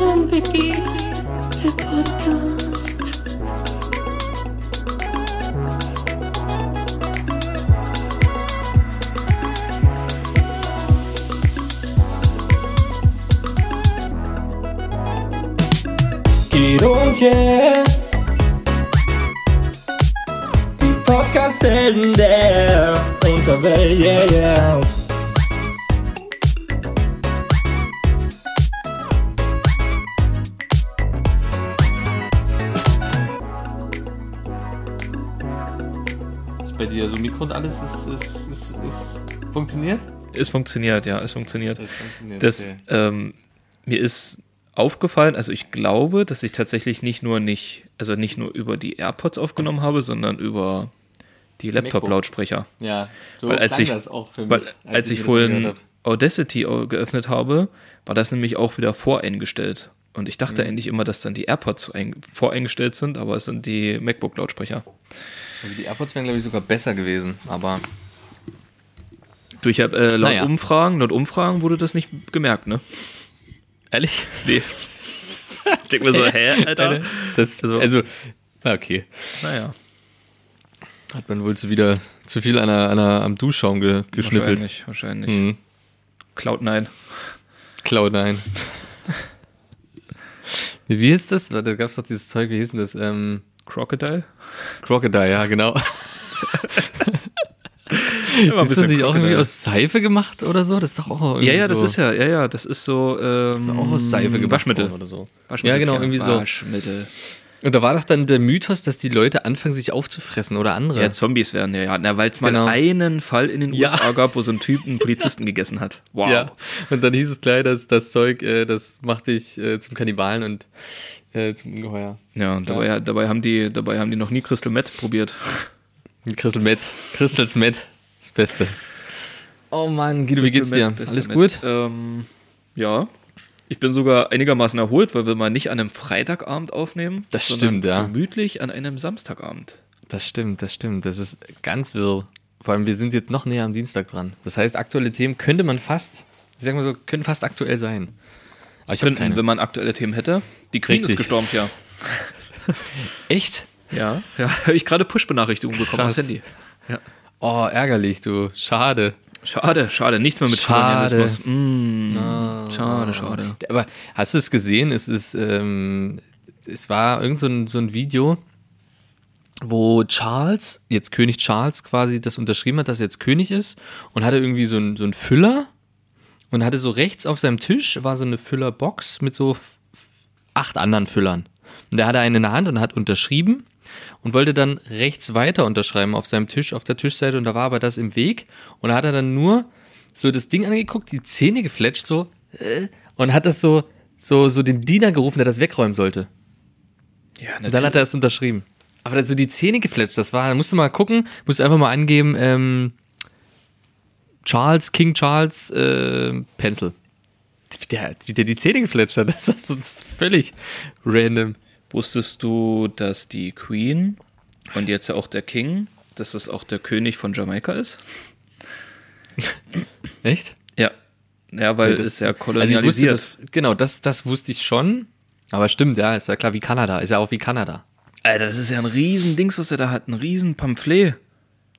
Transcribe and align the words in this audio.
und 0.00 0.32
Vicky, 0.32 0.72
der 1.62 1.70
Podcast. 1.84 3.22
Guido 16.50 16.92
und 16.92 17.20
yeah. 17.20 17.84
Die 20.80 20.92
Podcast-Helden 21.04 22.12
der 22.14 22.94
Unterwelt, 23.24 24.04
yeah, 24.04 24.32
yeah. 24.32 24.99
Bei 37.48 37.60
dir 37.60 37.70
so 37.70 37.80
Mikro 37.80 37.80
und 37.80 37.80
alles 37.80 37.82
ist, 37.82 38.06
ist, 38.08 38.48
ist, 38.50 38.74
ist 38.84 39.26
funktioniert? 39.52 40.00
Es 40.32 40.48
funktioniert, 40.48 41.06
ja, 41.06 41.20
es 41.20 41.32
funktioniert. 41.32 41.78
Das 41.78 41.92
funktioniert. 41.94 42.42
Das, 42.42 42.62
okay. 42.66 42.76
ähm, 42.88 43.34
mir 43.84 43.98
ist 43.98 44.38
aufgefallen, 44.74 45.34
also 45.36 45.50
ich 45.52 45.70
glaube, 45.70 46.24
dass 46.24 46.42
ich 46.42 46.52
tatsächlich 46.52 47.02
nicht 47.02 47.22
nur 47.22 47.40
nicht, 47.40 47.82
also 47.98 48.14
nicht 48.14 48.38
nur 48.38 48.54
über 48.54 48.76
die 48.76 48.96
AirPods 48.96 49.38
aufgenommen 49.38 49.82
habe, 49.82 50.02
sondern 50.02 50.38
über 50.38 50.90
die 51.60 51.70
Laptop-Lautsprecher. 51.70 52.66
Ja, 52.78 53.08
so 53.38 53.48
weil 53.48 53.58
als 53.58 53.78
ich- 53.78 53.88
das 53.90 54.08
auch 54.08 54.32
für 54.32 54.42
mich. 54.42 54.50
Weil 54.50 54.62
als 54.94 55.10
ich 55.10 55.18
das 55.18 55.26
vorhin 55.26 55.72
Audacity 56.04 56.64
au- 56.64 56.86
geöffnet 56.86 57.28
habe, 57.28 57.68
war 58.06 58.14
das 58.14 58.30
nämlich 58.32 58.56
auch 58.56 58.78
wieder 58.78 58.94
voreingestellt. 58.94 59.90
Und 60.12 60.28
ich 60.28 60.36
Mhm. 60.36 60.38
dachte 60.38 60.62
eigentlich 60.64 60.86
immer, 60.88 61.04
dass 61.04 61.20
dann 61.20 61.34
die 61.34 61.44
AirPods 61.44 61.90
ein, 61.90 62.16
voreingestellt 62.32 62.94
sind, 62.94 63.16
aber 63.16 63.36
es 63.36 63.44
sind 63.44 63.64
die 63.66 63.98
MacBook-Lautsprecher. 64.00 64.82
Also 65.62 65.74
die 65.76 65.84
AirPods 65.84 66.14
wären, 66.14 66.24
glaube 66.24 66.38
ich, 66.38 66.44
sogar 66.44 66.60
besser 66.60 66.94
gewesen, 66.94 67.38
aber 67.46 67.80
Durch 69.62 69.78
äh, 69.78 69.86
laut 69.86 70.20
Naja. 70.20 70.44
Umfragen, 70.44 71.00
laut 71.00 71.12
Umfragen 71.12 71.60
wurde 71.60 71.76
das 71.76 71.92
nicht 71.94 72.08
gemerkt, 72.32 72.66
ne? 72.66 72.80
ehrlich? 73.90 74.26
Nee. 74.46 74.62
ich 75.82 75.88
denke 75.90 76.10
mir 76.10 76.18
so, 76.18 76.26
hä, 76.26 76.64
Alter? 76.64 77.02
Das, 77.36 77.62
Also- 77.62 77.78
also, 77.78 78.02
okay. 78.64 79.04
Naja, 79.42 79.72
Hat 81.14 81.28
man 81.28 81.42
wohl 81.44 81.56
zu 81.56 81.68
wieder 81.70 81.98
zu 82.24 82.40
viel 82.40 82.58
an 82.58 82.68
der, 82.68 82.88
an 82.90 82.96
der, 82.96 83.06
am 83.22 83.34
Duschschaum 83.36 83.80
ge, 83.80 84.04
geschnüffelt. 84.12 84.60
wahrscheinlich, 84.60 84.86
wahrscheinlich. 84.86 85.30
Mhm. 85.30 85.58
Cloud9. 86.36 86.86
Cloud9. 87.84 88.36
Wie 90.98 91.10
ist 91.12 91.30
das? 91.30 91.48
Da 91.50 91.60
gab 91.62 91.86
es 91.86 91.94
doch 91.94 92.02
dieses 92.02 92.28
Zeug, 92.28 92.50
wie 92.50 92.56
hieß 92.56 92.70
denn 92.70 92.80
das? 92.80 92.96
Ähm, 92.96 93.42
Crocodile? 93.64 94.24
Crocodile, 94.82 95.30
ja, 95.30 95.46
genau. 95.46 95.76
Ist 98.62 98.76
das 98.76 98.86
nicht 98.86 99.02
auch 99.02 99.14
irgendwie 99.14 99.36
aus 99.36 99.62
Seife 99.64 100.00
gemacht 100.00 100.42
oder 100.42 100.64
so? 100.64 100.78
Das 100.78 100.90
ist 100.90 100.98
doch 101.00 101.10
auch 101.10 101.20
irgendwie 101.34 101.46
Ja, 101.46 101.54
ja, 101.54 101.66
das 101.68 101.80
so, 101.80 101.84
ist 101.84 101.96
ja, 101.96 102.12
ja, 102.12 102.26
ja, 102.28 102.48
das 102.48 102.64
ist 102.64 102.84
so, 102.84 103.18
ähm, 103.20 103.78
auch 103.78 103.90
aus 103.90 104.08
Seife 104.10 104.38
gemacht 104.38 104.52
Waschmittel. 104.52 104.90
oder 104.90 105.06
so. 105.06 105.26
Waschmittel. 105.48 105.78
Ja, 105.80 105.84
genau, 105.84 106.00
irgendwie 106.00 106.18
so. 106.18 106.38
Waschmittel. 106.38 107.06
Und 107.62 107.74
da 107.74 107.82
war 107.82 107.94
doch 107.94 108.04
dann 108.04 108.26
der 108.26 108.38
Mythos, 108.38 108.82
dass 108.82 108.96
die 108.96 109.10
Leute 109.10 109.44
anfangen, 109.44 109.74
sich 109.74 109.92
aufzufressen 109.92 110.56
oder 110.56 110.74
andere. 110.74 111.02
Ja, 111.02 111.12
Zombies 111.12 111.52
werden 111.52 111.74
ja, 111.74 111.82
ja. 111.82 111.98
Na, 111.98 112.16
weil 112.16 112.30
es 112.30 112.40
mal 112.40 112.48
Genau. 112.52 112.64
einen 112.66 113.20
Fall 113.20 113.50
in 113.50 113.60
den 113.60 113.72
Ja. 113.74 113.90
USA 113.90 114.12
gab, 114.12 114.34
wo 114.34 114.40
so 114.42 114.50
ein 114.50 114.60
Typ 114.60 114.86
einen 114.86 114.98
Polizisten 114.98 115.44
gegessen 115.44 115.78
hat. 115.80 116.00
Wow. 116.14 116.30
Ja. 116.30 116.52
Und 116.88 117.04
dann 117.04 117.12
hieß 117.12 117.30
es 117.30 117.40
gleich, 117.40 117.62
dass 117.64 117.86
das 117.86 118.12
Zeug, 118.12 118.42
äh, 118.42 118.64
das 118.64 119.00
macht 119.02 119.26
dich 119.26 119.58
äh, 119.58 119.78
zum 119.78 119.94
Kannibalen 119.94 120.42
und 120.42 120.66
äh, 121.34 121.54
zum 121.54 121.74
Ungeheuer. 121.74 122.18
Ja, 122.34 122.54
und 122.56 122.68
dabei, 122.70 122.98
dabei, 123.00 123.28
haben 123.28 123.42
die, 123.42 123.70
dabei 123.70 123.98
haben 123.98 124.10
die 124.10 124.16
noch 124.16 124.30
nie 124.30 124.40
Crystal 124.40 124.72
Meth 124.72 124.96
probiert. 124.96 125.34
Crystal 126.36 126.62
Met. 126.62 126.78
Crystals 127.14 127.54
Met. 127.56 127.86
Das 128.22 128.30
Beste. 128.32 128.66
Oh 129.70 129.86
Mann, 129.88 130.26
Guido, 130.26 130.42
wie 130.42 130.50
geht's 130.50 130.70
dir? 130.70 130.90
Meth, 130.90 131.08
Alles 131.08 131.28
Meth. 131.28 131.36
gut? 131.36 131.60
Ähm, 131.62 132.24
ja. 132.74 133.06
Ich 133.70 133.78
bin 133.78 133.92
sogar 133.92 134.32
einigermaßen 134.32 134.80
erholt, 134.80 135.14
weil 135.14 135.26
wir 135.26 135.36
mal 135.36 135.48
nicht 135.48 135.70
an 135.70 135.78
einem 135.78 135.90
Freitagabend 135.90 136.72
aufnehmen. 136.72 137.24
Das 137.30 137.46
sondern 137.46 137.68
stimmt, 137.68 137.84
ja. 137.84 138.02
Gemütlich 138.02 138.62
an 138.62 138.70
einem 138.72 138.98
Samstagabend. 138.98 139.76
Das 140.08 140.26
stimmt, 140.26 140.60
das 140.60 140.74
stimmt. 140.74 141.04
Das 141.04 141.18
ist 141.18 141.38
ganz 141.62 141.94
wirr. 141.94 142.26
Vor 142.60 142.74
allem, 142.74 142.84
wir 142.84 142.96
sind 142.96 143.14
jetzt 143.14 143.30
noch 143.30 143.46
näher 143.46 143.64
am 143.64 143.72
Dienstag 143.72 144.08
dran. 144.08 144.32
Das 144.42 144.56
heißt, 144.56 144.74
aktuelle 144.74 145.12
Themen 145.12 145.38
könnte 145.38 145.62
man 145.62 145.78
fast, 145.78 146.26
ich 146.58 146.64
sag 146.64 146.74
mal 146.74 146.82
so, 146.82 146.94
können 147.06 147.22
fast 147.22 147.44
aktuell 147.44 147.78
sein. 147.78 148.08
Aber 148.86 148.94
ich 148.94 149.02
Könnten, 149.02 149.36
wenn 149.36 149.44
man 149.44 149.60
aktuelle 149.60 149.92
Themen 149.92 150.14
hätte. 150.14 150.42
Die 150.72 150.80
Queen 150.80 150.98
Richtig. 150.98 151.10
ist 151.12 151.18
gestorben, 151.18 151.46
ja. 151.52 151.70
Echt? 153.28 153.66
Ja, 153.92 154.20
ja, 154.36 154.50
habe 154.66 154.74
ich 154.74 154.84
gerade 154.84 155.04
Push-Benachrichtigungen 155.04 155.78
bekommen 155.78 156.08
aufs 156.08 156.16
Handy. 156.16 156.42
Ja. 156.88 156.98
Oh, 157.38 157.68
ärgerlich, 157.70 158.20
du. 158.20 158.50
Schade. 158.52 159.14
Schade, 159.42 159.88
schade, 159.88 160.20
nichts 160.20 160.40
mehr 160.40 160.50
mit 160.50 160.58
Schade. 160.58 161.30
Mm, 161.44 162.10
Schade, 162.70 163.14
schade. 163.14 163.56
Aber 163.68 163.86
hast 164.14 164.34
du 164.34 164.38
es 164.38 164.50
gesehen? 164.50 164.92
Es 164.92 165.08
ist, 165.08 165.34
ähm, 165.34 166.20
es 166.66 166.90
war 166.90 167.22
irgend 167.22 167.40
so 167.40 167.46
ein, 167.46 167.66
so 167.66 167.78
ein 167.78 167.92
Video, 167.92 168.36
wo 169.62 170.04
Charles, 170.04 170.82
jetzt 170.88 171.10
König 171.10 171.38
Charles 171.38 171.82
quasi 171.82 172.20
das 172.20 172.38
unterschrieben 172.38 172.78
hat, 172.78 172.88
dass 172.88 173.00
er 173.00 173.04
jetzt 173.04 173.20
König 173.20 173.50
ist 173.50 173.78
und 174.12 174.24
hatte 174.24 174.36
irgendwie 174.36 174.66
so 174.66 174.76
ein, 174.76 174.96
so 174.96 175.10
Füller 175.12 175.66
und 176.50 176.64
hatte 176.64 176.78
so 176.78 176.90
rechts 176.90 177.26
auf 177.26 177.38
seinem 177.38 177.60
Tisch 177.60 178.02
war 178.02 178.16
so 178.16 178.24
eine 178.24 178.38
Füllerbox 178.38 179.22
mit 179.22 179.34
so 179.34 179.56
acht 180.52 180.76
anderen 180.76 181.06
Füllern. 181.06 181.46
Und 181.90 181.98
der 181.98 182.06
hatte 182.06 182.18
einen 182.18 182.36
in 182.36 182.42
der 182.42 182.52
Hand 182.52 182.68
und 182.68 182.80
hat 182.80 182.92
unterschrieben 182.92 183.64
und 184.22 184.34
wollte 184.34 184.54
dann 184.54 184.78
rechts 184.88 185.34
weiter 185.34 185.64
unterschreiben 185.64 186.14
auf 186.14 186.26
seinem 186.26 186.48
Tisch, 186.48 186.72
auf 186.72 186.84
der 186.84 186.96
Tischseite 186.96 187.38
und 187.38 187.44
da 187.44 187.54
war 187.54 187.64
aber 187.64 187.78
das 187.78 187.98
im 187.98 188.16
Weg 188.16 188.46
und 188.80 188.90
da 188.90 188.96
hat 188.96 189.04
er 189.04 189.12
dann 189.12 189.34
nur 189.34 189.64
so 190.14 190.30
das 190.30 190.48
Ding 190.48 190.66
angeguckt, 190.66 191.12
die 191.12 191.22
Zähne 191.22 191.62
gefletscht 191.62 192.06
so 192.06 192.30
äh, 192.52 192.88
und 193.16 193.32
hat 193.32 193.46
das 193.46 193.60
so, 193.60 193.84
so, 194.16 194.48
so 194.48 194.62
den 194.62 194.80
Diener 194.80 195.12
gerufen, 195.12 195.38
der 195.38 195.44
das 195.44 195.60
wegräumen 195.60 195.94
sollte. 195.94 196.28
Ja, 197.40 197.56
Und 197.64 197.72
dann 197.72 197.84
hat 197.84 197.94
er 197.94 198.02
es 198.02 198.14
unterschrieben. 198.14 198.64
Aber 199.02 199.16
dann 199.16 199.26
so 199.26 199.34
die 199.34 199.48
Zähne 199.48 199.80
gefletscht, 199.80 200.18
das 200.18 200.32
war, 200.32 200.54
musst 200.54 200.72
du 200.72 200.76
mal 200.76 200.90
gucken, 200.90 201.26
musst 201.46 201.58
du 201.58 201.64
einfach 201.64 201.78
mal 201.78 201.90
angeben, 201.90 202.34
ähm, 202.36 202.92
Charles, 204.44 204.92
King 204.92 205.14
Charles, 205.14 205.70
äh, 205.70 206.32
Pencil. 206.58 206.92
Wie 207.78 207.86
der, 207.86 208.16
wie 208.26 208.32
der 208.32 208.44
die 208.44 208.56
Zähne 208.56 208.80
gefletscht 208.80 209.16
hat, 209.16 209.28
das 209.34 209.48
ist, 209.48 209.70
das 209.70 209.76
ist 209.76 210.04
völlig 210.18 210.52
random. 211.04 211.54
Wusstest 211.90 212.42
du, 212.42 212.88
dass 212.88 213.28
die 213.28 213.52
Queen 213.52 214.16
und 214.74 214.88
jetzt 214.88 215.08
ja 215.08 215.14
auch 215.16 215.26
der 215.26 215.42
King, 215.42 215.88
dass 216.14 216.32
das 216.32 216.48
auch 216.48 216.64
der 216.64 216.78
König 216.78 217.16
von 217.16 217.32
Jamaika 217.32 217.72
ist? 217.72 217.98
Echt? 220.22 220.56
Ja. 220.78 220.90
Ja, 221.52 221.76
weil 221.78 221.96
das- 221.96 222.06
es 222.06 222.18
ja 222.20 222.28
Also 222.28 222.36
ich 222.38 222.44
kolonialisiert. 222.44 223.12
wusste 223.12 223.38
das, 223.42 223.50
genau, 223.50 223.74
das, 223.74 224.00
das 224.00 224.26
wusste 224.26 224.52
ich 224.52 224.62
schon. 224.62 225.06
Aber 225.50 225.68
stimmt, 225.68 225.98
ja, 225.98 226.14
ist 226.14 226.28
ja 226.28 226.36
klar 226.36 226.52
wie 226.52 226.60
Kanada, 226.60 226.98
ist 227.00 227.10
ja 227.10 227.18
auch 227.18 227.30
wie 227.32 227.38
Kanada. 227.38 227.84
Alter, 228.22 228.46
das 228.46 228.56
ist 228.56 228.70
ja 228.70 228.78
ein 228.78 228.84
riesen 228.86 229.34
Dings, 229.34 229.58
was 229.58 229.70
er 229.72 229.78
da 229.78 229.90
hat, 229.90 230.06
ein 230.06 230.14
riesen 230.14 230.54
Pamphlet. 230.54 231.16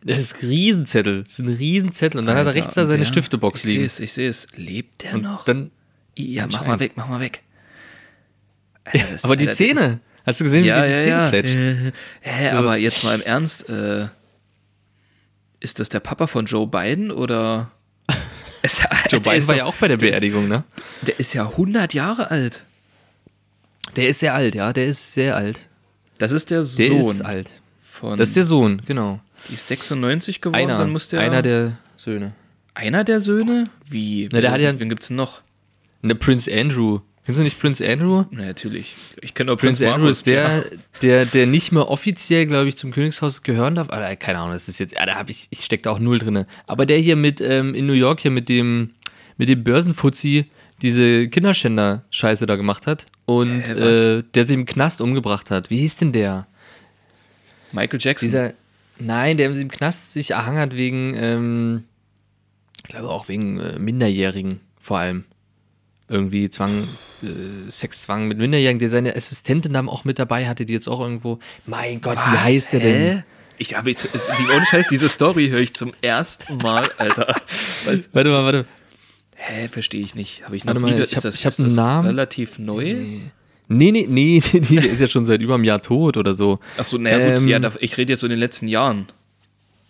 Das 0.04 0.20
ist 0.20 0.42
Riesenzettel, 0.42 1.24
das 1.24 1.34
ist 1.34 1.40
ein 1.40 1.48
Riesenzettel 1.56 2.20
und 2.20 2.26
dann 2.26 2.36
hat 2.36 2.46
er 2.46 2.48
Alter, 2.50 2.60
rechts 2.60 2.74
da 2.76 2.86
seine 2.86 3.00
der- 3.00 3.06
Stiftebox 3.06 3.60
ich 3.60 3.64
sehe 3.64 3.72
liegen. 3.74 3.86
es, 3.86 4.00
ich 4.00 4.12
sehe 4.14 4.28
es. 4.30 4.48
Lebt 4.56 5.04
der 5.04 5.14
Und 5.14 5.22
noch? 5.22 5.46
dann, 5.46 5.70
ja, 6.18 6.48
mach 6.52 6.66
mal 6.66 6.80
weg, 6.80 6.94
mach 6.96 7.08
mal 7.08 7.20
weg. 7.20 7.44
Alter, 8.86 9.06
das- 9.12 9.24
aber 9.24 9.36
die 9.36 9.46
Alter, 9.46 9.56
Zähne, 9.58 10.00
hast 10.26 10.40
du 10.40 10.44
gesehen, 10.46 10.64
wie 10.64 10.68
Ja, 10.68 10.82
der 10.82 10.86
die 10.86 10.92
ja, 10.94 11.00
Zähne 11.00 11.10
ja. 11.24 11.30
fletscht? 11.30 11.94
Hä, 12.22 12.50
aber 12.50 12.78
jetzt 12.78 13.04
mal 13.04 13.16
im 13.16 13.22
Ernst, 13.22 13.70
äh, 13.70 14.08
ist 15.60 15.80
das 15.80 15.90
der 15.90 16.00
Papa 16.00 16.28
von 16.28 16.46
Joe 16.46 16.68
Biden 16.68 17.12
oder? 17.12 17.72
Ist, 18.64 18.80
Joe 19.10 19.20
der 19.22 19.32
Biden 19.32 19.48
war 19.48 19.54
doch- 19.56 19.58
ja 19.60 19.66
auch 19.66 19.76
bei 19.76 19.88
der 19.88 19.98
der 19.98 20.08
Beerdigung, 20.10 20.48
ne? 20.48 20.64
Der 21.02 21.20
ist 21.20 21.34
ja 21.34 21.46
100 21.48 21.94
Jahre 21.96 22.30
alt. 22.32 22.64
Der 23.96 24.08
ist 24.08 24.20
sehr 24.20 24.34
alt, 24.36 24.54
ja, 24.56 24.72
der 24.74 24.86
ist 24.88 25.14
sehr 25.14 25.36
alt. 25.36 25.60
Das 26.20 26.32
ist 26.32 26.52
der 26.52 26.58
Der 26.60 26.64
Sohn 26.64 27.00
ist 27.00 27.22
alt. 27.26 27.50
von. 27.80 28.18
Das 28.20 28.30
ist 28.30 28.36
der 28.38 28.44
Sohn, 28.44 28.82
genau. 28.86 29.20
die 29.50 29.56
ist 29.56 29.68
96 29.68 30.42
geworden, 30.42 30.56
Einer, 30.62 30.78
dann 30.78 30.92
muss 30.92 31.10
der. 31.10 31.22
einer 31.22 31.42
der 31.42 31.78
Söhne. 31.98 32.34
einer 32.76 33.04
der 33.04 33.20
Söhne? 33.20 33.64
Wie? 33.86 34.30
Na, 34.32 34.40
der 34.42 34.52
hat 34.52 34.62
ja- 34.62 34.80
Wen 34.80 34.90
gibt's 34.90 35.08
denn 35.08 35.18
noch? 35.18 35.42
Ne, 36.04 36.14
Prince 36.16 36.52
Andrew. 36.54 37.00
Kennst 37.32 37.40
du 37.40 37.44
nicht 37.46 37.60
Prince 37.62 37.88
Andrew? 37.88 38.26
Na, 38.32 38.44
natürlich. 38.44 38.94
Ich 39.22 39.34
kenne 39.34 39.54
auch 39.54 39.56
Prince 39.56 39.86
Prince 39.86 39.96
Andrew 39.96 40.10
ist 40.10 40.26
der, 40.26 40.66
der, 41.02 41.26
der 41.26 41.48
nicht 41.48 41.72
mehr 41.72 41.88
offiziell, 41.88 42.46
glaube 42.46 42.68
ich, 42.68 42.76
zum 42.76 42.92
Königshaus 42.92 43.42
gehören 43.42 43.76
darf. 43.76 43.90
Aber 43.90 44.14
keine 44.18 44.40
Ahnung, 44.40 44.52
das 44.52 44.68
ist 44.68 44.82
jetzt, 44.82 44.96
ja, 44.96 45.06
da 45.06 45.16
habe 45.16 45.32
ich, 45.32 45.48
ich 45.50 45.64
stecke 45.64 45.84
da 45.84 45.92
auch 45.92 46.00
null 46.00 46.20
drinne. 46.20 46.46
Aber 46.68 46.86
der 46.86 46.98
hier 46.98 47.16
mit 47.16 47.40
ähm, 47.40 47.74
in 47.74 47.86
New 47.86 47.94
York 47.94 48.20
hier 48.20 48.32
mit 48.32 48.50
dem, 48.50 48.90
mit 49.38 49.48
dem 49.48 49.64
Börsenfuzzi 49.64 50.48
diese 50.82 51.30
Kinderschänder-Scheiße 51.30 52.48
da 52.48 52.58
gemacht 52.58 52.86
hat 52.86 53.06
und 53.26 53.64
was? 53.70 53.78
äh, 53.78 54.24
der 54.34 54.46
sich 54.46 54.56
im 54.56 54.66
Knast 54.66 55.00
umgebracht 55.00 55.52
hat. 55.52 55.70
Wie 55.70 55.78
hieß 55.78 55.96
denn 55.96 56.12
der? 56.12 56.48
Michael 57.72 58.00
Jackson. 58.02 58.28
Dieser, 58.28 58.56
nein, 59.00 59.38
der 59.38 59.54
im 59.54 59.72
Knast 59.72 60.12
sich 60.12 60.32
erhangen 60.32 60.60
hat 60.60 60.76
wegen, 60.76 61.14
ähm, 61.16 61.84
ich 62.84 62.90
glaube 62.90 63.08
auch 63.08 63.30
wegen 63.30 63.58
äh, 63.58 63.80
Minderjährigen 63.80 64.60
vor 64.82 64.98
allem. 64.98 65.24
Irgendwie 66.12 66.50
Zwang, 66.50 66.84
äh, 67.24 67.70
Sexzwang 67.72 68.28
mit 68.28 68.38
Minderjährigen, 68.38 68.80
der 68.80 68.90
seine 68.90 69.16
Assistentin 69.16 69.74
dann 69.74 69.90
auch 69.90 70.04
mit 70.04 70.20
dabei 70.20 70.48
hatte, 70.48 70.66
die 70.66 70.74
jetzt 70.74 70.88
auch 70.88 71.00
irgendwo. 71.00 71.40
Mein 71.66 72.02
Gott, 72.02 72.18
wie 72.18 72.34
Was? 72.34 72.44
heißt 72.44 72.74
der 72.74 72.80
denn? 72.82 73.24
Ich 73.58 73.76
habe 73.76 73.92
die 73.94 73.98
ohne 74.56 74.66
Scheiß, 74.66 74.88
diese 74.90 75.08
Story 75.08 75.50
höre 75.50 75.60
ich 75.60 75.74
zum 75.74 75.94
ersten 76.02 76.58
Mal, 76.58 76.90
Alter. 76.98 77.36
Weißt, 77.86 78.10
Warte 78.14 78.30
mal, 78.30 78.44
warte. 78.44 78.66
hä, 79.36 79.68
verstehe 79.68 80.02
ich 80.02 80.16
nicht. 80.16 80.44
Habe 80.46 80.56
ich 80.56 80.64
noch 80.64 80.70
Warte 80.70 80.80
mal, 80.80 80.96
nie 80.96 81.02
ich 81.02 81.16
hab- 81.16 81.22
das, 81.22 81.36
ich 81.36 81.46
hab 81.46 81.58
einen 81.60 81.76
Namen. 81.76 82.08
relativ 82.08 82.58
neu? 82.58 82.94
Nee, 82.94 83.92
nee, 83.92 83.92
nee, 83.92 84.42
nee, 84.54 84.62
nee, 84.70 84.76
der 84.82 84.90
ist 84.92 85.00
ja 85.00 85.08
schon 85.08 85.26
seit 85.26 85.42
über 85.42 85.54
einem 85.56 85.64
Jahr 85.64 85.82
tot 85.82 86.18
oder 86.18 86.34
so. 86.34 86.60
Achso, 86.78 86.98
naja, 86.98 87.20
gut, 87.34 87.44
Ähm, 87.44 87.48
ja, 87.48 87.60
da, 87.60 87.72
ich 87.80 87.98
rede 87.98 88.14
jetzt 88.14 88.22
so 88.22 88.26
in 88.26 88.32
den 88.32 88.40
letzten 88.40 88.68
Jahren. 88.68 89.06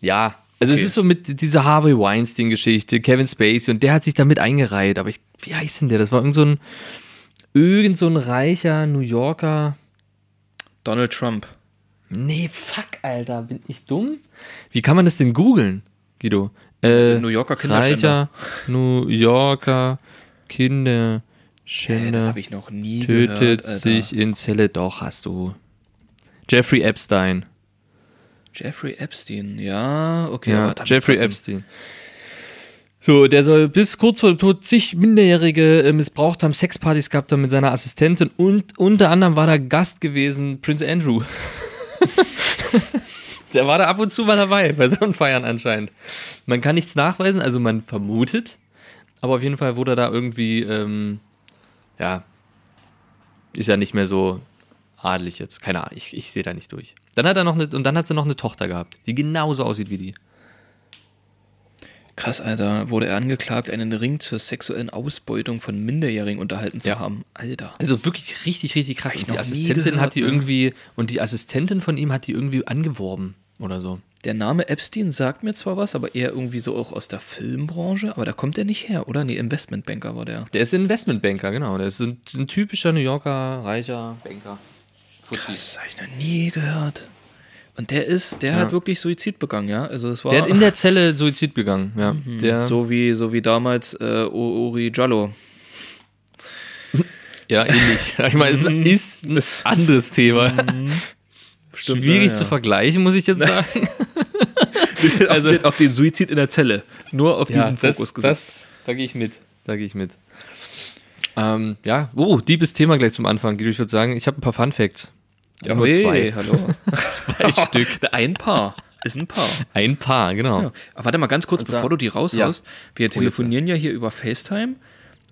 Ja, 0.01 0.35
also 0.61 0.73
es 0.73 0.79
Okay. 0.79 0.85
ist 0.85 0.93
so 0.93 1.03
mit 1.03 1.41
dieser 1.41 1.63
Harvey 1.65 1.97
Weinstein-Geschichte, 1.97 3.01
Kevin 3.01 3.27
Spacey 3.27 3.71
und 3.71 3.83
der 3.83 3.93
hat 3.93 4.03
sich 4.05 4.13
damit 4.13 4.39
eingereiht, 4.39 4.97
aber 4.99 5.09
ich, 5.09 5.19
wie 5.39 5.53
heißt 5.55 5.81
denn 5.81 5.89
der? 5.89 5.97
Das 5.97 6.11
war 6.11 6.19
irgend 6.19 6.35
so 6.35 6.45
ein, 6.45 6.59
irgend 7.53 7.97
so 7.97 8.07
ein 8.07 8.15
reicher 8.15 8.85
New 8.87 8.99
Yorker. 8.99 9.75
Donald 10.83 11.11
Trump. 11.11 11.47
Nee, 12.09 12.49
fuck, 12.51 12.85
Alter, 13.01 13.43
bin 13.43 13.59
ich 13.67 13.85
dumm? 13.85 14.17
Wie 14.71 14.81
kann 14.81 14.95
man 14.95 15.05
das 15.05 15.17
denn 15.17 15.33
googeln, 15.33 15.83
Guido? 16.19 16.51
Äh, 16.83 17.19
New 17.19 17.27
Yorker 17.27 17.55
Kinderschänder. 17.55 18.29
Reicher 18.29 18.29
New 18.67 19.07
Yorker 19.07 19.99
Hä, 19.99 20.07
das 20.47 20.55
Kinderschänder 20.57 22.27
habe 22.27 22.39
ich 22.39 22.49
noch 22.51 22.69
nie 22.71 23.05
tötet 23.05 23.63
gehört, 23.63 23.81
sich 23.81 24.15
in 24.15 24.33
Zelle. 24.33 24.67
Doch, 24.69 25.01
hast 25.01 25.25
du. 25.25 25.53
Jeffrey 26.49 26.81
Epstein. 26.81 27.45
Jeffrey 28.56 28.94
Epstein, 28.94 29.59
ja, 29.59 30.30
okay. 30.31 30.51
Ja, 30.51 30.75
Jeffrey 30.86 31.18
Epstein. 31.18 31.63
So, 33.03 33.27
der 33.27 33.44
soll 33.44 33.68
bis 33.68 33.98
kurz 33.98 34.19
vor 34.19 34.30
dem 34.30 34.38
Tod 34.38 34.63
zig 34.63 34.95
Minderjährige 34.95 35.81
äh, 35.81 35.92
missbraucht 35.92 36.44
haben, 36.44 36.53
Sexpartys 36.53 37.09
gehabt 37.09 37.31
haben 37.31 37.42
mit 37.42 37.50
seiner 37.50 37.71
Assistentin 37.71 38.30
und 38.38 38.77
unter 38.77 39.09
anderem 39.09 39.36
war 39.36 39.48
da 39.48 39.57
Gast 39.57 40.01
gewesen 40.01 40.62
Prince 40.62 40.88
Andrew. 40.88 41.24
der 43.56 43.65
war 43.65 43.80
da 43.80 43.86
ab 43.88 43.98
und 43.98 44.13
zu 44.13 44.24
mal 44.24 44.38
dabei, 44.38 44.71
bei 44.74 44.88
so 44.88 45.00
einem 45.00 45.15
Feiern 45.15 45.45
anscheinend. 45.45 45.92
Man 46.45 46.62
kann 46.62 46.75
nichts 46.75 46.94
nachweisen, 46.94 47.42
also 47.42 47.59
man 47.59 47.81
vermutet, 47.81 48.59
aber 49.19 49.33
auf 49.33 49.42
jeden 49.42 49.57
Fall 49.57 49.75
wurde 49.77 49.94
er 49.94 49.95
da 49.95 50.09
irgendwie, 50.12 50.62
ähm, 50.62 51.19
ja, 51.98 52.24
ist 53.53 53.68
ja 53.68 53.77
nicht 53.77 53.95
mehr 53.95 54.06
so 54.06 54.42
adelig 55.03 55.39
jetzt. 55.39 55.62
Keine 55.62 55.83
Ahnung, 55.83 55.98
ich, 55.98 56.15
ich 56.15 56.31
sehe 56.31 56.44
da 56.44 56.53
nicht 56.53 56.71
durch. 56.71 56.95
Dann 57.15 57.25
hat 57.27 57.38
er 57.38 57.44
noch 57.44 57.56
eine, 57.56 57.68
und 57.68 57.83
dann 57.83 57.98
hat 57.98 58.07
sie 58.07 58.13
noch 58.13 58.25
eine 58.25 58.36
Tochter 58.36 58.68
gehabt, 58.68 58.98
die 59.06 59.15
genauso 59.15 59.63
aussieht 59.65 59.89
wie 59.89 59.98
die. 59.98 60.13
Krass, 62.15 62.42
Alter. 62.42 62.89
Wurde 62.89 63.07
er 63.07 63.15
angeklagt, 63.18 63.69
einen 63.69 63.94
Ring 63.94 64.19
zur 64.19 64.38
sexuellen 64.38 64.89
Ausbeutung 64.89 65.59
von 65.59 65.83
Minderjährigen 65.83 66.39
unterhalten 66.42 66.81
zu 66.81 66.89
Ja. 66.89 67.00
haben. 67.00 67.24
Alter. 67.33 67.71
Also 67.80 68.06
wirklich 68.06 68.45
richtig, 68.45 68.75
richtig 68.75 68.98
krass. 68.98 69.15
Und 69.15 69.30
die 69.30 69.38
Assistentin 69.39 69.83
gehört, 69.83 70.01
hat 70.01 70.15
die 70.15 70.21
ne? 70.21 70.27
irgendwie, 70.27 70.74
und 70.95 71.09
die 71.09 71.21
Assistentin 71.21 71.81
von 71.81 71.98
ihm 71.98 72.12
hat 72.12 72.27
die 72.27 72.33
irgendwie 72.33 72.68
angeworben 72.68 73.36
oder 73.59 73.80
so. 73.80 74.00
Der 74.24 74.36
Name 74.36 74.68
Epstein 74.69 75.12
sagt 75.12 75.42
mir 75.42 75.56
zwar 75.56 75.77
was, 75.77 75.95
aber 75.95 76.13
eher 76.13 76.30
irgendwie 76.30 76.59
so 76.59 76.75
auch 76.75 76.92
aus 76.92 77.07
der 77.07 77.19
Filmbranche. 77.19 78.12
Aber 78.15 78.25
da 78.25 78.33
kommt 78.33 78.56
er 78.57 78.65
nicht 78.65 78.88
her, 78.88 79.07
oder? 79.07 79.24
Nee, 79.24 79.38
Investmentbanker 79.38 80.15
war 80.15 80.25
der. 80.25 80.45
Der 80.53 80.62
ist 80.62 80.74
Investmentbanker, 80.74 81.51
genau. 81.51 81.77
Der 81.80 81.88
ist 81.88 82.01
ein, 82.01 82.19
ein 82.36 82.48
typischer 82.48 82.92
New 82.92 83.00
Yorker, 83.00 83.63
reicher 83.63 84.18
Banker. 84.24 84.59
Fuzzi. 85.39 85.51
Das 85.51 85.77
habe 85.77 85.87
ich 85.89 85.97
noch 86.01 86.17
nie 86.17 86.49
gehört. 86.51 87.07
Und 87.77 87.89
der 87.91 88.05
ist, 88.05 88.41
der 88.41 88.51
Ja. 88.53 88.57
hat 88.59 88.71
wirklich 88.73 88.99
Suizid 88.99 89.39
begangen, 89.39 89.69
ja? 89.69 89.85
Also 89.85 90.09
es 90.09 90.23
war 90.25 90.31
Der 90.31 90.41
hat 90.43 90.49
in 90.49 90.59
der 90.59 90.73
Zelle 90.73 91.15
Suizid 91.15 91.53
begangen, 91.53 91.93
ja. 91.97 92.15
Der, 92.41 92.67
so 92.67 92.89
wie 92.89 93.13
so 93.13 93.31
wie 93.33 93.41
damals 93.41 93.93
äh, 93.93 94.25
Uri 94.25 94.91
Jallo. 94.93 95.33
ja, 97.47 97.65
ähnlich. 97.65 98.15
Ich 98.27 98.33
meine, 98.33 98.51
es 98.51 98.61
ist 98.63 99.25
ein 99.25 99.41
anderes 99.63 100.11
Thema. 100.11 100.49
Stimmt, 101.73 101.99
Schwierig 102.03 102.21
ja, 102.23 102.27
ja. 102.27 102.33
zu 102.33 102.45
vergleichen, 102.45 103.01
muss 103.03 103.15
ich 103.15 103.25
jetzt 103.27 103.39
sagen. 103.47 103.87
also 105.29 105.49
auf 105.49 105.55
den, 105.55 105.65
auf 105.65 105.77
den 105.77 105.91
Suizid 105.91 106.29
in 106.29 106.35
der 106.35 106.49
Zelle. 106.49 106.83
Nur 107.11 107.37
auf 107.37 107.47
diesen 107.47 107.77
das, 107.81 107.95
Fokus 107.95 108.13
gesetzt. 108.13 108.23
das, 108.23 108.71
da 108.85 108.93
gehe 108.93 109.05
ich 109.05 109.15
mit. 109.15 109.39
Da 109.63 109.75
gehe 109.77 109.85
ich 109.85 109.95
mit. 109.95 110.11
Ähm, 111.37 111.77
ja, 111.85 112.09
oh, 112.15 112.39
liebes 112.45 112.73
Thema 112.73 112.97
gleich 112.97 113.13
zum 113.13 113.25
Anfang. 113.25 113.57
Ich 113.59 113.79
würde 113.79 113.89
sagen, 113.89 114.17
ich 114.17 114.27
habe 114.27 114.37
ein 114.37 114.41
paar 114.41 114.53
Fun 114.53 114.73
Facts. 114.73 115.11
Ja, 115.63 115.75
nur 115.75 115.87
hey, 115.87 116.01
zwei. 116.01 116.33
hallo. 116.35 116.69
Zwei 117.07 117.51
Stück. 117.67 117.87
Ein 118.11 118.33
Paar. 118.33 118.75
Ist 119.03 119.15
ein 119.15 119.27
Paar. 119.27 119.47
Ein 119.73 119.97
paar, 119.97 120.35
genau. 120.35 120.61
Ja. 120.61 120.71
Aber 120.93 121.05
warte 121.05 121.17
mal 121.17 121.27
ganz 121.27 121.47
kurz, 121.47 121.63
zwar- 121.63 121.77
bevor 121.77 121.89
du 121.89 121.97
die 121.97 122.07
raushaust. 122.07 122.65
Wir 122.95 123.05
jetzt. 123.05 123.13
telefonieren 123.15 123.67
ja 123.67 123.75
hier 123.75 123.91
über 123.91 124.11
FaceTime. 124.11 124.75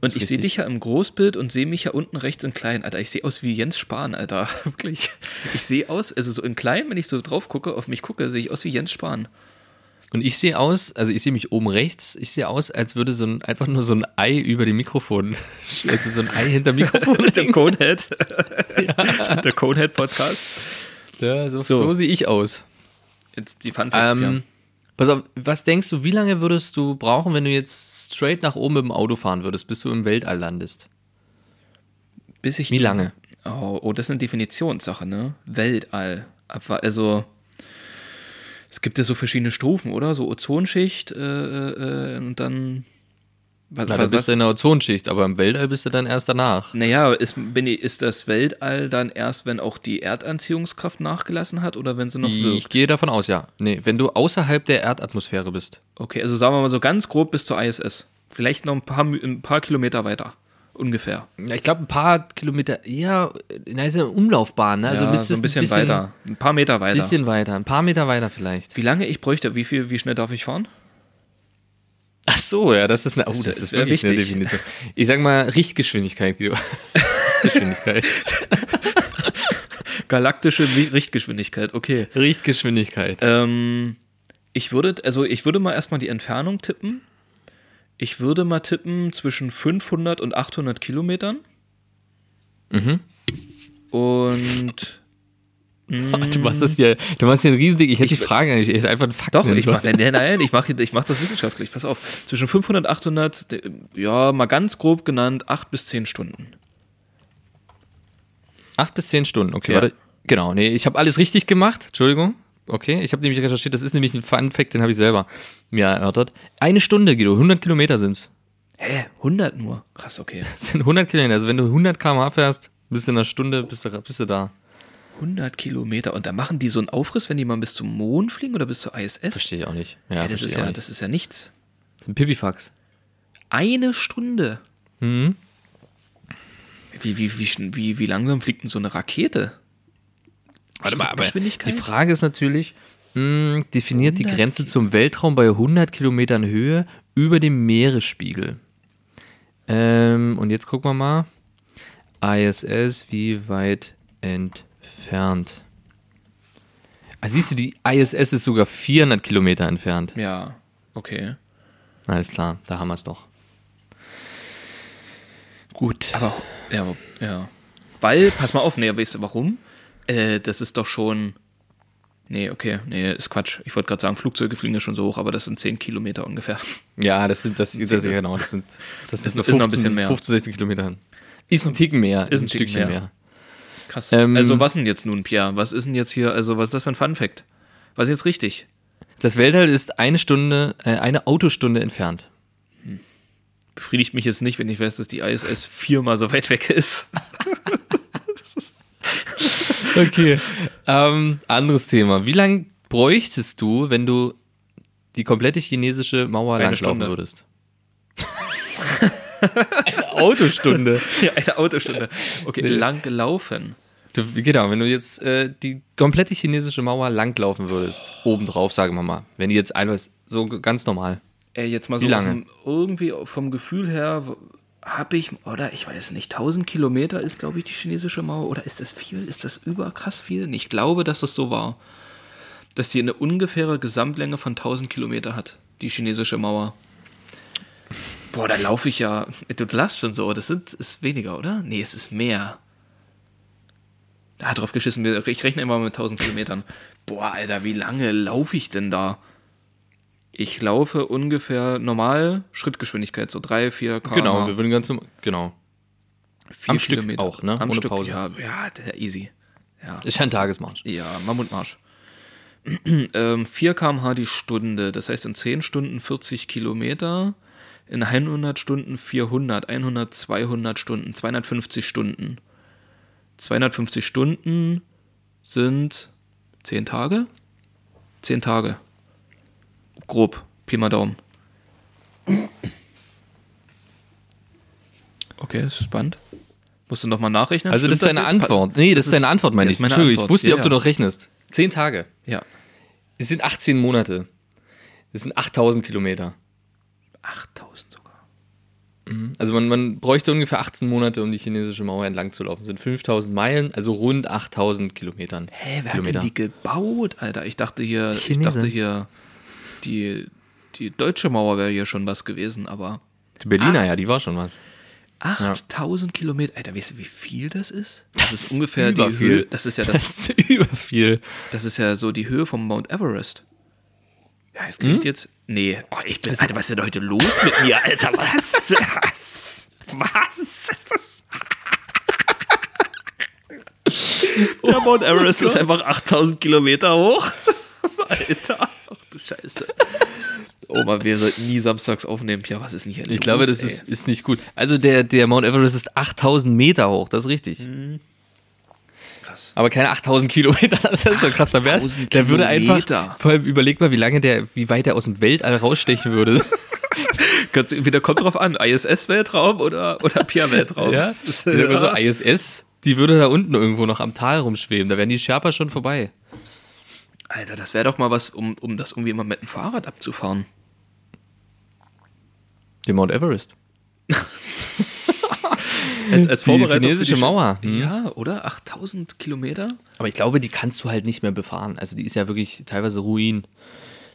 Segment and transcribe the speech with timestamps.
[0.01, 2.85] Und ich sehe dich ja im Großbild und sehe mich ja unten rechts in klein.
[2.85, 4.47] Alter, ich sehe aus wie Jens Spahn, Alter.
[4.63, 5.09] Wirklich.
[5.53, 8.29] Ich sehe aus, also so in klein, wenn ich so drauf gucke, auf mich gucke,
[8.29, 9.27] sehe ich aus wie Jens Spahn.
[10.11, 13.13] Und ich sehe aus, also ich sehe mich oben rechts, ich sehe aus, als würde
[13.13, 15.35] so ein, einfach nur so ein Ei über dem Mikrofon,
[15.87, 17.51] also so ein Ei hinter dem Mikrofon Der.
[17.51, 18.09] Conehead.
[19.43, 20.39] Der Conehead Podcast.
[21.19, 21.77] Ja, so, So.
[21.77, 21.93] so.
[21.93, 22.61] sehe ich aus.
[23.35, 24.43] Jetzt die Fun Facts, Ähm,
[24.97, 28.55] pass auf, was denkst du, wie lange würdest du brauchen, wenn du jetzt straight nach
[28.55, 30.89] oben mit dem Auto fahren würdest, bis du im Weltall landest?
[32.41, 33.11] Bis ich Wie lange?
[33.45, 35.35] Oh, oh, das ist eine Definitionssache, ne?
[35.45, 36.25] Weltall.
[36.47, 37.25] Also,
[38.69, 40.15] es gibt ja so verschiedene Stufen, oder?
[40.15, 42.85] So Ozonschicht äh, äh, und dann.
[43.71, 46.27] Was, Na, da bist du in der Ozonschicht, aber im Weltall bist du dann erst
[46.27, 46.73] danach.
[46.73, 51.77] naja, ist, bin ich, ist das Weltall dann erst, wenn auch die Erdanziehungskraft nachgelassen hat
[51.77, 52.69] oder wenn sie noch Ich wirkt?
[52.71, 53.45] gehe davon aus, ja.
[53.59, 55.81] Nee, wenn du außerhalb der Erdatmosphäre bist.
[55.95, 58.07] Okay, also sagen wir mal so ganz grob bis zur ISS.
[58.31, 60.33] Vielleicht noch ein paar, ein paar Kilometer weiter.
[60.79, 61.27] Ungefähr.
[61.37, 63.33] Ja, ich glaube, ein paar Kilometer, eher,
[63.67, 64.89] na, ist ja eine Umlaufbahn, ne?
[64.89, 66.13] Also ja, so ein bisschen, weiter.
[66.25, 66.95] Ein paar Meter weiter.
[67.01, 68.77] Bisschen weiter, ein paar Meter weiter vielleicht.
[68.77, 70.67] Wie lange ich bräuchte, wie viel, wie schnell darf ich fahren?
[72.27, 74.27] Ach so, ja, das ist eine, oh, Das das, ist- wirklich eine wichtig.
[74.29, 74.59] Definition.
[74.95, 76.55] Ich sag mal Richtgeschwindigkeit, Guido.
[77.41, 78.05] Geschwindigkeit.
[80.07, 82.07] Galaktische Wi- Richtgeschwindigkeit, okay.
[82.15, 83.17] Richtgeschwindigkeit.
[83.21, 83.95] Ähm,
[84.53, 87.01] ich würde, also ich würde mal erstmal die Entfernung tippen.
[87.99, 91.37] Ich würde mal tippen zwischen 500 und 800 Kilometern.
[92.71, 93.01] Mhm.
[93.91, 95.01] Und
[95.89, 97.89] Du machst das hier, du machst hier ein Riesending.
[97.89, 99.95] Ich hätte die Frage eigentlich, ich hätte einfach einen Fakt doch, ich mache, sollen.
[99.97, 101.71] nein, nein, ich mache, ich mache das wissenschaftlich.
[101.71, 106.05] Pass auf, zwischen 500 und 800, de- ja, mal ganz grob genannt, 8 bis 10
[106.05, 106.45] Stunden.
[108.77, 109.81] Acht bis zehn Stunden, okay, Ja.
[109.81, 109.95] warte.
[110.25, 111.87] Genau, nee, ich habe alles richtig gemacht.
[111.87, 112.35] Entschuldigung.
[112.69, 115.27] Okay, ich habe nämlich recherchiert, das ist nämlich ein Fun Fact, den habe ich selber
[115.71, 116.33] mir erörtert.
[116.59, 118.29] Eine Stunde, Guido, 100 Kilometer sind's.
[118.77, 119.83] Hä, 100 nur?
[119.93, 120.41] Krass, okay.
[120.53, 121.33] Das sind 100 Kilometer.
[121.33, 124.25] Also wenn du 100 km/h fährst, bist du in einer Stunde, bist du, bist du
[124.25, 124.51] da.
[125.15, 126.13] 100 Kilometer.
[126.13, 128.65] Und da machen die so einen Aufriss, wenn die mal bis zum Mond fliegen oder
[128.65, 129.17] bis zur ISS?
[129.17, 129.97] Verstehe ich auch nicht.
[130.09, 130.77] Ja, Ja, das, ist ja, nicht.
[130.77, 131.51] das ist ja nichts.
[131.97, 132.71] Das ist ein Pipifax.
[133.49, 134.61] Eine Stunde.
[135.01, 135.35] Mhm.
[137.01, 139.53] Wie, wie, wie, wie, wie langsam fliegt denn so eine Rakete?
[140.79, 142.73] Warte mal, aber die Frage ist natürlich,
[143.13, 148.57] mh, definiert die 100 Grenze zum Weltraum bei 100 Kilometern Höhe über dem Meeresspiegel.
[149.67, 151.25] Ähm, und jetzt gucken wir mal.
[152.21, 155.61] ISS, wie weit entfernt?
[157.21, 160.13] Ah, siehst du, die ISS ist sogar 400 Kilometer entfernt.
[160.15, 160.55] Ja,
[160.93, 161.35] okay.
[162.07, 163.27] Alles klar, da haben wir es doch.
[165.73, 166.11] Gut.
[166.13, 166.35] Aber,
[166.71, 167.49] ja, ja.
[168.01, 169.57] Weil, pass mal auf, nee, weißt du warum?
[170.09, 171.33] Äh, das ist doch schon.
[172.29, 173.59] Nee, okay, nee, ist Quatsch.
[173.65, 176.25] Ich wollte gerade sagen, Flugzeuge fliegen ja schon so hoch, aber das sind 10 Kilometer
[176.27, 176.59] ungefähr.
[176.97, 178.65] Ja, das sind das, das, ja genau, das sind
[179.09, 180.07] das sind so ist noch ein 15, bisschen mehr.
[180.07, 180.95] 15, 16 Kilometer.
[181.47, 182.99] Ist ein Ticken mehr, ist, ein, Ticken Stückchen mehr.
[183.01, 183.11] mehr.
[183.87, 184.11] Krass.
[184.11, 185.55] Ähm, also, was denn jetzt nun, Pierre?
[185.55, 187.43] Was ist denn jetzt hier, also, was ist das für ein Fun-Fact?
[187.95, 188.67] Was ist jetzt richtig?
[189.19, 192.29] Das Weltall ist eine Stunde, äh, eine Autostunde entfernt.
[193.73, 197.07] Befriedigt mich jetzt nicht, wenn ich weiß, dass die ISS viermal so weit weg ist.
[199.95, 200.39] Okay.
[200.87, 202.25] ähm, anderes Thema.
[202.25, 204.33] Wie lange bräuchtest du, wenn du
[205.15, 207.07] die komplette chinesische Mauer Eine langlaufen Stunde.
[207.07, 207.45] würdest?
[209.85, 211.01] eine Autostunde.
[211.21, 212.09] ja, eine Autostunde.
[212.45, 213.75] Okay, lang gelaufen.
[214.13, 219.03] Du, genau, wenn du jetzt äh, die komplette chinesische Mauer langlaufen würdest, obendrauf, sagen wir
[219.03, 221.21] mal, wenn die jetzt einfach so ganz normal.
[221.53, 222.29] Ey, jetzt mal Wie so lange?
[222.29, 224.23] Dem, irgendwie vom Gefühl her
[224.83, 228.47] habe ich, oder ich weiß nicht, 1000 Kilometer ist, glaube ich, die chinesische Mauer.
[228.47, 229.27] Oder ist das viel?
[229.27, 230.53] Ist das überkrass viel?
[230.53, 231.77] Ich glaube, dass das so war.
[232.75, 236.73] Dass die eine ungefähre Gesamtlänge von 1000 Kilometer hat, die chinesische Mauer.
[238.31, 239.27] Boah, da laufe ich ja.
[239.55, 240.31] Du lachst schon so.
[240.33, 241.61] Das sind, ist weniger, oder?
[241.61, 242.59] Nee, es ist mehr.
[244.37, 245.05] Da drauf geschissen.
[245.25, 246.63] Ich rechne immer mit 1000 Kilometern.
[247.05, 249.17] Boah, Alter, wie lange laufe ich denn da?
[250.31, 254.13] Ich laufe ungefähr normal Schrittgeschwindigkeit, so 3, 4 km.
[254.15, 255.53] Genau, wir würden ganz normal, genau.
[256.51, 257.59] vier am Stück auch, ne?
[257.59, 258.11] Am Ohne Stück, Pause.
[258.11, 259.31] ja, ja, easy.
[259.83, 260.83] Ja, Ist ja ein Tagesmarsch.
[260.85, 261.77] ja Mammutmarsch.
[263.13, 267.33] ähm, 4 km/h die Stunde, das heißt in 10 Stunden 40 Kilometer,
[267.87, 272.37] in 100 Stunden 400, 100, 200 Stunden, 250 Stunden.
[273.37, 274.81] 250 Stunden
[275.43, 276.09] sind
[276.63, 277.25] 10 Tage?
[278.21, 278.77] 10 Tage.
[280.07, 281.15] Grob, Pi mal Daumen.
[285.37, 286.17] Okay, das ist spannend.
[286.89, 287.71] Musst du nochmal nachrechnen?
[287.71, 288.43] Also das ist Stimmt deine jetzt?
[288.43, 288.75] Antwort.
[288.75, 289.79] Nee, das, ist deine Antwort, meine das ich.
[289.79, 290.29] meine Entschuldigung, ich Antwort.
[290.31, 291.29] wusste nicht, Ja, ob du noch rechnest.
[291.51, 292.05] Zehn Tage.
[292.25, 292.41] Ja.
[293.17, 294.27] Es sind 18 Monate.
[295.13, 296.33] Das sind 8000 Kilometer.
[297.21, 298.13] 8000 sogar.
[299.39, 302.61] Also man, man bräuchte ungefähr 18 Monate, um die chinesische Mauer entlang zu laufen.
[302.61, 305.47] Das sind 5000 Meilen, also rund 8000 Kilometern.
[305.51, 306.19] Hä, wer Kilometer.
[306.19, 307.45] hat denn die gebaut, Alter?
[307.45, 309.07] Ich dachte hier, ich dachte hier,
[309.83, 310.27] die,
[310.75, 313.01] die deutsche Mauer wäre hier schon was gewesen, aber
[313.43, 314.59] Die Berliner, ja, die war schon was.
[315.21, 318.05] 8000 Kilometer, Alter, weißt du, wie viel das ist?
[318.13, 319.01] Das, ist ist ungefähr die.
[319.17, 321.19] Höhe, das ist ja das, Das ist über viel.
[321.51, 323.43] das ist ja so die Höhe vom Mount Everest.
[324.55, 324.79] Ja, es Hm?
[324.79, 328.11] klingt jetzt, nee, oh, ich bin, Alter, was ist denn heute los mit mir, Alter,
[328.15, 328.73] was?
[328.81, 329.69] Was?
[329.91, 331.23] Was ist das?
[334.63, 337.27] Der Mount Everest ist einfach 8000 Kilometer hoch.
[338.07, 338.68] Alter,
[339.29, 339.65] Scheiße.
[340.71, 342.43] Oh Mann, wir sollten nie samstags aufnehmen.
[342.47, 344.37] Ja, was ist denn hier Ich glaube, das ist, ist nicht gut.
[344.53, 347.67] Also der, der Mount Everest ist 8000 Meter hoch, das ist richtig.
[349.23, 349.53] krass.
[349.55, 351.49] Aber keine 8000 Kilometer, das ist schon krass.
[351.49, 354.85] Da wär's, 8000 der würde einfach, vor allem überleg mal, wie lange der, wie weit
[354.85, 356.39] der aus dem Weltall rausstechen würde.
[357.71, 360.93] Wieder kommt drauf an, ISS-Weltraum oder, oder Pierre-Weltraum.
[360.93, 361.11] Ja,
[361.45, 364.87] mal so, ISS, die würde da unten irgendwo noch am Tal rumschweben.
[364.87, 366.11] Da wären die Sherpa schon vorbei.
[367.29, 370.45] Alter, das wäre doch mal was, um, um das irgendwie mal mit dem Fahrrad abzufahren.
[372.87, 373.53] Der Mount Everest.
[376.11, 377.59] Als, als Die chinesische die Mauer.
[377.61, 377.79] Hm.
[377.79, 378.45] Ja, oder?
[378.45, 379.69] 8000 Kilometer?
[379.99, 381.77] Aber ich glaube, die kannst du halt nicht mehr befahren.
[381.77, 383.43] Also die ist ja wirklich teilweise Ruin.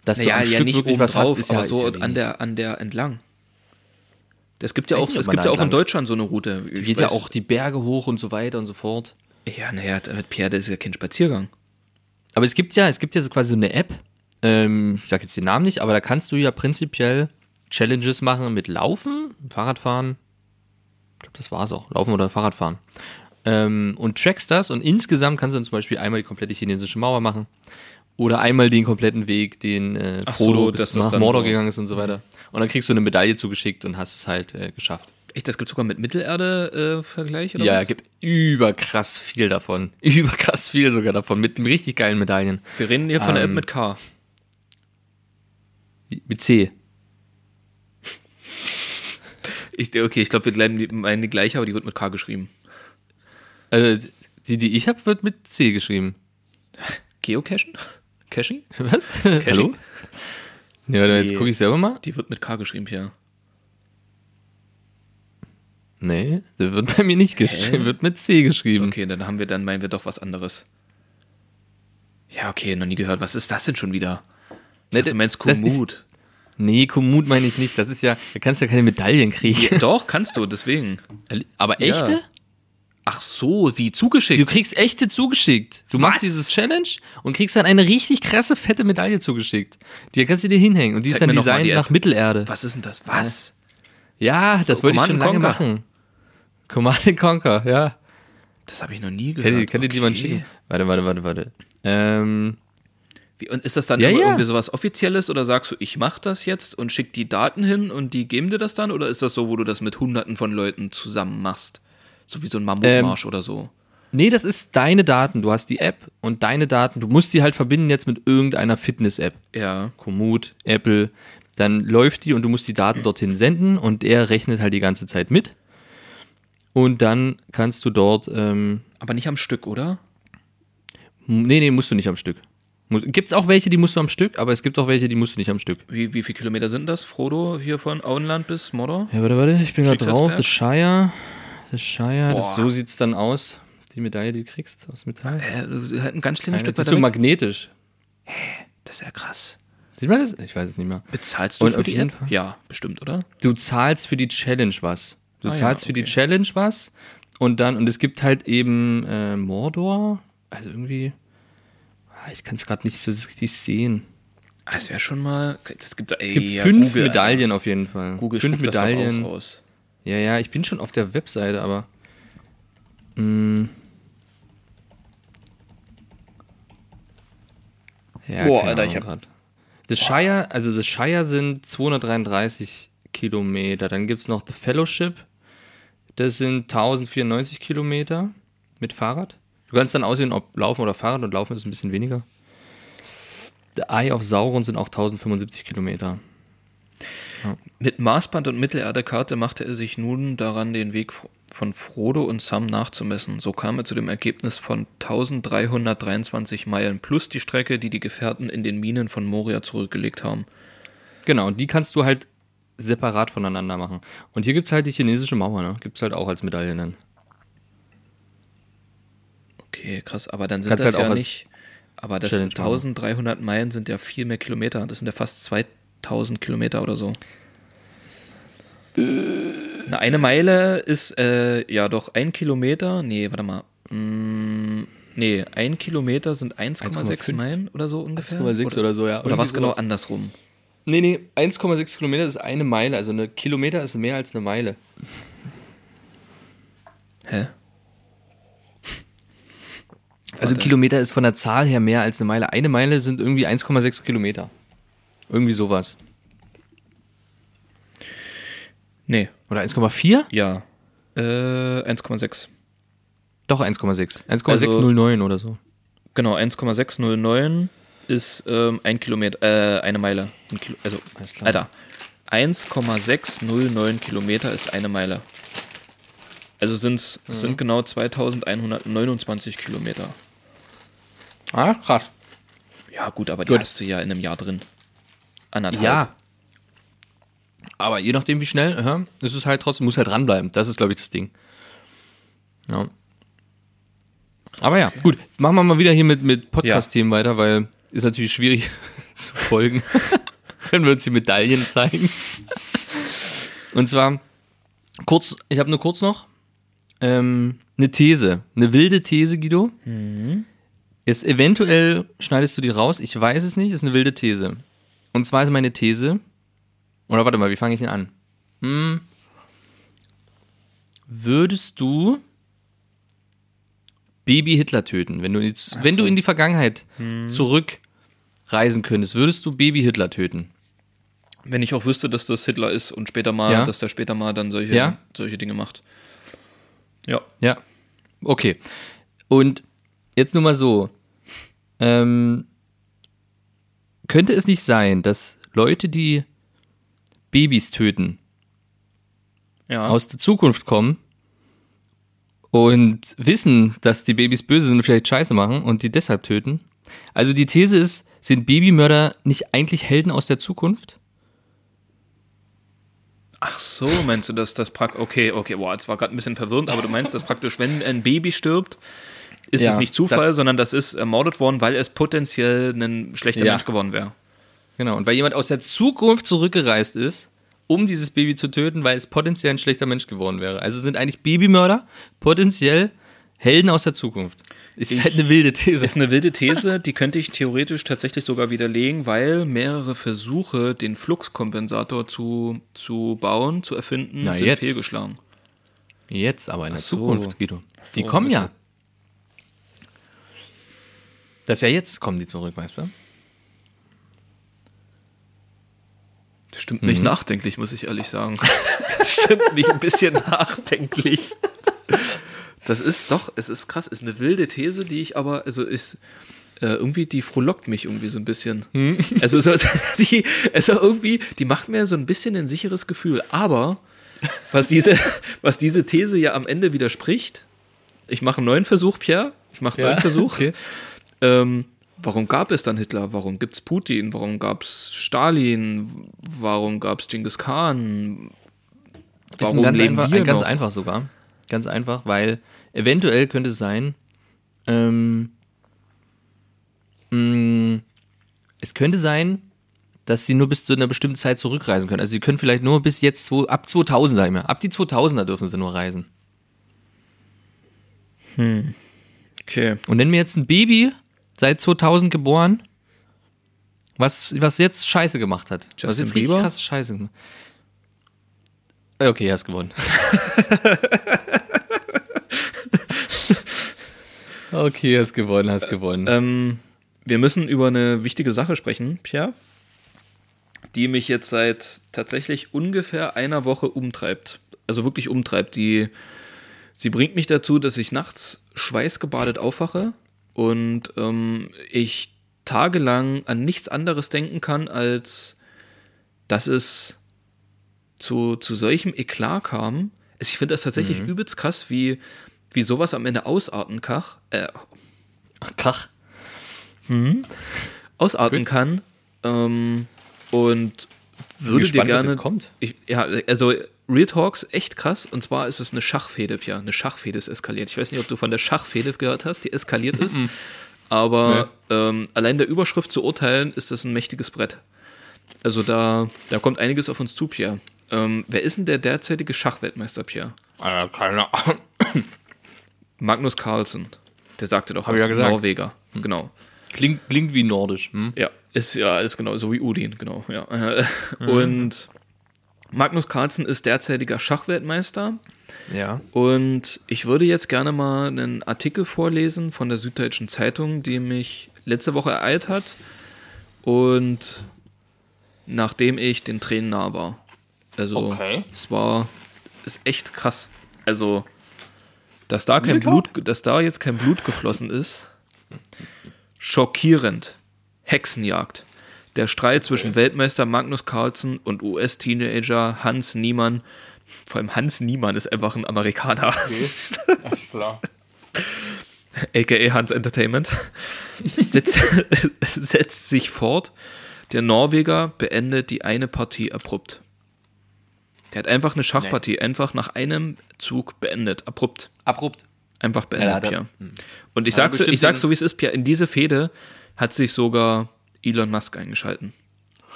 [0.04, 1.88] Dass Naja, du am ja, Stück nicht wirklich was drauf, hast, ist aber ja, so
[1.88, 3.18] ist ja an, der, an der entlang.
[4.60, 6.62] Es gibt ja Weiß auch, nicht, es gibt ja auch in Deutschland so eine Route.
[6.62, 9.14] Die geht ja auch die Berge hoch und so weiter und so fort.
[9.46, 11.48] Ja, naja, Pierre, das ist ja kein Spaziergang.
[12.34, 13.92] Aber es gibt ja, es gibt ja so quasi so eine App.
[14.42, 17.28] Ähm, ich sag jetzt den Namen nicht, aber da kannst du ja prinzipiell
[17.70, 20.16] Challenges machen mit Laufen, Fahrradfahren.
[21.14, 21.90] Ich glaube, das war's auch.
[21.90, 22.78] Laufen oder Fahrradfahren.
[23.44, 26.98] Ähm, und trackst das und insgesamt kannst du dann zum Beispiel einmal die komplette chinesische
[26.98, 27.46] Mauer machen.
[28.16, 31.46] Oder einmal den kompletten Weg, den äh, so, Frodo dass bis das nach Mordor so-
[31.46, 32.20] gegangen ist und so weiter.
[32.52, 35.12] Und dann kriegst du eine Medaille zugeschickt und hast es halt äh, geschafft.
[35.34, 39.92] Echt, das gibt sogar mit Mittelerde-Vergleich, oder ja, es gibt überkrass viel davon.
[40.02, 41.40] Überkrass viel sogar davon.
[41.40, 42.60] Mit richtig geilen Medaillen.
[42.78, 43.96] Wir reden hier von der App Ähm, mit K.
[46.26, 46.72] Mit C.
[49.72, 52.08] Ich, okay, ich glaube, wir bleiben die, meinen die gleiche, aber die wird mit K
[52.08, 52.50] geschrieben.
[53.70, 54.06] Also,
[54.46, 56.16] die, die ich habe, wird mit C geschrieben.
[57.22, 57.72] Geocachen?
[58.30, 58.62] Caching?
[58.78, 59.24] Was?
[59.24, 59.74] Hallo?
[60.88, 61.98] Ja, jetzt gucke ich selber mal.
[62.04, 63.12] Die wird mit K geschrieben, Pierre.
[66.00, 68.86] Nee, der wird bei mir nicht geschrieben, wird mit C geschrieben.
[68.88, 70.64] Okay, dann haben wir, dann meinen wir doch was anderes.
[72.30, 73.20] Ja, okay, noch nie gehört.
[73.20, 74.22] Was ist das denn schon wieder?
[74.90, 76.04] Ich Ne, dachte, du meinst Komoot.
[76.56, 77.76] Nee, Komoot meine ich nicht.
[77.78, 79.78] Das ist ja, da kannst du ja keine Medaillen kriegen.
[79.78, 80.98] Doch, kannst du, deswegen.
[81.58, 81.96] Aber Ja.
[82.02, 82.20] echte?
[83.04, 84.38] Ach so, wie zugeschickt.
[84.40, 85.84] Du kriegst echte zugeschickt.
[85.90, 86.02] Du Was?
[86.02, 86.86] machst dieses Challenge
[87.22, 89.78] und kriegst dann eine richtig krasse, fette Medaille zugeschickt.
[90.14, 90.96] Die kannst du dir hinhängen.
[90.96, 91.90] Und die Zeig ist dann designt nach.
[91.90, 92.46] Mittelerde.
[92.46, 93.02] Was ist denn das?
[93.06, 93.54] Was?
[94.18, 95.82] Ja, das Oh, wollte ich schon lange machen.
[96.72, 97.96] Command and Conquer, ja.
[98.66, 99.54] Das habe ich noch nie gehört.
[99.54, 100.16] Kann, kann dir die mal Okay.
[100.16, 100.44] schicken?
[100.68, 101.52] Warte, warte, warte, warte.
[101.82, 102.56] Ähm,
[103.38, 104.18] Wie, und ist das dann Ja, ja.
[104.18, 107.90] irgendwie sowas Offizielles oder sagst du, ich mache das jetzt und schick die Daten hin
[107.90, 108.90] und die geben dir das dann?
[108.90, 111.80] Oder ist das so, wo du das mit hunderten von Leuten zusammen machst?
[112.26, 113.70] So wie so ein Mammutmarsch oder so.
[114.12, 115.42] nee, das ist deine Daten.
[115.42, 117.00] Du hast die App und deine Daten.
[117.00, 119.34] Du musst die halt verbinden jetzt mit irgendeiner Fitness-App.
[119.54, 119.90] Ja.
[119.96, 121.10] Komoot, Apple.
[121.56, 124.80] Dann läuft die und du musst die Daten dorthin senden und er rechnet halt die
[124.80, 125.54] ganze Zeit mit.
[126.80, 129.98] Und dann kannst du dort, ähm, Aber nicht am Stück, oder?
[131.26, 132.36] nee, nee, musst du nicht am Stück.
[132.88, 135.14] Gibt es auch welche, die musst du am Stück, aber es gibt auch welche, die
[135.14, 135.78] musst du nicht am Stück.
[135.88, 139.08] Wie, wie viele Kilometer sind das, Frodo, hier von Auenland bis Mordor?
[139.12, 140.32] Ja, warte, warte, ich bin gerade drauf.
[140.36, 141.12] The Shire.
[141.70, 143.60] The Shire, das, so sieht's dann aus.
[143.94, 145.38] Die Medaille, die du kriegst aus Metall.
[145.38, 147.02] Äh, halt ein ganz kleines Stück das ist so weg.
[147.02, 147.70] magnetisch.
[148.84, 149.58] Das ist ja krass.
[149.96, 150.32] Sieht man das?
[150.42, 151.02] Ich weiß es nicht mehr.
[151.12, 152.16] Bezahlst du Und für auf die jeden App?
[152.16, 152.28] Fall.
[152.30, 153.24] Ja, bestimmt, oder?
[153.42, 155.16] Du zahlst für die Challenge was.
[155.40, 156.10] Du Ah ja, zahlst für die okay.
[156.10, 156.92] Challenge was
[157.38, 160.22] und dann, und es gibt halt eben äh, Mordor.
[160.50, 161.12] Also irgendwie.
[162.10, 164.02] ah, Ich kann es gerade nicht so richtig sehen.
[164.66, 165.58] Ah, Das wäre schon mal.
[165.78, 168.10] Es gibt, ey, Es gibt ja, fünf Google, Medaillen auf jeden Fall.
[168.10, 168.16] Alter.
[168.18, 169.24] Google fünf Medaillen.
[169.24, 169.62] aus.
[170.04, 171.86] Ja, ja, ich bin schon auf der Webseite, aber.
[173.16, 173.68] Mh.
[178.28, 179.26] Ja, Boah, Alter, ich hab- grad.
[179.88, 183.88] Das Shire, also das Shire sind 233 Kilometer.
[183.88, 185.16] Dann gibt es noch The Fellowship.
[186.16, 188.30] Das sind 1094 Kilometer
[188.78, 189.36] mit Fahrrad.
[189.68, 192.22] Du kannst dann aussehen, ob Laufen oder Fahrrad und Laufen ist ein bisschen weniger.
[193.76, 196.18] The Eye of Sauron sind auch 1075 Kilometer.
[197.78, 201.12] Mit Maßband und Mittelerde-Karte machte er sich nun daran, den Weg
[201.50, 203.40] von Frodo und Sam nachzumessen.
[203.40, 208.50] So kam er zu dem Ergebnis von 1323 Meilen plus die Strecke, die die Gefährten
[208.50, 210.44] in den Minen von Moria zurückgelegt haben.
[211.24, 212.26] Genau, und die kannst du halt
[212.80, 214.00] separat voneinander machen.
[214.32, 215.76] Und hier gibt es halt die chinesische Mauer, ne?
[215.80, 216.94] Gibt es halt auch als Medaille dann.
[219.68, 221.46] Okay, krass, aber dann sind Kannst das halt auch ja nicht.
[221.96, 224.86] Aber das sind 1300 Meilen sind ja viel mehr Kilometer.
[224.86, 227.12] Das sind ja fast 2000 Kilometer oder so.
[228.96, 233.02] Na, eine Meile ist äh, ja doch ein Kilometer.
[233.02, 233.64] Nee, warte mal.
[233.90, 238.40] Mm, nee, ein Kilometer sind 1,6 1,5 Meilen oder so ungefähr.
[238.40, 239.22] 1,6 oder so, ja.
[239.24, 240.30] Oder was genau andersrum?
[240.84, 242.96] Nee, nee, 1,6 Kilometer ist eine Meile.
[242.96, 244.76] Also eine Kilometer ist mehr als eine Meile.
[247.24, 247.46] Hä?
[250.38, 250.54] Also Warte.
[250.56, 252.52] Kilometer ist von der Zahl her mehr als eine Meile.
[252.52, 254.48] Eine Meile sind irgendwie 1,6 Kilometer.
[255.28, 255.96] Irgendwie sowas.
[259.06, 260.24] Nee, Oder 1,4?
[260.30, 260.62] ja.
[261.16, 262.48] Äh, 1,6.
[263.48, 264.24] Doch 1,6.
[264.28, 265.58] 1,609 Also- oder so.
[266.14, 267.68] Genau, 1,609
[268.10, 270.28] ist ähm, ein Kilometer, äh, eine Meile.
[270.50, 270.98] Ein Kilo, also.
[271.42, 271.70] Alter,
[272.26, 275.20] 1,609 Kilometer ist eine Meile.
[276.60, 280.12] Also sind's, es sind genau 2129 Kilometer.
[281.52, 282.10] Ah, krass.
[282.92, 283.60] Ja, gut, aber die Gut.
[283.60, 284.60] hast du ja in einem Jahr drin.
[285.50, 285.82] Anderthalb.
[285.82, 286.14] Ja.
[287.78, 290.52] Aber je nachdem, wie schnell, aha, ist es halt trotzdem, muss halt dranbleiben.
[290.52, 291.30] Das ist, glaube ich, das Ding.
[292.68, 292.88] Ja.
[294.60, 295.16] Aber ja, gut.
[295.38, 298.70] Machen wir mal wieder hier mit, mit Podcast-Themen weiter, weil ist natürlich schwierig
[299.18, 299.82] zu folgen,
[300.70, 302.08] wenn wir uns die Medaillen zeigen.
[303.74, 304.20] Und zwar,
[305.06, 306.26] kurz, ich habe nur kurz noch
[307.00, 309.70] ähm, eine These, eine wilde These, Guido.
[311.04, 314.56] Ist eventuell schneidest du die raus, ich weiß es nicht, ist eine wilde These.
[315.12, 316.20] Und zwar ist meine These,
[317.08, 318.12] oder warte mal, wie fange ich denn an?
[318.62, 319.00] Hm,
[321.06, 322.18] würdest du
[324.30, 326.84] Baby Hitler töten, wenn du jetzt, wenn du in die Vergangenheit
[327.26, 330.50] zurückreisen könntest, würdest du Baby Hitler töten?
[331.42, 333.64] Wenn ich auch wüsste, dass das Hitler ist und später mal, Ja.
[333.64, 334.98] dass der später mal dann solche, Ja.
[335.16, 335.82] solche Dinge macht.
[337.08, 337.22] Ja.
[337.40, 337.56] Ja.
[338.22, 338.58] Okay.
[339.26, 339.64] Und
[340.16, 340.90] jetzt nur mal so.
[341.80, 342.44] Ähm,
[344.06, 346.22] könnte es nicht sein, dass Leute, die
[347.32, 348.18] Babys töten,
[349.68, 349.88] Ja.
[349.88, 350.98] aus der Zukunft kommen
[352.50, 356.60] und wissen, dass die Babys böse sind und vielleicht Scheiße machen und die deshalb töten?
[357.14, 360.98] Also die These ist, sind Babymörder nicht eigentlich Helden aus der Zukunft?
[363.40, 365.00] Ach so, meinst du, dass das praktisch.
[365.00, 367.82] Okay, okay, boah, jetzt war gerade ein bisschen verwirrend, aber du meinst, dass praktisch, wenn
[367.82, 368.76] ein Baby stirbt,
[369.50, 373.12] ist Ja, es nicht Zufall, das- sondern das ist ermordet worden, weil es potenziell ein
[373.16, 373.52] schlechter Ja.
[373.52, 374.12] Mensch geworden wäre.
[374.76, 377.29] Genau, und weil jemand aus der Zukunft zurückgereist ist,
[377.70, 380.60] um dieses Baby zu töten, weil es potenziell ein schlechter Mensch geworden wäre.
[380.60, 381.86] Also sind eigentlich Babymörder
[382.18, 382.90] potenziell
[383.38, 384.40] Helden aus der Zukunft.
[384.74, 385.84] Ist halt eine wilde These.
[385.84, 390.96] Ist eine wilde These, die könnte ich theoretisch tatsächlich sogar widerlegen, weil mehrere Versuche, den
[390.96, 394.58] Fluxkompensator zu, zu bauen, zu erfinden, Na, sind jetzt.
[394.58, 395.14] fehlgeschlagen.
[396.08, 396.96] Jetzt aber in der so.
[396.96, 397.62] Zukunft, Guido.
[397.94, 398.50] Die so, kommen ja.
[401.46, 402.90] Das ist ja jetzt kommen die zurück, weißt du?
[406.60, 408.38] Stimmt mich nachdenklich, muss ich ehrlich sagen.
[408.98, 411.34] Das stimmt mich ein bisschen nachdenklich.
[412.66, 415.96] Das ist doch, es ist krass, ist eine wilde These, die ich aber, also ist,
[416.60, 418.66] äh, irgendwie, die frohlockt mich irgendwie so ein bisschen.
[419.22, 419.54] Also, so,
[419.98, 423.22] die, also irgendwie, die macht mir so ein bisschen ein sicheres Gefühl.
[423.30, 423.78] Aber,
[424.52, 424.98] was diese,
[425.42, 427.46] was diese These ja am Ende widerspricht,
[428.06, 430.34] ich mache einen neuen Versuch, Pierre, ich mache einen Ja, neuen Versuch.
[430.34, 430.52] okay.
[431.22, 431.64] Ähm,
[432.02, 433.12] warum gab es dann Hitler?
[433.12, 434.12] Warum gibt es Putin?
[434.12, 436.10] Warum gab es Stalin?
[436.20, 438.30] Warum gab es Genghis Khan?
[439.32, 441.08] Ist ein Warum ganz, einfach, wir ein ganz einfach sogar.
[441.48, 442.38] Ganz einfach, weil
[442.72, 443.94] eventuell könnte es sein,
[444.66, 445.30] ähm,
[447.10, 447.80] mh,
[448.60, 449.42] es könnte sein,
[450.04, 452.00] dass sie nur bis zu einer bestimmten Zeit zurückreisen können.
[452.00, 455.24] Also sie können vielleicht nur bis jetzt, ab 2000, sag ich mal, ab die 2000er
[455.24, 456.06] dürfen sie nur reisen.
[459.42, 459.76] Okay.
[459.86, 460.92] Und wenn mir jetzt ein Baby
[461.40, 462.62] seit 2000 geboren,
[463.96, 466.40] was, was jetzt Scheiße gemacht hat, was Justin jetzt richtig Bieber?
[466.40, 467.10] krass Scheiße gemacht
[468.98, 469.72] Äh, Okay, er hast gewonnen.
[474.52, 476.06] okay, hast gewonnen, hast gewonnen.
[476.08, 476.58] Ähm,
[477.06, 479.32] wir müssen über eine wichtige Sache sprechen, Pierre,
[480.74, 484.40] die mich jetzt seit tatsächlich ungefähr einer Woche umtreibt.
[484.66, 485.56] Also wirklich umtreibt.
[485.56, 485.88] Die,
[486.74, 489.94] sie bringt mich dazu, dass ich nachts schweißgebadet aufwache
[490.40, 492.14] und ähm, ich
[492.46, 495.36] tagelang an nichts anderes denken kann, als
[496.28, 496.96] dass es
[497.98, 499.90] zu, zu solchem Eklat kam.
[500.18, 502.00] Ich finde das tatsächlich übelst krass, wie,
[502.52, 504.02] wie sowas am Ende ausarten kann.
[504.30, 504.48] Äh,
[505.58, 505.88] Krach.
[507.98, 508.48] ausarten Gut.
[508.48, 508.80] kann.
[509.22, 509.88] Ähm,
[510.30, 510.88] und
[511.38, 512.16] würde dir gerne.
[512.16, 512.50] kommt.
[512.60, 513.52] Ich, ja, also
[513.90, 515.06] Real Talks echt krass.
[515.06, 516.58] Und zwar ist es eine Schachfehde, Pia.
[516.58, 517.70] Eine Schachfehde ist eskaliert.
[517.70, 520.18] Ich weiß nicht, ob du von der Schachfehde gehört hast, die eskaliert ist.
[520.88, 524.58] Aber ähm, allein der Überschrift zu urteilen, ist das ein mächtiges Brett.
[525.42, 527.58] Also da, da kommt einiges auf uns zu, Pia.
[527.90, 530.34] Ähm, wer ist denn der derzeitige Schachweltmeister, Pia?
[530.62, 531.58] Äh, keine Ahnung.
[532.98, 533.86] Magnus Carlsen.
[534.40, 535.30] Der sagte doch Hab ich ja gesagt.
[535.30, 535.70] Norweger.
[535.94, 536.30] Genau.
[536.72, 537.90] Klingt, klingt wie nordisch.
[537.92, 538.12] Hm?
[538.16, 540.24] Ja, ist ja ist genau so wie Udin, genau.
[540.28, 540.42] Ja.
[541.20, 541.88] Und
[542.72, 545.14] Magnus Carlsen ist derzeitiger Schachweltmeister.
[545.74, 546.00] Ja.
[546.12, 551.50] Und ich würde jetzt gerne mal einen Artikel vorlesen von der Süddeutschen Zeitung, die mich
[551.64, 552.76] letzte Woche ereilt hat.
[553.62, 554.42] Und
[555.46, 557.18] nachdem ich den Tränen nah war.
[557.76, 558.44] Also, Okay.
[558.52, 559.08] es war,
[559.64, 560.48] ist echt krass.
[560.86, 561.24] Also,
[562.28, 562.80] dass da kein?
[562.80, 565.08] Blut, dass da jetzt kein Blut geflossen ist,
[566.38, 567.36] schockierend.
[567.82, 568.64] Hexenjagd.
[569.16, 573.62] Der Streit zwischen Weltmeister Magnus Carlsen und US-Teenager Hans Niemann.
[574.04, 576.34] Vor allem Hans Niemann ist einfach ein Amerikaner.
[577.50, 577.80] klar.
[579.34, 580.48] aka Hans Entertainment,
[581.40, 581.78] setzt,
[582.40, 583.72] setzt sich fort.
[584.32, 587.00] Der Norweger beendet die eine Partie abrupt.
[588.32, 591.90] Der hat einfach eine Schachpartie einfach nach einem Zug beendet, abrupt.
[592.04, 592.44] Abrupt.
[592.78, 593.66] Einfach beendet, Ja, er- Pia.
[594.34, 595.70] Und ich sag's, ich sag's so, wie es ist, Pia.
[595.70, 596.52] In diese Fehde
[596.96, 597.88] hat sich sogar
[598.22, 599.32] Elon Musk eingeschalten.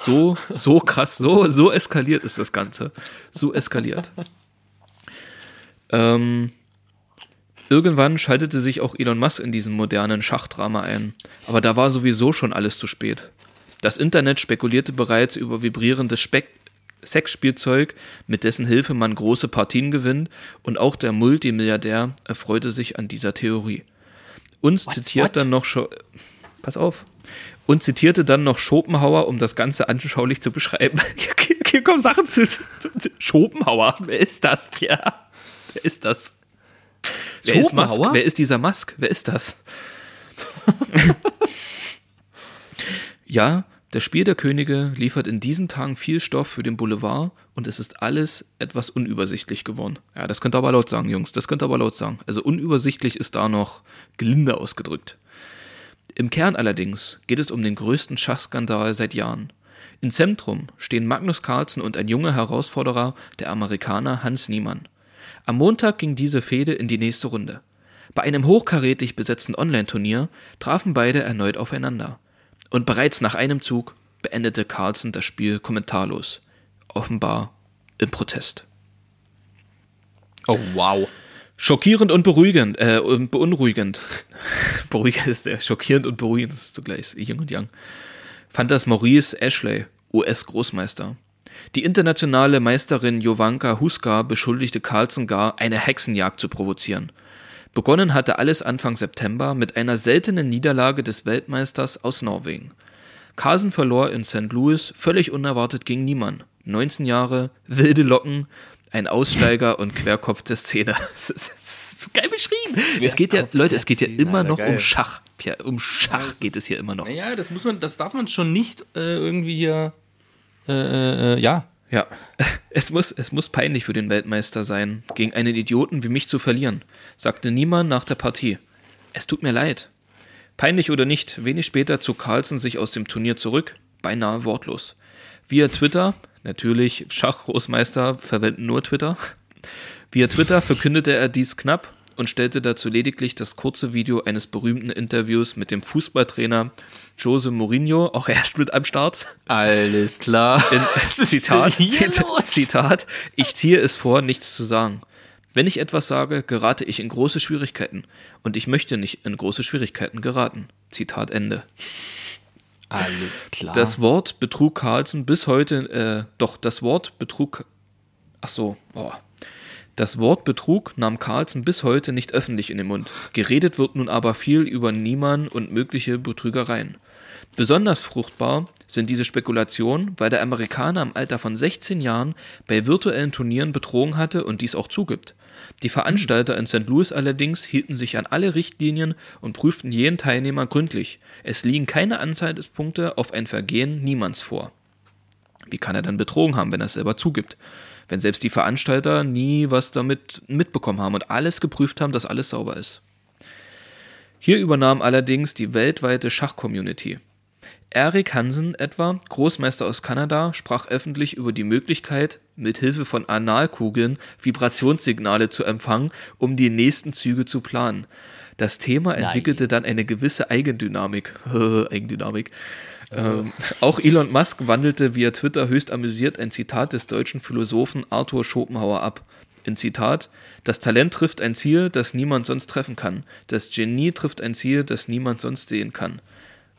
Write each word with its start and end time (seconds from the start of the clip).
So, 0.04 0.36
so 0.48 0.80
krass, 0.80 1.16
so, 1.16 1.50
so 1.50 1.70
eskaliert 1.70 2.24
ist 2.24 2.38
das 2.38 2.52
Ganze. 2.52 2.92
So 3.30 3.54
eskaliert. 3.54 4.10
ähm, 5.90 6.50
irgendwann 7.68 8.18
schaltete 8.18 8.60
sich 8.60 8.80
auch 8.80 8.94
Elon 8.98 9.18
Musk 9.18 9.40
in 9.40 9.52
diesem 9.52 9.74
modernen 9.74 10.22
Schachdrama 10.22 10.80
ein. 10.80 11.14
Aber 11.46 11.60
da 11.60 11.76
war 11.76 11.90
sowieso 11.90 12.32
schon 12.32 12.52
alles 12.52 12.78
zu 12.78 12.86
spät. 12.86 13.30
Das 13.80 13.96
Internet 13.96 14.40
spekulierte 14.40 14.92
bereits 14.92 15.36
über 15.36 15.62
vibrierendes 15.62 16.20
Speck 16.20 16.48
Sexspielzeug, 17.06 17.94
mit 18.26 18.44
dessen 18.44 18.66
Hilfe 18.66 18.94
man 18.94 19.14
große 19.14 19.48
Partien 19.48 19.90
gewinnt, 19.90 20.30
und 20.62 20.78
auch 20.78 20.96
der 20.96 21.12
Multimilliardär 21.12 22.14
erfreute 22.24 22.70
sich 22.70 22.98
an 22.98 23.08
dieser 23.08 23.34
Theorie. 23.34 23.84
Uns 24.60 24.86
zitiert 24.86 25.26
what? 25.26 25.36
dann 25.36 25.50
noch 25.50 25.66
Pass 26.62 26.78
auf. 26.78 27.04
Und 27.66 27.82
zitierte 27.82 28.24
dann 28.24 28.44
noch 28.44 28.58
Schopenhauer, 28.58 29.26
um 29.26 29.38
das 29.38 29.56
Ganze 29.56 29.88
anschaulich 29.88 30.42
zu 30.42 30.50
beschreiben. 30.50 31.00
Hier, 31.16 31.56
hier 31.66 31.82
kommen 31.82 32.00
Sachen 32.00 32.26
zu, 32.26 32.46
zu, 32.46 32.60
zu 32.78 33.10
Schopenhauer. 33.18 33.96
Wer 34.00 34.20
ist 34.20 34.44
das, 34.44 34.68
Pierre? 34.68 35.14
Wer 35.72 35.84
ist 35.84 36.04
das? 36.04 36.34
Wer 37.42 37.56
ist 37.56 37.72
Musk? 37.72 37.90
Schopenhauer? 37.90 38.14
Wer 38.14 38.24
ist 38.24 38.38
dieser 38.38 38.58
Musk? 38.58 38.94
Wer 38.98 39.10
ist 39.10 39.28
das? 39.28 39.64
Ja, 43.34 43.64
das 43.90 44.04
Spiel 44.04 44.22
der 44.22 44.36
Könige 44.36 44.92
liefert 44.96 45.26
in 45.26 45.40
diesen 45.40 45.66
Tagen 45.66 45.96
viel 45.96 46.20
Stoff 46.20 46.46
für 46.46 46.62
den 46.62 46.76
Boulevard 46.76 47.32
und 47.56 47.66
es 47.66 47.80
ist 47.80 48.00
alles 48.00 48.44
etwas 48.60 48.90
unübersichtlich 48.90 49.64
geworden. 49.64 49.98
Ja, 50.14 50.28
das 50.28 50.40
könnt 50.40 50.54
ihr 50.54 50.58
aber 50.58 50.70
laut 50.70 50.88
sagen, 50.88 51.08
Jungs, 51.08 51.32
das 51.32 51.48
könnt 51.48 51.60
ihr 51.62 51.66
aber 51.66 51.78
laut 51.78 51.96
sagen. 51.96 52.20
Also 52.26 52.44
unübersichtlich 52.44 53.16
ist 53.16 53.34
da 53.34 53.48
noch 53.48 53.82
gelinde 54.18 54.58
ausgedrückt. 54.58 55.18
Im 56.14 56.30
Kern 56.30 56.56
allerdings 56.56 57.20
geht 57.26 57.38
es 57.38 57.50
um 57.50 57.62
den 57.62 57.74
größten 57.74 58.16
Schachskandal 58.16 58.94
seit 58.94 59.14
Jahren. 59.14 59.52
Im 60.00 60.10
Zentrum 60.10 60.68
stehen 60.78 61.06
Magnus 61.06 61.42
Carlsen 61.42 61.82
und 61.82 61.96
ein 61.96 62.08
junger 62.08 62.34
Herausforderer, 62.34 63.14
der 63.38 63.50
Amerikaner 63.50 64.22
Hans 64.22 64.48
Niemann. 64.48 64.88
Am 65.46 65.56
Montag 65.56 65.98
ging 65.98 66.14
diese 66.14 66.42
Fehde 66.42 66.72
in 66.72 66.88
die 66.88 66.98
nächste 66.98 67.28
Runde. 67.28 67.60
Bei 68.14 68.22
einem 68.22 68.46
hochkarätig 68.46 69.16
besetzten 69.16 69.54
Online-Turnier 69.54 70.28
trafen 70.60 70.94
beide 70.94 71.22
erneut 71.22 71.56
aufeinander. 71.56 72.18
Und 72.70 72.86
bereits 72.86 73.20
nach 73.20 73.34
einem 73.34 73.60
Zug 73.60 73.96
beendete 74.22 74.64
Carlsen 74.64 75.10
das 75.10 75.24
Spiel 75.24 75.58
kommentarlos. 75.58 76.40
Offenbar 76.88 77.52
im 77.98 78.10
Protest. 78.10 78.66
Oh, 80.46 80.58
wow. 80.74 81.08
Schockierend 81.56 82.10
und 82.10 82.24
beruhigend, 82.24 82.78
äh, 82.78 83.00
beunruhigend. 83.00 84.00
beruhigend 84.90 85.26
ist 85.28 85.46
der, 85.46 85.60
schockierend 85.60 86.06
und 86.06 86.16
beruhigend 86.16 86.52
ist 86.52 86.74
zugleich 86.74 87.14
Yin 87.16 87.38
und 87.38 87.50
Yang. 87.50 87.68
Fand 88.48 88.70
das 88.70 88.86
Maurice 88.86 89.40
Ashley, 89.40 89.86
US-Großmeister. 90.12 91.16
Die 91.74 91.84
internationale 91.84 92.60
Meisterin 92.60 93.20
Jovanka 93.20 93.80
Huska 93.80 94.22
beschuldigte 94.22 94.80
Carlsen 94.80 95.26
gar, 95.26 95.58
eine 95.60 95.78
Hexenjagd 95.78 96.40
zu 96.40 96.48
provozieren. 96.48 97.12
Begonnen 97.72 98.14
hatte 98.14 98.38
alles 98.38 98.62
Anfang 98.62 98.96
September 98.96 99.54
mit 99.54 99.76
einer 99.76 99.96
seltenen 99.96 100.48
Niederlage 100.48 101.02
des 101.02 101.26
Weltmeisters 101.26 102.04
aus 102.04 102.22
Norwegen. 102.22 102.70
Carlsen 103.36 103.72
verlor 103.72 104.10
in 104.10 104.22
St. 104.22 104.52
Louis 104.52 104.92
völlig 104.94 105.32
unerwartet 105.32 105.84
gegen 105.84 106.04
Niemann. 106.04 106.44
19 106.64 107.04
Jahre, 107.04 107.50
wilde 107.66 108.02
Locken, 108.02 108.46
ein 108.94 109.08
Aussteiger 109.08 109.78
und 109.78 109.94
Querkopf 109.94 110.42
der 110.42 110.56
Szene. 110.56 110.94
Das 111.12 111.30
ist, 111.30 111.50
das 111.50 111.92
ist 111.92 112.00
so 112.00 112.10
geil 112.12 112.28
beschrieben. 112.28 112.80
Es 113.02 113.16
geht 113.16 113.32
ja, 113.32 113.40
Querkopf 113.40 113.54
Leute, 113.54 113.76
es 113.76 113.86
geht 113.86 114.00
ja 114.00 114.06
immer 114.06 114.38
Alter, 114.38 114.48
noch 114.48 114.58
geil. 114.58 114.70
um 114.70 114.78
Schach. 114.78 115.20
Ja, 115.42 115.54
um 115.62 115.78
Schach 115.78 116.26
das 116.28 116.40
geht 116.40 116.56
es 116.56 116.66
hier 116.66 116.78
immer 116.78 116.94
noch. 116.94 117.06
Naja, 117.06 117.34
das 117.36 117.50
muss 117.50 117.64
man, 117.64 117.80
das 117.80 117.96
darf 117.96 118.14
man 118.14 118.28
schon 118.28 118.52
nicht 118.52 118.82
äh, 118.94 119.16
irgendwie 119.16 119.56
hier. 119.56 119.92
Äh, 120.68 120.72
äh, 120.72 121.34
äh, 121.34 121.40
ja. 121.40 121.66
Ja, 121.90 122.06
es 122.70 122.90
muss, 122.90 123.12
es 123.12 123.32
muss 123.32 123.48
peinlich 123.48 123.84
für 123.84 123.92
den 123.92 124.10
Weltmeister 124.10 124.64
sein, 124.64 125.02
gegen 125.14 125.34
einen 125.34 125.54
Idioten 125.54 126.02
wie 126.02 126.08
mich 126.08 126.28
zu 126.28 126.38
verlieren, 126.38 126.82
sagte 127.16 127.50
Niemann 127.50 127.88
nach 127.88 128.04
der 128.04 128.14
Partie. 128.14 128.58
Es 129.12 129.26
tut 129.26 129.42
mir 129.42 129.52
leid. 129.52 129.90
Peinlich 130.56 130.90
oder 130.90 131.04
nicht, 131.04 131.44
wenig 131.44 131.66
später 131.66 132.00
zog 132.00 132.18
Carlsen 132.18 132.58
sich 132.58 132.78
aus 132.78 132.90
dem 132.92 133.06
Turnier 133.06 133.36
zurück, 133.36 133.76
beinahe 134.02 134.44
wortlos. 134.44 134.96
Via 135.46 135.68
Twitter, 135.68 136.14
natürlich 136.44 137.06
Schachgroßmeister 137.08 138.18
verwenden 138.18 138.66
nur 138.66 138.82
Twitter, 138.82 139.16
via 140.12 140.28
Twitter 140.28 140.62
verkündete 140.62 141.14
er 141.14 141.28
dies 141.28 141.56
knapp 141.56 141.92
und 142.16 142.30
stellte 142.30 142.62
dazu 142.62 142.88
lediglich 142.88 143.34
das 143.34 143.56
kurze 143.56 143.92
Video 143.92 144.22
eines 144.22 144.46
berühmten 144.46 144.90
Interviews 144.90 145.56
mit 145.56 145.70
dem 145.70 145.82
Fußballtrainer 145.82 146.70
Jose 147.18 147.50
Mourinho, 147.50 148.06
auch 148.12 148.28
erst 148.28 148.58
mit 148.58 148.72
am 148.72 148.84
Start, 148.84 149.26
Alles 149.46 150.20
klar. 150.20 150.64
in, 150.70 150.80
Zitat? 151.00 151.72
Zitat, 152.46 153.06
ich 153.34 153.54
ziehe 153.54 153.78
es 153.80 153.96
vor, 153.96 154.22
nichts 154.22 154.54
zu 154.54 154.64
sagen. 154.64 155.00
Wenn 155.54 155.66
ich 155.68 155.78
etwas 155.78 156.08
sage, 156.08 156.42
gerate 156.42 156.84
ich 156.84 156.98
in 156.98 157.08
große 157.08 157.38
Schwierigkeiten. 157.38 158.04
Und 158.42 158.56
ich 158.56 158.66
möchte 158.66 158.96
nicht 158.96 159.24
in 159.24 159.36
große 159.36 159.62
Schwierigkeiten 159.62 160.20
geraten. 160.20 160.68
Zitat 160.90 161.30
Ende. 161.30 161.62
Alles 162.88 163.48
klar. 163.50 163.74
Das 163.74 164.00
Wort 164.00 164.40
betrug 164.40 164.76
Carlsen 164.76 165.26
bis 165.26 165.46
heute, 165.46 165.90
äh, 165.90 166.32
doch 166.38 166.56
das 166.56 166.82
Wort 166.82 167.18
betrug, 167.18 167.66
ach 168.40 168.48
so, 168.48 168.76
boah. 168.92 169.20
Das 169.96 170.18
Wort 170.18 170.44
Betrug 170.44 170.98
nahm 170.98 171.20
Carlsen 171.20 171.62
bis 171.62 171.84
heute 171.84 172.12
nicht 172.12 172.34
öffentlich 172.34 172.70
in 172.70 172.78
den 172.78 172.88
Mund. 172.88 173.12
Geredet 173.32 173.78
wird 173.78 173.94
nun 173.94 174.08
aber 174.08 174.34
viel 174.34 174.62
über 174.62 174.90
Niemann 174.90 175.46
und 175.46 175.70
mögliche 175.72 176.18
Betrügereien. 176.18 176.96
Besonders 177.54 178.00
fruchtbar 178.00 178.68
sind 178.86 179.10
diese 179.10 179.24
Spekulationen, 179.24 180.14
weil 180.18 180.30
der 180.30 180.42
Amerikaner 180.42 181.02
im 181.02 181.16
Alter 181.16 181.38
von 181.38 181.56
16 181.56 182.00
Jahren 182.00 182.34
bei 182.66 182.86
virtuellen 182.86 183.32
Turnieren 183.32 183.72
betrogen 183.72 184.16
hatte 184.16 184.44
und 184.44 184.60
dies 184.60 184.74
auch 184.74 184.88
zugibt. 184.88 185.34
Die 185.82 185.88
Veranstalter 185.88 186.56
in 186.56 186.66
St. 186.66 186.86
Louis 186.86 187.12
allerdings 187.12 187.64
hielten 187.64 187.94
sich 187.94 188.16
an 188.16 188.26
alle 188.26 188.54
Richtlinien 188.54 189.14
und 189.40 189.54
prüften 189.54 189.92
jeden 189.92 190.18
Teilnehmer 190.18 190.66
gründlich. 190.66 191.18
Es 191.42 191.64
liegen 191.64 191.86
keine 191.86 192.20
Anzeigepunkte 192.20 193.18
auf 193.18 193.32
ein 193.32 193.46
Vergehen 193.46 194.02
niemands 194.02 194.42
vor. 194.42 194.72
Wie 195.68 195.78
kann 195.78 195.94
er 195.94 196.02
dann 196.02 196.16
betrogen 196.16 196.56
haben, 196.56 196.72
wenn 196.72 196.80
er 196.80 196.86
es 196.86 196.94
selber 196.94 197.16
zugibt? 197.16 197.56
Wenn 198.08 198.20
selbst 198.20 198.42
die 198.42 198.50
Veranstalter 198.50 199.24
nie 199.24 199.70
was 199.70 199.90
damit 199.90 200.42
mitbekommen 200.46 201.00
haben 201.00 201.14
und 201.14 201.30
alles 201.30 201.60
geprüft 201.60 202.00
haben, 202.00 202.12
dass 202.12 202.26
alles 202.26 202.50
sauber 202.50 202.76
ist. 202.76 203.00
Hier 204.38 204.58
übernahm 204.58 205.00
allerdings 205.00 205.54
die 205.54 205.72
weltweite 205.72 206.28
Schachcommunity. 206.30 207.18
Erik 207.94 208.34
Hansen 208.34 208.74
etwa, 208.74 209.20
Großmeister 209.28 209.86
aus 209.86 210.02
Kanada, 210.02 210.52
sprach 210.52 210.88
öffentlich 210.88 211.36
über 211.36 211.52
die 211.52 211.62
Möglichkeit, 211.62 212.40
mit 212.56 212.78
Hilfe 212.78 213.04
von 213.04 213.28
Analkugeln 213.28 214.18
Vibrationssignale 214.42 215.48
zu 215.48 215.62
empfangen, 215.62 216.10
um 216.38 216.56
die 216.56 216.70
nächsten 216.70 217.12
Züge 217.12 217.44
zu 217.44 217.60
planen. 217.60 218.08
Das 218.56 218.78
Thema 218.78 219.16
entwickelte 219.16 219.68
dann 219.68 219.84
eine 219.84 220.04
gewisse 220.04 220.50
Eigendynamik. 220.50 221.34
Eigendynamik. 221.90 222.50
Ähm, 223.12 223.52
auch 223.80 224.00
Elon 224.00 224.32
Musk 224.32 224.66
wandelte 224.66 225.14
via 225.14 225.30
Twitter 225.30 225.68
höchst 225.68 225.92
amüsiert 225.92 226.40
ein 226.40 226.50
Zitat 226.50 226.94
des 226.94 227.06
deutschen 227.06 227.40
Philosophen 227.40 228.04
Arthur 228.10 228.44
Schopenhauer 228.44 229.02
ab. 229.02 229.22
In 229.62 229.76
Zitat: 229.76 230.30
Das 230.64 230.80
Talent 230.80 231.14
trifft 231.14 231.40
ein 231.40 231.54
Ziel, 231.54 231.90
das 231.90 232.12
niemand 232.12 232.44
sonst 232.44 232.66
treffen 232.66 232.96
kann. 232.96 233.22
Das 233.46 233.70
Genie 233.70 234.10
trifft 234.10 234.40
ein 234.40 234.54
Ziel, 234.54 234.82
das 234.82 235.06
niemand 235.06 235.40
sonst 235.40 235.68
sehen 235.68 235.92
kann. 235.92 236.20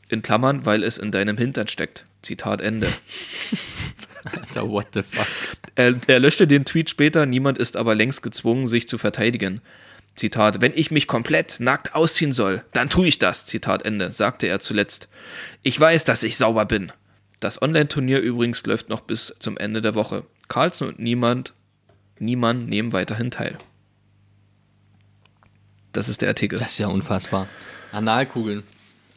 In 0.10 0.22
Klammern, 0.22 0.66
weil 0.66 0.84
es 0.84 0.98
in 0.98 1.12
deinem 1.12 1.38
Hintern 1.38 1.68
steckt. 1.68 2.06
Zitat 2.22 2.62
Ende. 2.62 2.88
Alter, 4.26 4.70
what 4.70 4.88
the 4.94 5.04
fuck. 5.04 5.28
Er, 5.76 5.96
er 6.08 6.20
löschte 6.20 6.48
den 6.48 6.66
Tweet 6.66 6.90
später, 6.90 7.26
niemand 7.26 7.58
ist 7.58 7.78
aber 7.78 7.96
längst 7.96 8.24
gezwungen, 8.24 8.68
sich 8.68 8.88
zu 8.88 8.98
verteidigen. 8.98 9.62
Zitat, 10.16 10.62
wenn 10.62 10.72
ich 10.76 10.92
mich 10.92 11.08
komplett 11.08 11.60
nackt 11.60 11.94
ausziehen 11.94 12.32
soll, 12.32 12.64
dann 12.72 12.90
tue 12.90 13.08
ich 13.08 13.20
das, 13.20 13.46
Zitat 13.46 13.84
Ende, 13.84 14.12
sagte 14.12 14.48
er 14.48 14.60
zuletzt. 14.60 15.10
Ich 15.62 15.80
weiß, 15.80 16.06
dass 16.06 16.24
ich 16.24 16.38
sauber 16.38 16.66
bin. 16.66 16.92
Das 17.42 17.62
Online-Turnier 17.62 18.20
übrigens 18.20 18.66
läuft 18.66 18.90
noch 18.90 19.02
bis 19.02 19.36
zum 19.40 19.58
Ende 19.58 19.82
der 19.82 19.94
Woche. 19.94 20.24
Carlsen 20.48 20.88
und 20.88 21.00
niemand, 21.00 21.54
niemand 22.18 22.70
nehmen 22.70 22.94
weiterhin 22.94 23.30
teil. 23.30 23.58
Das 25.92 26.10
ist 26.10 26.22
der 26.22 26.30
Artikel. 26.30 26.60
Das 26.60 26.72
ist 26.72 26.78
ja 26.80 26.88
unfassbar. 26.88 27.48
Analkugeln. 27.92 28.64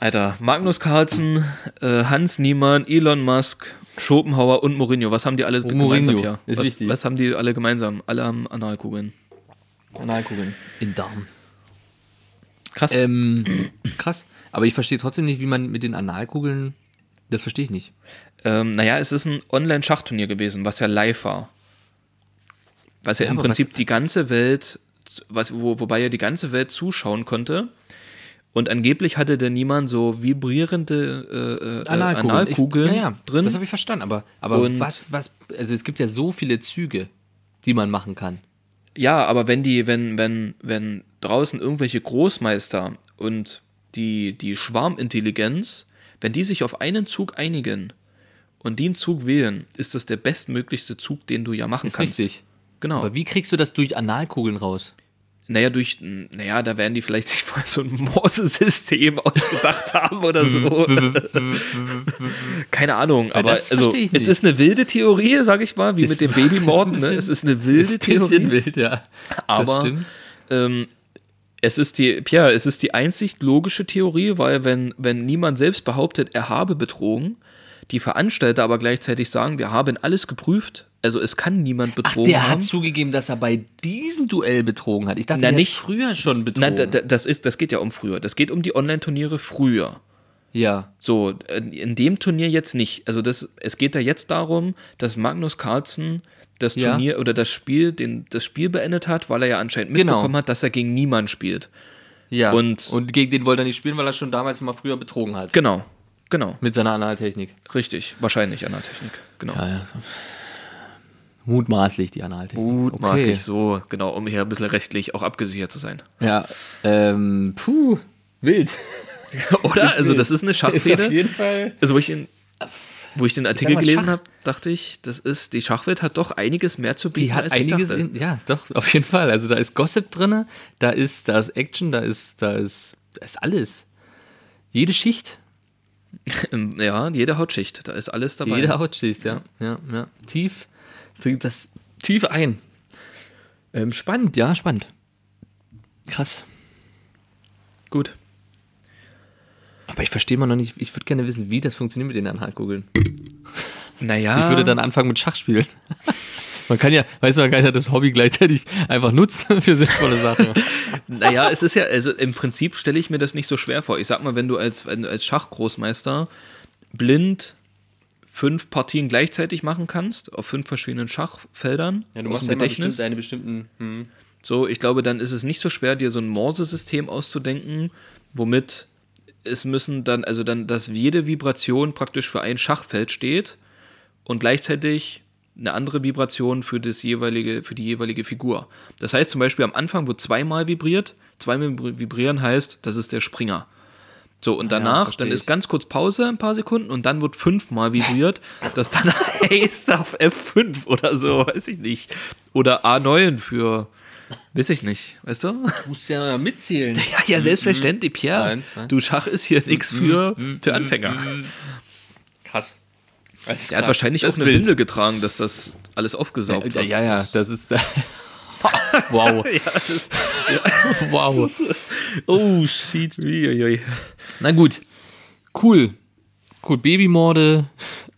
Alter, 0.00 0.36
Magnus 0.38 0.78
Carlsen, 0.78 1.44
äh, 1.80 2.04
Hans 2.04 2.38
Niemann, 2.38 2.86
Elon 2.86 3.20
Musk, 3.20 3.66
Schopenhauer 3.98 4.62
und 4.62 4.76
Mourinho. 4.76 5.10
Was 5.10 5.26
haben 5.26 5.36
die 5.36 5.44
alle 5.44 5.60
Mourinho, 5.60 5.88
gemeinsam? 6.12 6.18
Ja. 6.22 6.38
ist 6.46 6.58
was, 6.58 6.66
wichtig. 6.66 6.88
was 6.88 7.04
haben 7.04 7.16
die 7.16 7.34
alle 7.34 7.52
gemeinsam? 7.52 8.02
Alle 8.06 8.22
haben 8.24 8.46
Analkugeln. 8.46 9.12
Analkugeln. 9.94 10.54
Im 10.78 10.94
Darm. 10.94 11.26
Krass. 12.74 12.94
Ähm, 12.94 13.44
krass. 13.98 14.26
Aber 14.52 14.66
ich 14.66 14.74
verstehe 14.74 14.98
trotzdem 14.98 15.24
nicht, 15.24 15.40
wie 15.40 15.46
man 15.46 15.68
mit 15.68 15.82
den 15.82 15.96
Analkugeln. 15.96 16.74
Das 17.28 17.42
verstehe 17.42 17.64
ich 17.64 17.70
nicht. 17.70 17.92
Ähm, 18.44 18.74
naja, 18.76 18.98
es 18.98 19.10
ist 19.10 19.24
ein 19.26 19.42
Online-Schachturnier 19.50 20.28
gewesen, 20.28 20.64
was 20.64 20.78
ja 20.78 20.86
live 20.86 21.24
war. 21.24 21.48
Was 23.02 23.18
ja, 23.18 23.26
Ja, 23.26 23.32
im 23.32 23.38
Prinzip 23.38 23.70
was- 23.70 23.76
die 23.76 23.84
ganze 23.84 24.30
Welt, 24.30 24.78
was, 25.28 25.52
wo, 25.52 25.80
wobei 25.80 25.98
ja 25.98 26.08
die 26.08 26.18
ganze 26.18 26.52
Welt 26.52 26.70
zuschauen 26.70 27.24
konnte. 27.24 27.66
Und 28.58 28.68
angeblich 28.68 29.16
hatte 29.16 29.38
der 29.38 29.50
niemand 29.50 29.88
so 29.88 30.20
vibrierende 30.20 31.28
äh, 31.30 31.64
äh, 31.64 31.86
Analkugeln. 31.86 32.30
Analkugeln 32.36 32.90
ich, 32.90 32.96
ja, 32.96 33.02
ja, 33.10 33.18
drin. 33.24 33.44
Das 33.44 33.54
habe 33.54 33.62
ich 33.62 33.68
verstanden. 33.68 34.02
Aber, 34.02 34.24
aber 34.40 34.58
Und- 34.62 34.80
was, 34.80 35.12
was, 35.12 35.30
also 35.56 35.72
es 35.74 35.84
gibt 35.84 36.00
ja 36.00 36.08
so 36.08 36.32
viele 36.32 36.58
Züge, 36.58 37.08
die 37.66 37.72
man 37.72 37.88
machen 37.88 38.16
kann. 38.16 38.38
Ja, 38.96 39.24
aber 39.26 39.46
wenn 39.46 39.62
die, 39.62 39.86
wenn, 39.86 40.18
wenn, 40.18 40.54
wenn 40.60 41.04
draußen 41.20 41.60
irgendwelche 41.60 42.00
Großmeister 42.00 42.94
und 43.16 43.62
die, 43.94 44.36
die 44.36 44.56
Schwarmintelligenz, 44.56 45.88
wenn 46.20 46.32
die 46.32 46.42
sich 46.42 46.64
auf 46.64 46.80
einen 46.80 47.06
Zug 47.06 47.38
einigen 47.38 47.92
und 48.58 48.80
den 48.80 48.96
Zug 48.96 49.24
wählen, 49.24 49.66
ist 49.76 49.94
das 49.94 50.04
der 50.04 50.16
bestmöglichste 50.16 50.96
Zug, 50.96 51.24
den 51.28 51.44
du 51.44 51.52
ja 51.52 51.68
machen 51.68 51.86
Ist 51.86 51.92
kannst. 51.92 52.18
richtig. 52.18 52.42
Genau. 52.80 52.96
Aber 52.96 53.14
wie 53.14 53.22
kriegst 53.22 53.52
du 53.52 53.56
das 53.56 53.72
durch 53.72 53.96
Analkugeln 53.96 54.56
raus? 54.56 54.94
Naja, 55.50 55.70
durch, 55.70 55.96
naja, 56.02 56.62
da 56.62 56.76
werden 56.76 56.92
die 56.92 57.00
vielleicht 57.00 57.28
sich 57.28 57.42
mal 57.56 57.62
so 57.64 57.80
ein 57.80 57.90
Morse-System 58.14 59.18
ausgedacht 59.24 59.94
haben 59.94 60.18
oder 60.22 60.44
so. 60.44 60.86
Keine 62.70 62.94
Ahnung, 62.96 63.32
aber 63.32 63.52
also, 63.52 63.92
es 64.12 64.28
ist 64.28 64.44
eine 64.44 64.58
wilde 64.58 64.84
Theorie, 64.86 65.42
sag 65.42 65.62
ich 65.62 65.76
mal, 65.76 65.96
wie 65.96 66.02
Ist- 66.02 66.10
mit 66.10 66.20
dem 66.20 66.32
Babymorden. 66.32 67.00
Ne? 67.00 67.14
Es 67.14 67.28
ist 67.28 67.44
eine 67.44 67.64
wilde 67.64 67.80
Ist 67.80 67.94
ein 67.94 67.98
bisschen 68.14 68.28
Theorie. 68.50 68.50
wild, 68.66 68.76
ja. 68.76 69.04
Aber 69.46 69.64
das 69.64 69.76
stimmt. 69.86 70.06
ähm, 70.50 70.86
es 71.60 71.78
ist 71.78 71.98
die, 71.98 72.20
Pierre, 72.20 72.52
es 72.52 72.66
ist 72.66 72.82
die 72.82 72.94
einzig 72.94 73.36
logische 73.40 73.84
Theorie, 73.86 74.34
weil 74.36 74.64
wenn, 74.64 74.94
wenn 74.98 75.24
niemand 75.26 75.58
selbst 75.58 75.84
behauptet, 75.84 76.30
er 76.34 76.48
habe 76.48 76.74
betrogen, 76.76 77.36
die 77.90 78.00
Veranstalter 78.00 78.62
aber 78.64 78.78
gleichzeitig 78.78 79.30
sagen, 79.30 79.58
wir 79.58 79.70
haben 79.70 79.96
alles 79.96 80.26
geprüft, 80.26 80.86
also 81.02 81.20
es 81.20 81.36
kann 81.36 81.62
niemand 81.62 81.92
Ach, 81.92 81.96
betrogen 81.96 82.30
der 82.30 82.42
haben. 82.44 82.50
hat 82.52 82.64
zugegeben, 82.64 83.12
dass 83.12 83.28
er 83.28 83.36
bei 83.36 83.64
diesem 83.84 84.26
Duell 84.28 84.62
betrogen 84.64 85.08
hat. 85.08 85.18
Ich 85.18 85.26
dachte, 85.26 85.42
Na, 85.42 85.52
nicht- 85.52 85.76
hat 85.76 85.84
früher 85.84 86.14
schon 86.14 86.44
betrogen. 86.44 86.74
Nein, 86.74 86.76
da- 86.76 86.86
da- 86.86 87.00
das, 87.06 87.24
ist, 87.26 87.46
das 87.46 87.56
geht 87.58 87.72
ja 87.72 87.78
um 87.78 87.90
früher. 87.90 88.20
Das 88.20 88.34
geht 88.36 88.50
um 88.50 88.62
die 88.62 88.74
Online-Turniere 88.74 89.38
früher. 89.38 90.00
Ja. 90.52 90.92
So, 90.98 91.34
äh, 91.48 91.58
in 91.58 91.94
dem 91.94 92.18
Turnier 92.18 92.48
jetzt 92.48 92.74
nicht. 92.74 93.06
Also 93.06 93.22
das, 93.22 93.50
es 93.60 93.76
geht 93.76 93.94
da 93.94 93.98
jetzt 94.00 94.30
darum, 94.30 94.74
dass 94.96 95.16
Magnus 95.16 95.58
Carlsen 95.58 96.22
das 96.58 96.74
Ja. 96.74 96.90
Turnier 96.90 97.18
oder 97.20 97.34
das 97.34 97.48
Spiel, 97.48 97.92
den, 97.92 98.26
das 98.30 98.44
Spiel 98.44 98.68
beendet 98.68 99.06
hat, 99.06 99.30
weil 99.30 99.42
er 99.42 99.48
ja 99.48 99.58
anscheinend 99.60 99.94
Genau. 99.94 100.14
mitbekommen 100.14 100.36
hat, 100.36 100.48
dass 100.48 100.62
er 100.62 100.70
gegen 100.70 100.94
niemanden 100.94 101.28
spielt. 101.28 101.68
Ja. 102.30 102.50
Und- 102.52 102.88
und 102.90 103.12
gegen 103.12 103.30
den 103.30 103.44
wollte 103.46 103.62
er 103.62 103.66
nicht 103.66 103.76
spielen, 103.76 103.96
weil 103.96 104.06
er 104.06 104.12
schon 104.12 104.32
damals 104.32 104.60
mal 104.60 104.72
früher 104.72 104.96
betrogen 104.96 105.36
hat. 105.36 105.52
Genau, 105.52 105.84
genau, 106.30 106.56
Mit 106.60 106.74
seiner 106.74 106.92
Analtechnik. 106.92 107.54
richtig. 107.74 108.16
Wahrscheinlich 108.18 108.66
an 108.66 108.72
der 108.72 108.82
Technik, 108.82 109.12
genau. 109.38 109.54
Ja, 109.54 109.68
ja. 109.68 109.86
Mutmaßlich 111.48 112.10
die 112.10 112.22
Analtechnik. 112.22 112.64
Mutmaßlich 112.66 113.42
so, 113.42 113.80
genau, 113.88 114.10
um 114.10 114.26
hier 114.26 114.42
ein 114.42 114.48
bisschen 114.48 114.66
rechtlich 114.66 115.14
auch 115.14 115.22
abgesichert 115.22 115.72
zu 115.72 115.78
sein. 115.78 116.02
Ja. 116.20 116.46
Ähm, 116.84 117.54
puh. 117.56 117.98
Wild. 118.40 118.70
Oder? 119.62 119.94
Also 119.94 120.14
das 120.14 120.30
ist 120.30 120.42
eine 120.42 120.52
Ist 120.52 120.64
auf 120.64 121.10
jeden 121.10 121.28
Fall. 121.28 121.72
Also 121.80 121.94
wo 121.94 121.98
ich 121.98 122.06
den, 122.06 122.28
wo 123.14 123.26
ich 123.26 123.34
den 123.34 123.46
Artikel 123.46 123.74
mal, 123.74 123.80
gelesen 123.80 124.06
habe, 124.06 124.22
dachte 124.44 124.70
ich, 124.70 125.00
das 125.02 125.18
ist, 125.18 125.52
die 125.54 125.62
Schachwelt 125.62 126.02
hat 126.02 126.18
doch 126.18 126.32
einiges 126.32 126.78
mehr 126.78 126.96
zu 126.96 127.10
bieten, 127.10 127.26
Die 127.28 127.32
hat 127.32 127.44
als 127.44 127.52
einiges, 127.52 127.90
ich 127.90 127.98
in, 127.98 128.14
ja, 128.14 128.40
doch, 128.46 128.70
auf 128.74 128.92
jeden 128.92 129.06
Fall. 129.06 129.30
Also 129.30 129.48
da 129.48 129.56
ist 129.56 129.74
Gossip 129.74 130.10
drin, 130.10 130.44
da 130.78 130.90
ist, 130.90 131.28
da 131.28 131.38
ist 131.38 131.50
Action, 131.50 131.92
da 131.92 132.00
ist, 132.00 132.42
da 132.42 132.52
ist, 132.52 132.96
da 133.14 133.24
ist 133.24 133.42
alles. 133.42 133.86
Jede 134.70 134.92
Schicht, 134.92 135.38
Ja, 136.78 137.08
jede 137.08 137.38
Hautschicht, 137.38 137.86
da 137.88 137.92
ist 137.92 138.08
alles 138.08 138.36
dabei. 138.36 138.56
jede 138.56 138.78
Hautschicht, 138.78 139.24
ja, 139.24 139.42
ja, 139.60 139.78
ja. 139.92 140.06
Tief, 140.26 140.66
dringt 141.20 141.44
das 141.44 141.72
tief 142.00 142.24
ein. 142.24 142.58
Ähm, 143.72 143.92
spannend, 143.92 144.36
ja, 144.36 144.54
spannend. 144.54 144.86
Krass. 146.06 146.44
Gut. 147.90 148.16
Aber 149.86 150.02
ich 150.02 150.10
verstehe 150.10 150.36
mal 150.36 150.46
noch 150.46 150.56
nicht, 150.56 150.74
ich 150.76 150.94
würde 150.94 151.04
gerne 151.04 151.26
wissen, 151.26 151.50
wie 151.50 151.60
das 151.60 151.74
funktioniert 151.74 152.08
mit 152.08 152.16
den 152.16 152.26
Analkugeln. 152.26 152.84
Naja. 154.00 154.44
Ich 154.44 154.48
würde 154.50 154.64
dann 154.64 154.78
anfangen 154.78 155.08
mit 155.08 155.18
Schach 155.18 155.36
spielen. 155.36 155.66
Man 156.68 156.78
kann 156.78 156.92
ja, 156.92 157.04
weißt 157.20 157.38
du, 157.38 157.42
man 157.42 157.50
kann 157.50 157.64
ja 157.64 157.70
das 157.70 157.90
Hobby 157.90 158.12
gleichzeitig 158.12 158.64
einfach 158.88 159.10
nutzen 159.10 159.62
für 159.62 159.74
sinnvolle 159.74 160.20
Sachen. 160.20 160.48
Naja, 161.06 161.48
es 161.50 161.62
ist 161.62 161.74
ja, 161.74 161.84
also 161.84 162.12
im 162.12 162.34
Prinzip 162.34 162.76
stelle 162.76 162.98
ich 162.98 163.08
mir 163.08 163.18
das 163.18 163.34
nicht 163.34 163.46
so 163.46 163.56
schwer 163.56 163.82
vor. 163.82 163.98
Ich 163.98 164.06
sag 164.06 164.22
mal, 164.22 164.34
wenn 164.34 164.48
du 164.48 164.58
als, 164.58 164.84
wenn 164.84 165.02
du 165.02 165.10
als 165.10 165.24
Schachgroßmeister 165.24 166.28
blind 166.92 167.54
fünf 168.38 168.70
Partien 168.70 169.08
gleichzeitig 169.08 169.64
machen 169.64 169.88
kannst, 169.88 170.32
auf 170.32 170.46
fünf 170.46 170.68
verschiedenen 170.68 171.08
Schachfeldern, 171.08 172.04
aus 172.28 172.46
dem 172.46 172.50
Gedächtnis. 172.50 172.96
deine 172.96 173.16
bestimmten. 173.16 173.68
Hm. 173.78 174.06
So, 174.42 174.68
ich 174.68 174.78
glaube, 174.78 175.02
dann 175.02 175.18
ist 175.18 175.32
es 175.32 175.42
nicht 175.42 175.60
so 175.60 175.68
schwer, 175.68 175.96
dir 175.96 176.12
so 176.12 176.20
ein 176.20 176.28
Morse-System 176.28 177.08
auszudenken, 177.08 177.90
womit 178.34 178.86
es 179.42 179.64
müssen 179.64 180.04
dann, 180.04 180.22
also 180.22 180.44
dann, 180.44 180.68
dass 180.68 180.86
jede 180.86 181.26
Vibration 181.26 181.94
praktisch 181.94 182.30
für 182.30 182.40
ein 182.40 182.58
Schachfeld 182.58 183.10
steht 183.10 183.58
und 184.22 184.38
gleichzeitig 184.38 185.22
eine 185.58 185.72
andere 185.74 186.04
Vibration 186.04 186.62
für 186.62 186.78
das 186.78 187.02
jeweilige, 187.02 187.64
für 187.64 187.74
die 187.74 187.84
jeweilige 187.84 188.22
Figur. 188.22 188.68
Das 189.00 189.14
heißt 189.14 189.32
zum 189.32 189.40
Beispiel 189.40 189.64
am 189.64 189.74
Anfang 189.74 190.06
wird 190.06 190.20
zweimal 190.20 190.68
vibriert, 190.68 191.16
zweimal 191.40 191.98
vibrieren 191.98 192.40
heißt, 192.40 192.78
das 192.82 192.94
ist 192.94 193.10
der 193.10 193.20
Springer. 193.20 193.66
So, 194.40 194.54
und 194.54 194.70
danach, 194.70 195.06
versteh 195.06 195.24
dann 195.24 195.32
ist 195.32 195.46
ganz 195.46 195.66
kurz 195.66 195.86
Pause, 195.86 196.26
ein 196.26 196.38
paar 196.38 196.54
Sekunden, 196.54 196.90
und 196.90 197.04
dann 197.06 197.20
wird 197.20 197.34
fünfmal 197.34 197.92
vibriert, 197.92 198.40
das 198.74 198.90
dann 198.90 199.12
heißt 199.50 199.92
auf 199.92 200.18
F5 200.20 200.86
oder 200.86 201.16
so, 201.16 201.46
weiß 201.46 201.66
ich 201.68 201.78
nicht. 201.78 202.14
Oder 202.52 202.84
A9 202.84 203.38
für, 203.38 203.88
weiß 204.54 204.70
ich 204.70 204.82
nicht, 204.84 205.16
weißt 205.24 205.42
du? 205.44 205.48
Du 205.52 205.88
musst 205.88 206.08
ja 206.08 206.38
mitzählen. 206.38 206.96
Ja, 207.10 207.18
ja, 207.26 207.40
selbstverständlich, 207.40 208.12
Pierre. 208.12 208.44
Eins, 208.44 208.70
zwei. 208.72 208.86
Du 208.86 209.00
Schach 209.00 209.26
ist 209.26 209.44
hier 209.44 209.60
nichts 209.66 209.92
für, 209.92 210.36
für 210.62 210.72
Anfänger. 210.74 211.16
Krass. 212.44 212.78
Das 213.46 213.70
Er 213.70 213.78
hat 213.78 213.86
wahrscheinlich 213.86 214.24
auch 214.26 214.34
eine 214.36 214.46
Windel 214.46 214.76
getragen, 214.76 215.20
dass 215.20 215.36
das 215.38 215.70
alles 215.94 216.14
aufgesaugt 216.14 216.66
Ja, 216.66 216.74
wird. 216.74 216.86
ja, 216.86 217.02
ja, 217.02 217.28
das 217.32 217.48
ist. 217.48 217.74
wow. 219.10 219.44
Ja, 219.52 219.72
das, 219.74 220.08
Wow. 221.10 221.50
oh, 222.26 222.66
shit. 222.66 223.18
Uiuiui. 223.18 223.80
Na 224.40 224.52
gut. 224.52 224.80
Cool. 225.60 225.94
Cool. 226.66 226.78
Babymorde, 226.78 227.66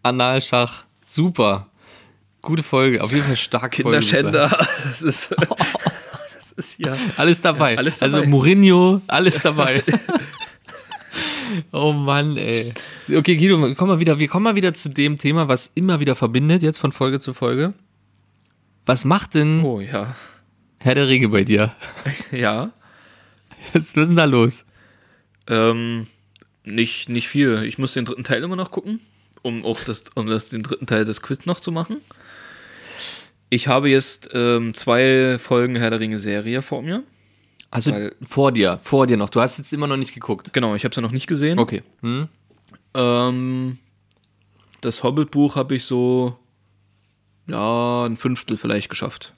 Analschach. 0.02 0.84
Super. 1.06 1.66
Gute 2.42 2.62
Folge. 2.62 3.02
Auf 3.02 3.12
jeden 3.12 3.24
Fall 3.24 3.36
stark 3.36 3.72
Kinderschänder. 3.72 4.48
Das 4.90 5.02
ist, 5.02 5.30
das 5.32 6.52
ist 6.56 6.78
ja. 6.78 6.96
Alles 7.16 7.40
dabei. 7.40 7.72
Ja, 7.72 7.78
alles 7.78 7.98
dabei. 7.98 8.16
Also 8.16 8.28
Mourinho, 8.28 9.00
alles 9.06 9.42
dabei. 9.42 9.82
oh 11.72 11.92
Mann, 11.92 12.36
ey. 12.36 12.72
Okay, 13.12 13.36
Guido, 13.36 13.74
komm 13.74 13.88
mal 13.88 14.00
wieder, 14.00 14.18
wir 14.18 14.28
kommen 14.28 14.44
mal 14.44 14.54
wieder 14.56 14.72
zu 14.74 14.88
dem 14.88 15.18
Thema, 15.18 15.48
was 15.48 15.70
immer 15.74 16.00
wieder 16.00 16.14
verbindet, 16.14 16.62
jetzt 16.62 16.78
von 16.78 16.92
Folge 16.92 17.20
zu 17.20 17.34
Folge. 17.34 17.74
Was 18.90 19.04
macht 19.04 19.34
denn 19.34 19.62
Oh 19.62 19.78
ja. 19.80 20.16
Herr 20.80 20.96
der 20.96 21.06
Ringe 21.06 21.28
bei 21.28 21.44
dir? 21.44 21.76
Ja. 22.32 22.72
Was, 23.72 23.94
was 23.94 24.02
ist 24.02 24.08
denn 24.08 24.16
da 24.16 24.24
los? 24.24 24.64
Ähm, 25.46 26.08
nicht, 26.64 27.08
nicht 27.08 27.28
viel. 27.28 27.62
Ich 27.62 27.78
muss 27.78 27.92
den 27.92 28.04
dritten 28.04 28.24
Teil 28.24 28.42
immer 28.42 28.56
noch 28.56 28.72
gucken, 28.72 28.98
um 29.42 29.64
auch 29.64 29.78
das, 29.84 30.06
um 30.16 30.26
das, 30.26 30.48
den 30.48 30.64
dritten 30.64 30.88
Teil 30.88 31.04
des 31.04 31.22
Quiz 31.22 31.46
noch 31.46 31.60
zu 31.60 31.70
machen. 31.70 31.98
Ich 33.48 33.68
habe 33.68 33.88
jetzt 33.88 34.30
ähm, 34.34 34.74
zwei 34.74 35.38
Folgen 35.38 35.76
Herr 35.76 35.90
der 35.90 36.00
Ringe 36.00 36.18
Serie 36.18 36.60
vor 36.60 36.82
mir. 36.82 37.04
Also 37.70 37.92
Weil- 37.92 38.16
vor 38.22 38.50
dir, 38.50 38.80
vor 38.82 39.06
dir 39.06 39.16
noch. 39.16 39.28
Du 39.28 39.40
hast 39.40 39.58
jetzt 39.58 39.72
immer 39.72 39.86
noch 39.86 39.98
nicht 39.98 40.14
geguckt. 40.14 40.52
Genau, 40.52 40.74
ich 40.74 40.82
habe 40.82 40.92
sie 40.96 41.00
noch 41.00 41.12
nicht 41.12 41.28
gesehen. 41.28 41.60
Okay. 41.60 41.84
Hm? 42.00 42.26
Ähm, 42.94 43.78
das 44.80 45.04
Hobbit-Buch 45.04 45.54
habe 45.54 45.76
ich 45.76 45.84
so, 45.84 46.36
ja, 47.52 48.04
ein 48.04 48.16
Fünftel 48.16 48.56
vielleicht 48.56 48.88
geschafft. 48.88 49.32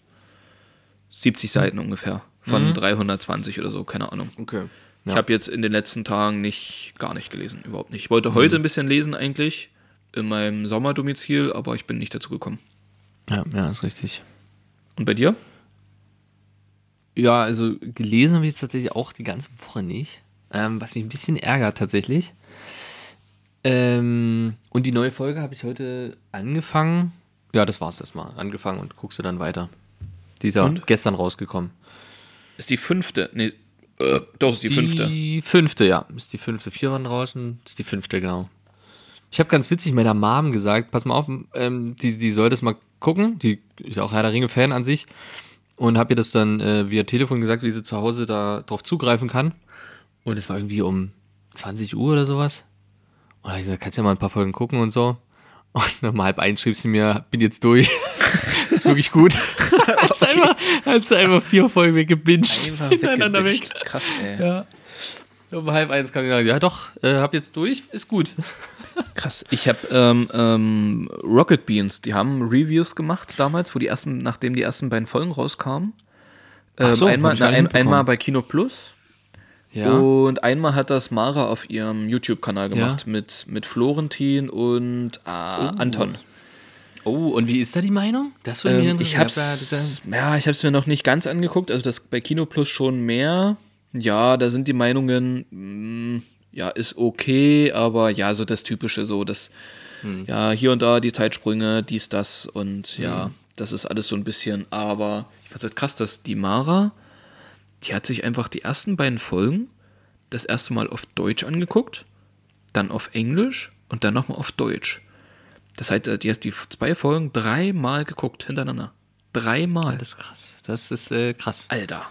70 1.11 1.53
Seiten 1.53 1.79
ungefähr. 1.79 2.22
Von 2.40 2.75
320 2.75 3.61
oder 3.61 3.70
so, 3.70 3.85
keine 3.85 4.11
Ahnung. 4.11 4.29
Okay. 4.37 4.64
Ich 5.05 5.14
habe 5.14 5.33
jetzt 5.33 5.48
in 5.48 5.62
den 5.62 5.72
letzten 5.72 6.05
Tagen 6.05 6.40
nicht, 6.40 6.94
gar 6.98 7.14
nicht 7.14 7.31
gelesen, 7.31 7.62
überhaupt 7.64 7.90
nicht. 7.90 8.05
Ich 8.05 8.11
wollte 8.11 8.35
heute 8.35 8.57
ein 8.57 8.62
bisschen 8.62 8.88
lesen 8.88 9.14
eigentlich, 9.14 9.70
in 10.14 10.29
meinem 10.29 10.66
Sommerdomizil, 10.66 11.53
aber 11.53 11.75
ich 11.75 11.87
bin 11.87 11.98
nicht 11.98 12.14
dazu 12.14 12.31
gekommen. 12.31 12.59
Ja, 13.31 13.44
ja, 13.55 13.70
ist 13.70 13.83
richtig. 13.83 14.22
Und 14.96 15.05
bei 15.05 15.14
dir? 15.14 15.35
Ja, 17.16 17.42
also 17.42 17.77
gelesen 17.81 18.37
habe 18.37 18.46
ich 18.46 18.53
jetzt 18.53 18.61
tatsächlich 18.61 18.92
auch 18.92 19.12
die 19.12 19.25
ganze 19.25 19.51
Woche 19.59 19.83
nicht. 19.83 20.22
Ähm, 20.53 20.81
was 20.81 20.94
mich 20.94 21.05
ein 21.05 21.09
bisschen 21.09 21.37
ärgert 21.37 21.79
tatsächlich. 21.79 22.35
Ähm, 23.64 24.55
und 24.70 24.85
die 24.85 24.92
neue 24.92 25.11
Folge 25.11 25.40
habe 25.40 25.55
ich 25.55 25.64
heute 25.64 26.16
angefangen. 26.31 27.12
Ja, 27.52 27.66
das 27.66 27.80
war's 27.80 28.00
erstmal. 28.00 28.32
Angefangen 28.36 28.80
und 28.80 28.96
guckst 28.96 29.18
du 29.18 29.22
dann 29.22 29.38
weiter. 29.38 29.68
Die 30.40 30.48
ist 30.48 30.54
ja 30.54 30.64
Und? 30.64 30.86
gestern 30.86 31.14
rausgekommen. 31.14 31.70
Ist 32.56 32.70
die 32.70 32.76
fünfte? 32.76 33.30
Nee, 33.34 33.52
äh, 33.98 34.20
doch, 34.38 34.52
ist 34.52 34.62
die, 34.62 34.70
fünfte. 34.70 35.06
Die 35.06 35.42
fünfte, 35.42 35.84
ja. 35.84 36.06
Ist 36.16 36.32
die 36.32 36.38
fünfte. 36.38 36.70
Vier 36.70 36.90
waren 36.90 37.04
draußen. 37.04 37.60
Ist 37.64 37.78
die 37.78 37.84
fünfte, 37.84 38.20
genau. 38.20 38.48
Ich 39.30 39.38
habe 39.38 39.48
ganz 39.48 39.70
witzig 39.70 39.92
meiner 39.92 40.14
Mom 40.14 40.52
gesagt, 40.52 40.90
pass 40.90 41.04
mal 41.04 41.14
auf, 41.14 41.28
ähm, 41.54 41.96
die, 41.96 42.18
die 42.18 42.30
soll 42.30 42.50
das 42.50 42.62
mal 42.62 42.76
gucken. 43.00 43.38
Die 43.38 43.60
ist 43.78 43.98
auch 43.98 44.12
Herr 44.12 44.22
der 44.22 44.32
Ringe-Fan 44.32 44.72
an 44.72 44.84
sich. 44.84 45.06
Und 45.76 45.96
habe 45.98 46.12
ihr 46.12 46.16
das 46.16 46.30
dann 46.30 46.60
äh, 46.60 46.90
via 46.90 47.04
Telefon 47.04 47.40
gesagt, 47.40 47.62
wie 47.62 47.70
sie 47.70 47.82
zu 47.82 47.96
Hause 47.96 48.26
da 48.26 48.62
drauf 48.62 48.82
zugreifen 48.82 49.28
kann. 49.28 49.54
Und 50.24 50.36
es 50.36 50.48
war 50.48 50.56
irgendwie 50.56 50.82
um 50.82 51.12
20 51.54 51.96
Uhr 51.96 52.12
oder 52.12 52.26
sowas. 52.26 52.64
Und 53.42 53.48
da 53.48 53.52
hab 53.52 53.58
ich 53.58 53.64
gesagt, 53.64 53.82
kannst 53.82 53.98
ja 53.98 54.04
mal 54.04 54.12
ein 54.12 54.18
paar 54.18 54.30
Folgen 54.30 54.52
gucken 54.52 54.80
und 54.80 54.92
so. 54.92 55.16
Und 55.72 56.02
um 56.02 56.22
halb 56.22 56.38
eins 56.38 56.61
schrieb 56.61 56.76
sie 56.76 56.88
mir, 56.88 57.24
bin 57.30 57.40
jetzt 57.40 57.64
durch. 57.64 57.90
ist 58.70 58.85
wirklich 58.85 59.11
gut. 59.11 59.35
hat 59.87 60.14
sie 60.14 60.28
einfach, 60.28 60.56
hat 60.85 61.06
sie 61.06 61.16
einfach 61.16 61.42
vier 61.42 61.68
Folgen 61.68 61.96
weggebinged. 61.96 62.68
Einfach 62.68 62.88
hintereinander 62.90 63.44
weggebinged. 63.44 63.85
Krass, 63.85 64.04
ey. 64.22 64.40
Ja. 64.40 64.66
Um 65.50 65.70
halb 65.70 65.90
eins 65.90 66.12
kann 66.12 66.24
ich 66.24 66.30
sagen, 66.30 66.46
ja 66.46 66.58
doch, 66.58 66.88
äh, 67.02 67.14
hab 67.14 67.35
jetzt 67.35 67.56
durch, 67.56 67.82
ist 67.92 68.08
gut. 68.08 68.35
Krass. 69.14 69.44
Ich 69.50 69.68
habe 69.68 69.78
ähm, 69.90 70.28
ähm, 70.32 71.11
Rocket 71.22 71.66
Beans, 71.66 72.00
die 72.00 72.14
haben 72.14 72.42
Reviews 72.42 72.94
gemacht 72.94 73.34
damals, 73.38 73.74
wo 73.74 73.78
die 73.78 73.86
ersten, 73.86 74.18
nachdem 74.18 74.55
die 74.55 74.62
ersten 74.62 74.88
beiden 74.88 75.07
Folgen 75.07 75.32
rauskamen. 75.32 75.92
Ähm, 76.78 76.94
so, 76.94 77.07
einmal, 77.07 77.32
hab 77.32 77.40
na, 77.40 77.49
ein, 77.49 77.66
einmal 77.68 78.05
bei 78.05 78.16
Kino 78.16 78.40
Plus 78.42 78.94
Ja. 79.73 79.91
und 79.93 80.45
einmal 80.45 80.75
hat 80.75 80.91
das 80.91 81.11
Mara 81.11 81.47
auf 81.47 81.70
ihrem 81.70 82.09
YouTube-Kanal 82.09 82.68
gemacht 82.68 83.05
Ja. 83.07 83.11
mit, 83.12 83.47
mit 83.49 83.64
Florentin 83.66 84.51
und 84.51 85.12
äh, 85.25 85.31
Anton. 85.31 86.16
Oh, 87.05 87.29
und 87.29 87.49
wie 87.49 87.59
ist 87.61 87.75
da 87.75 87.81
die 87.81 87.91
Meinung? 87.91 88.33
Das 88.45 88.64
würde 88.64 88.79
Ähm, 88.79 88.85
ich 89.01 89.14
interessieren. 89.14 89.20
hab's, 89.23 90.03
ja, 90.11 90.37
ich 90.37 90.47
hab's 90.47 90.62
mir 90.62 90.70
noch 90.70 90.87
nicht 90.87 91.03
ganz 91.05 91.27
angeguckt. 91.27 91.70
Also 91.70 91.83
das 91.83 92.01
bei 92.01 92.20
Kino 92.20 92.47
Plus 92.47 92.68
schon 92.68 93.01
mehr. 93.01 93.57
Ja, 93.93 94.37
da 94.37 94.51
sind 94.51 94.68
die 94.68 94.73
Meinungen, 94.73 95.45
mh, 95.51 96.23
ja, 96.53 96.68
ist 96.68 96.97
okay, 96.97 97.73
aber 97.73 98.11
ja, 98.11 98.35
so 98.35 98.45
das 98.45 98.62
Typische, 98.62 99.05
so 99.05 99.25
das, 99.25 99.51
Hm. 100.03 100.25
ja, 100.29 100.51
hier 100.53 100.73
und 100.73 100.83
da 100.83 101.01
die 101.01 101.12
Zeitsprünge, 101.12 101.83
dies, 101.83 102.09
das 102.09 102.47
und 102.47 102.99
ja, 102.99 103.31
das 103.57 103.73
ist 103.73 103.87
alles 103.87 104.09
so 104.09 104.16
ein 104.16 104.25
bisschen, 104.25 104.66
aber 104.70 105.27
ich 105.45 105.51
fand's 105.51 105.62
halt 105.64 105.77
krass, 105.77 105.95
dass 105.95 106.23
die 106.23 106.35
Mara, 106.35 106.93
die 107.83 107.95
hat 107.95 108.07
sich 108.07 108.24
einfach 108.24 108.49
die 108.49 108.62
ersten 108.62 108.97
beiden 108.97 109.18
Folgen 109.18 109.68
das 110.30 110.45
erste 110.45 110.72
Mal 110.72 110.89
auf 110.89 111.05
Deutsch 111.14 111.45
angeguckt 111.45 112.05
dann 112.72 112.91
auf 112.91 113.11
Englisch 113.12 113.70
und 113.89 114.05
dann 114.05 114.14
nochmal 114.14 114.39
auf 114.39 114.53
Deutsch. 114.53 115.03
Das 115.76 115.91
heißt, 115.91 116.22
die 116.22 116.30
hast 116.30 116.41
die 116.41 116.53
zwei 116.68 116.95
Folgen 116.95 117.33
dreimal 117.33 118.05
geguckt 118.05 118.45
hintereinander. 118.45 118.93
Dreimal. 119.33 119.97
Das 119.99 120.09
ist 120.09 120.18
krass. 120.18 120.57
Das 120.64 120.91
ist 120.91 121.11
äh, 121.11 121.35
krass. 121.35 121.66
Alter. 121.70 122.05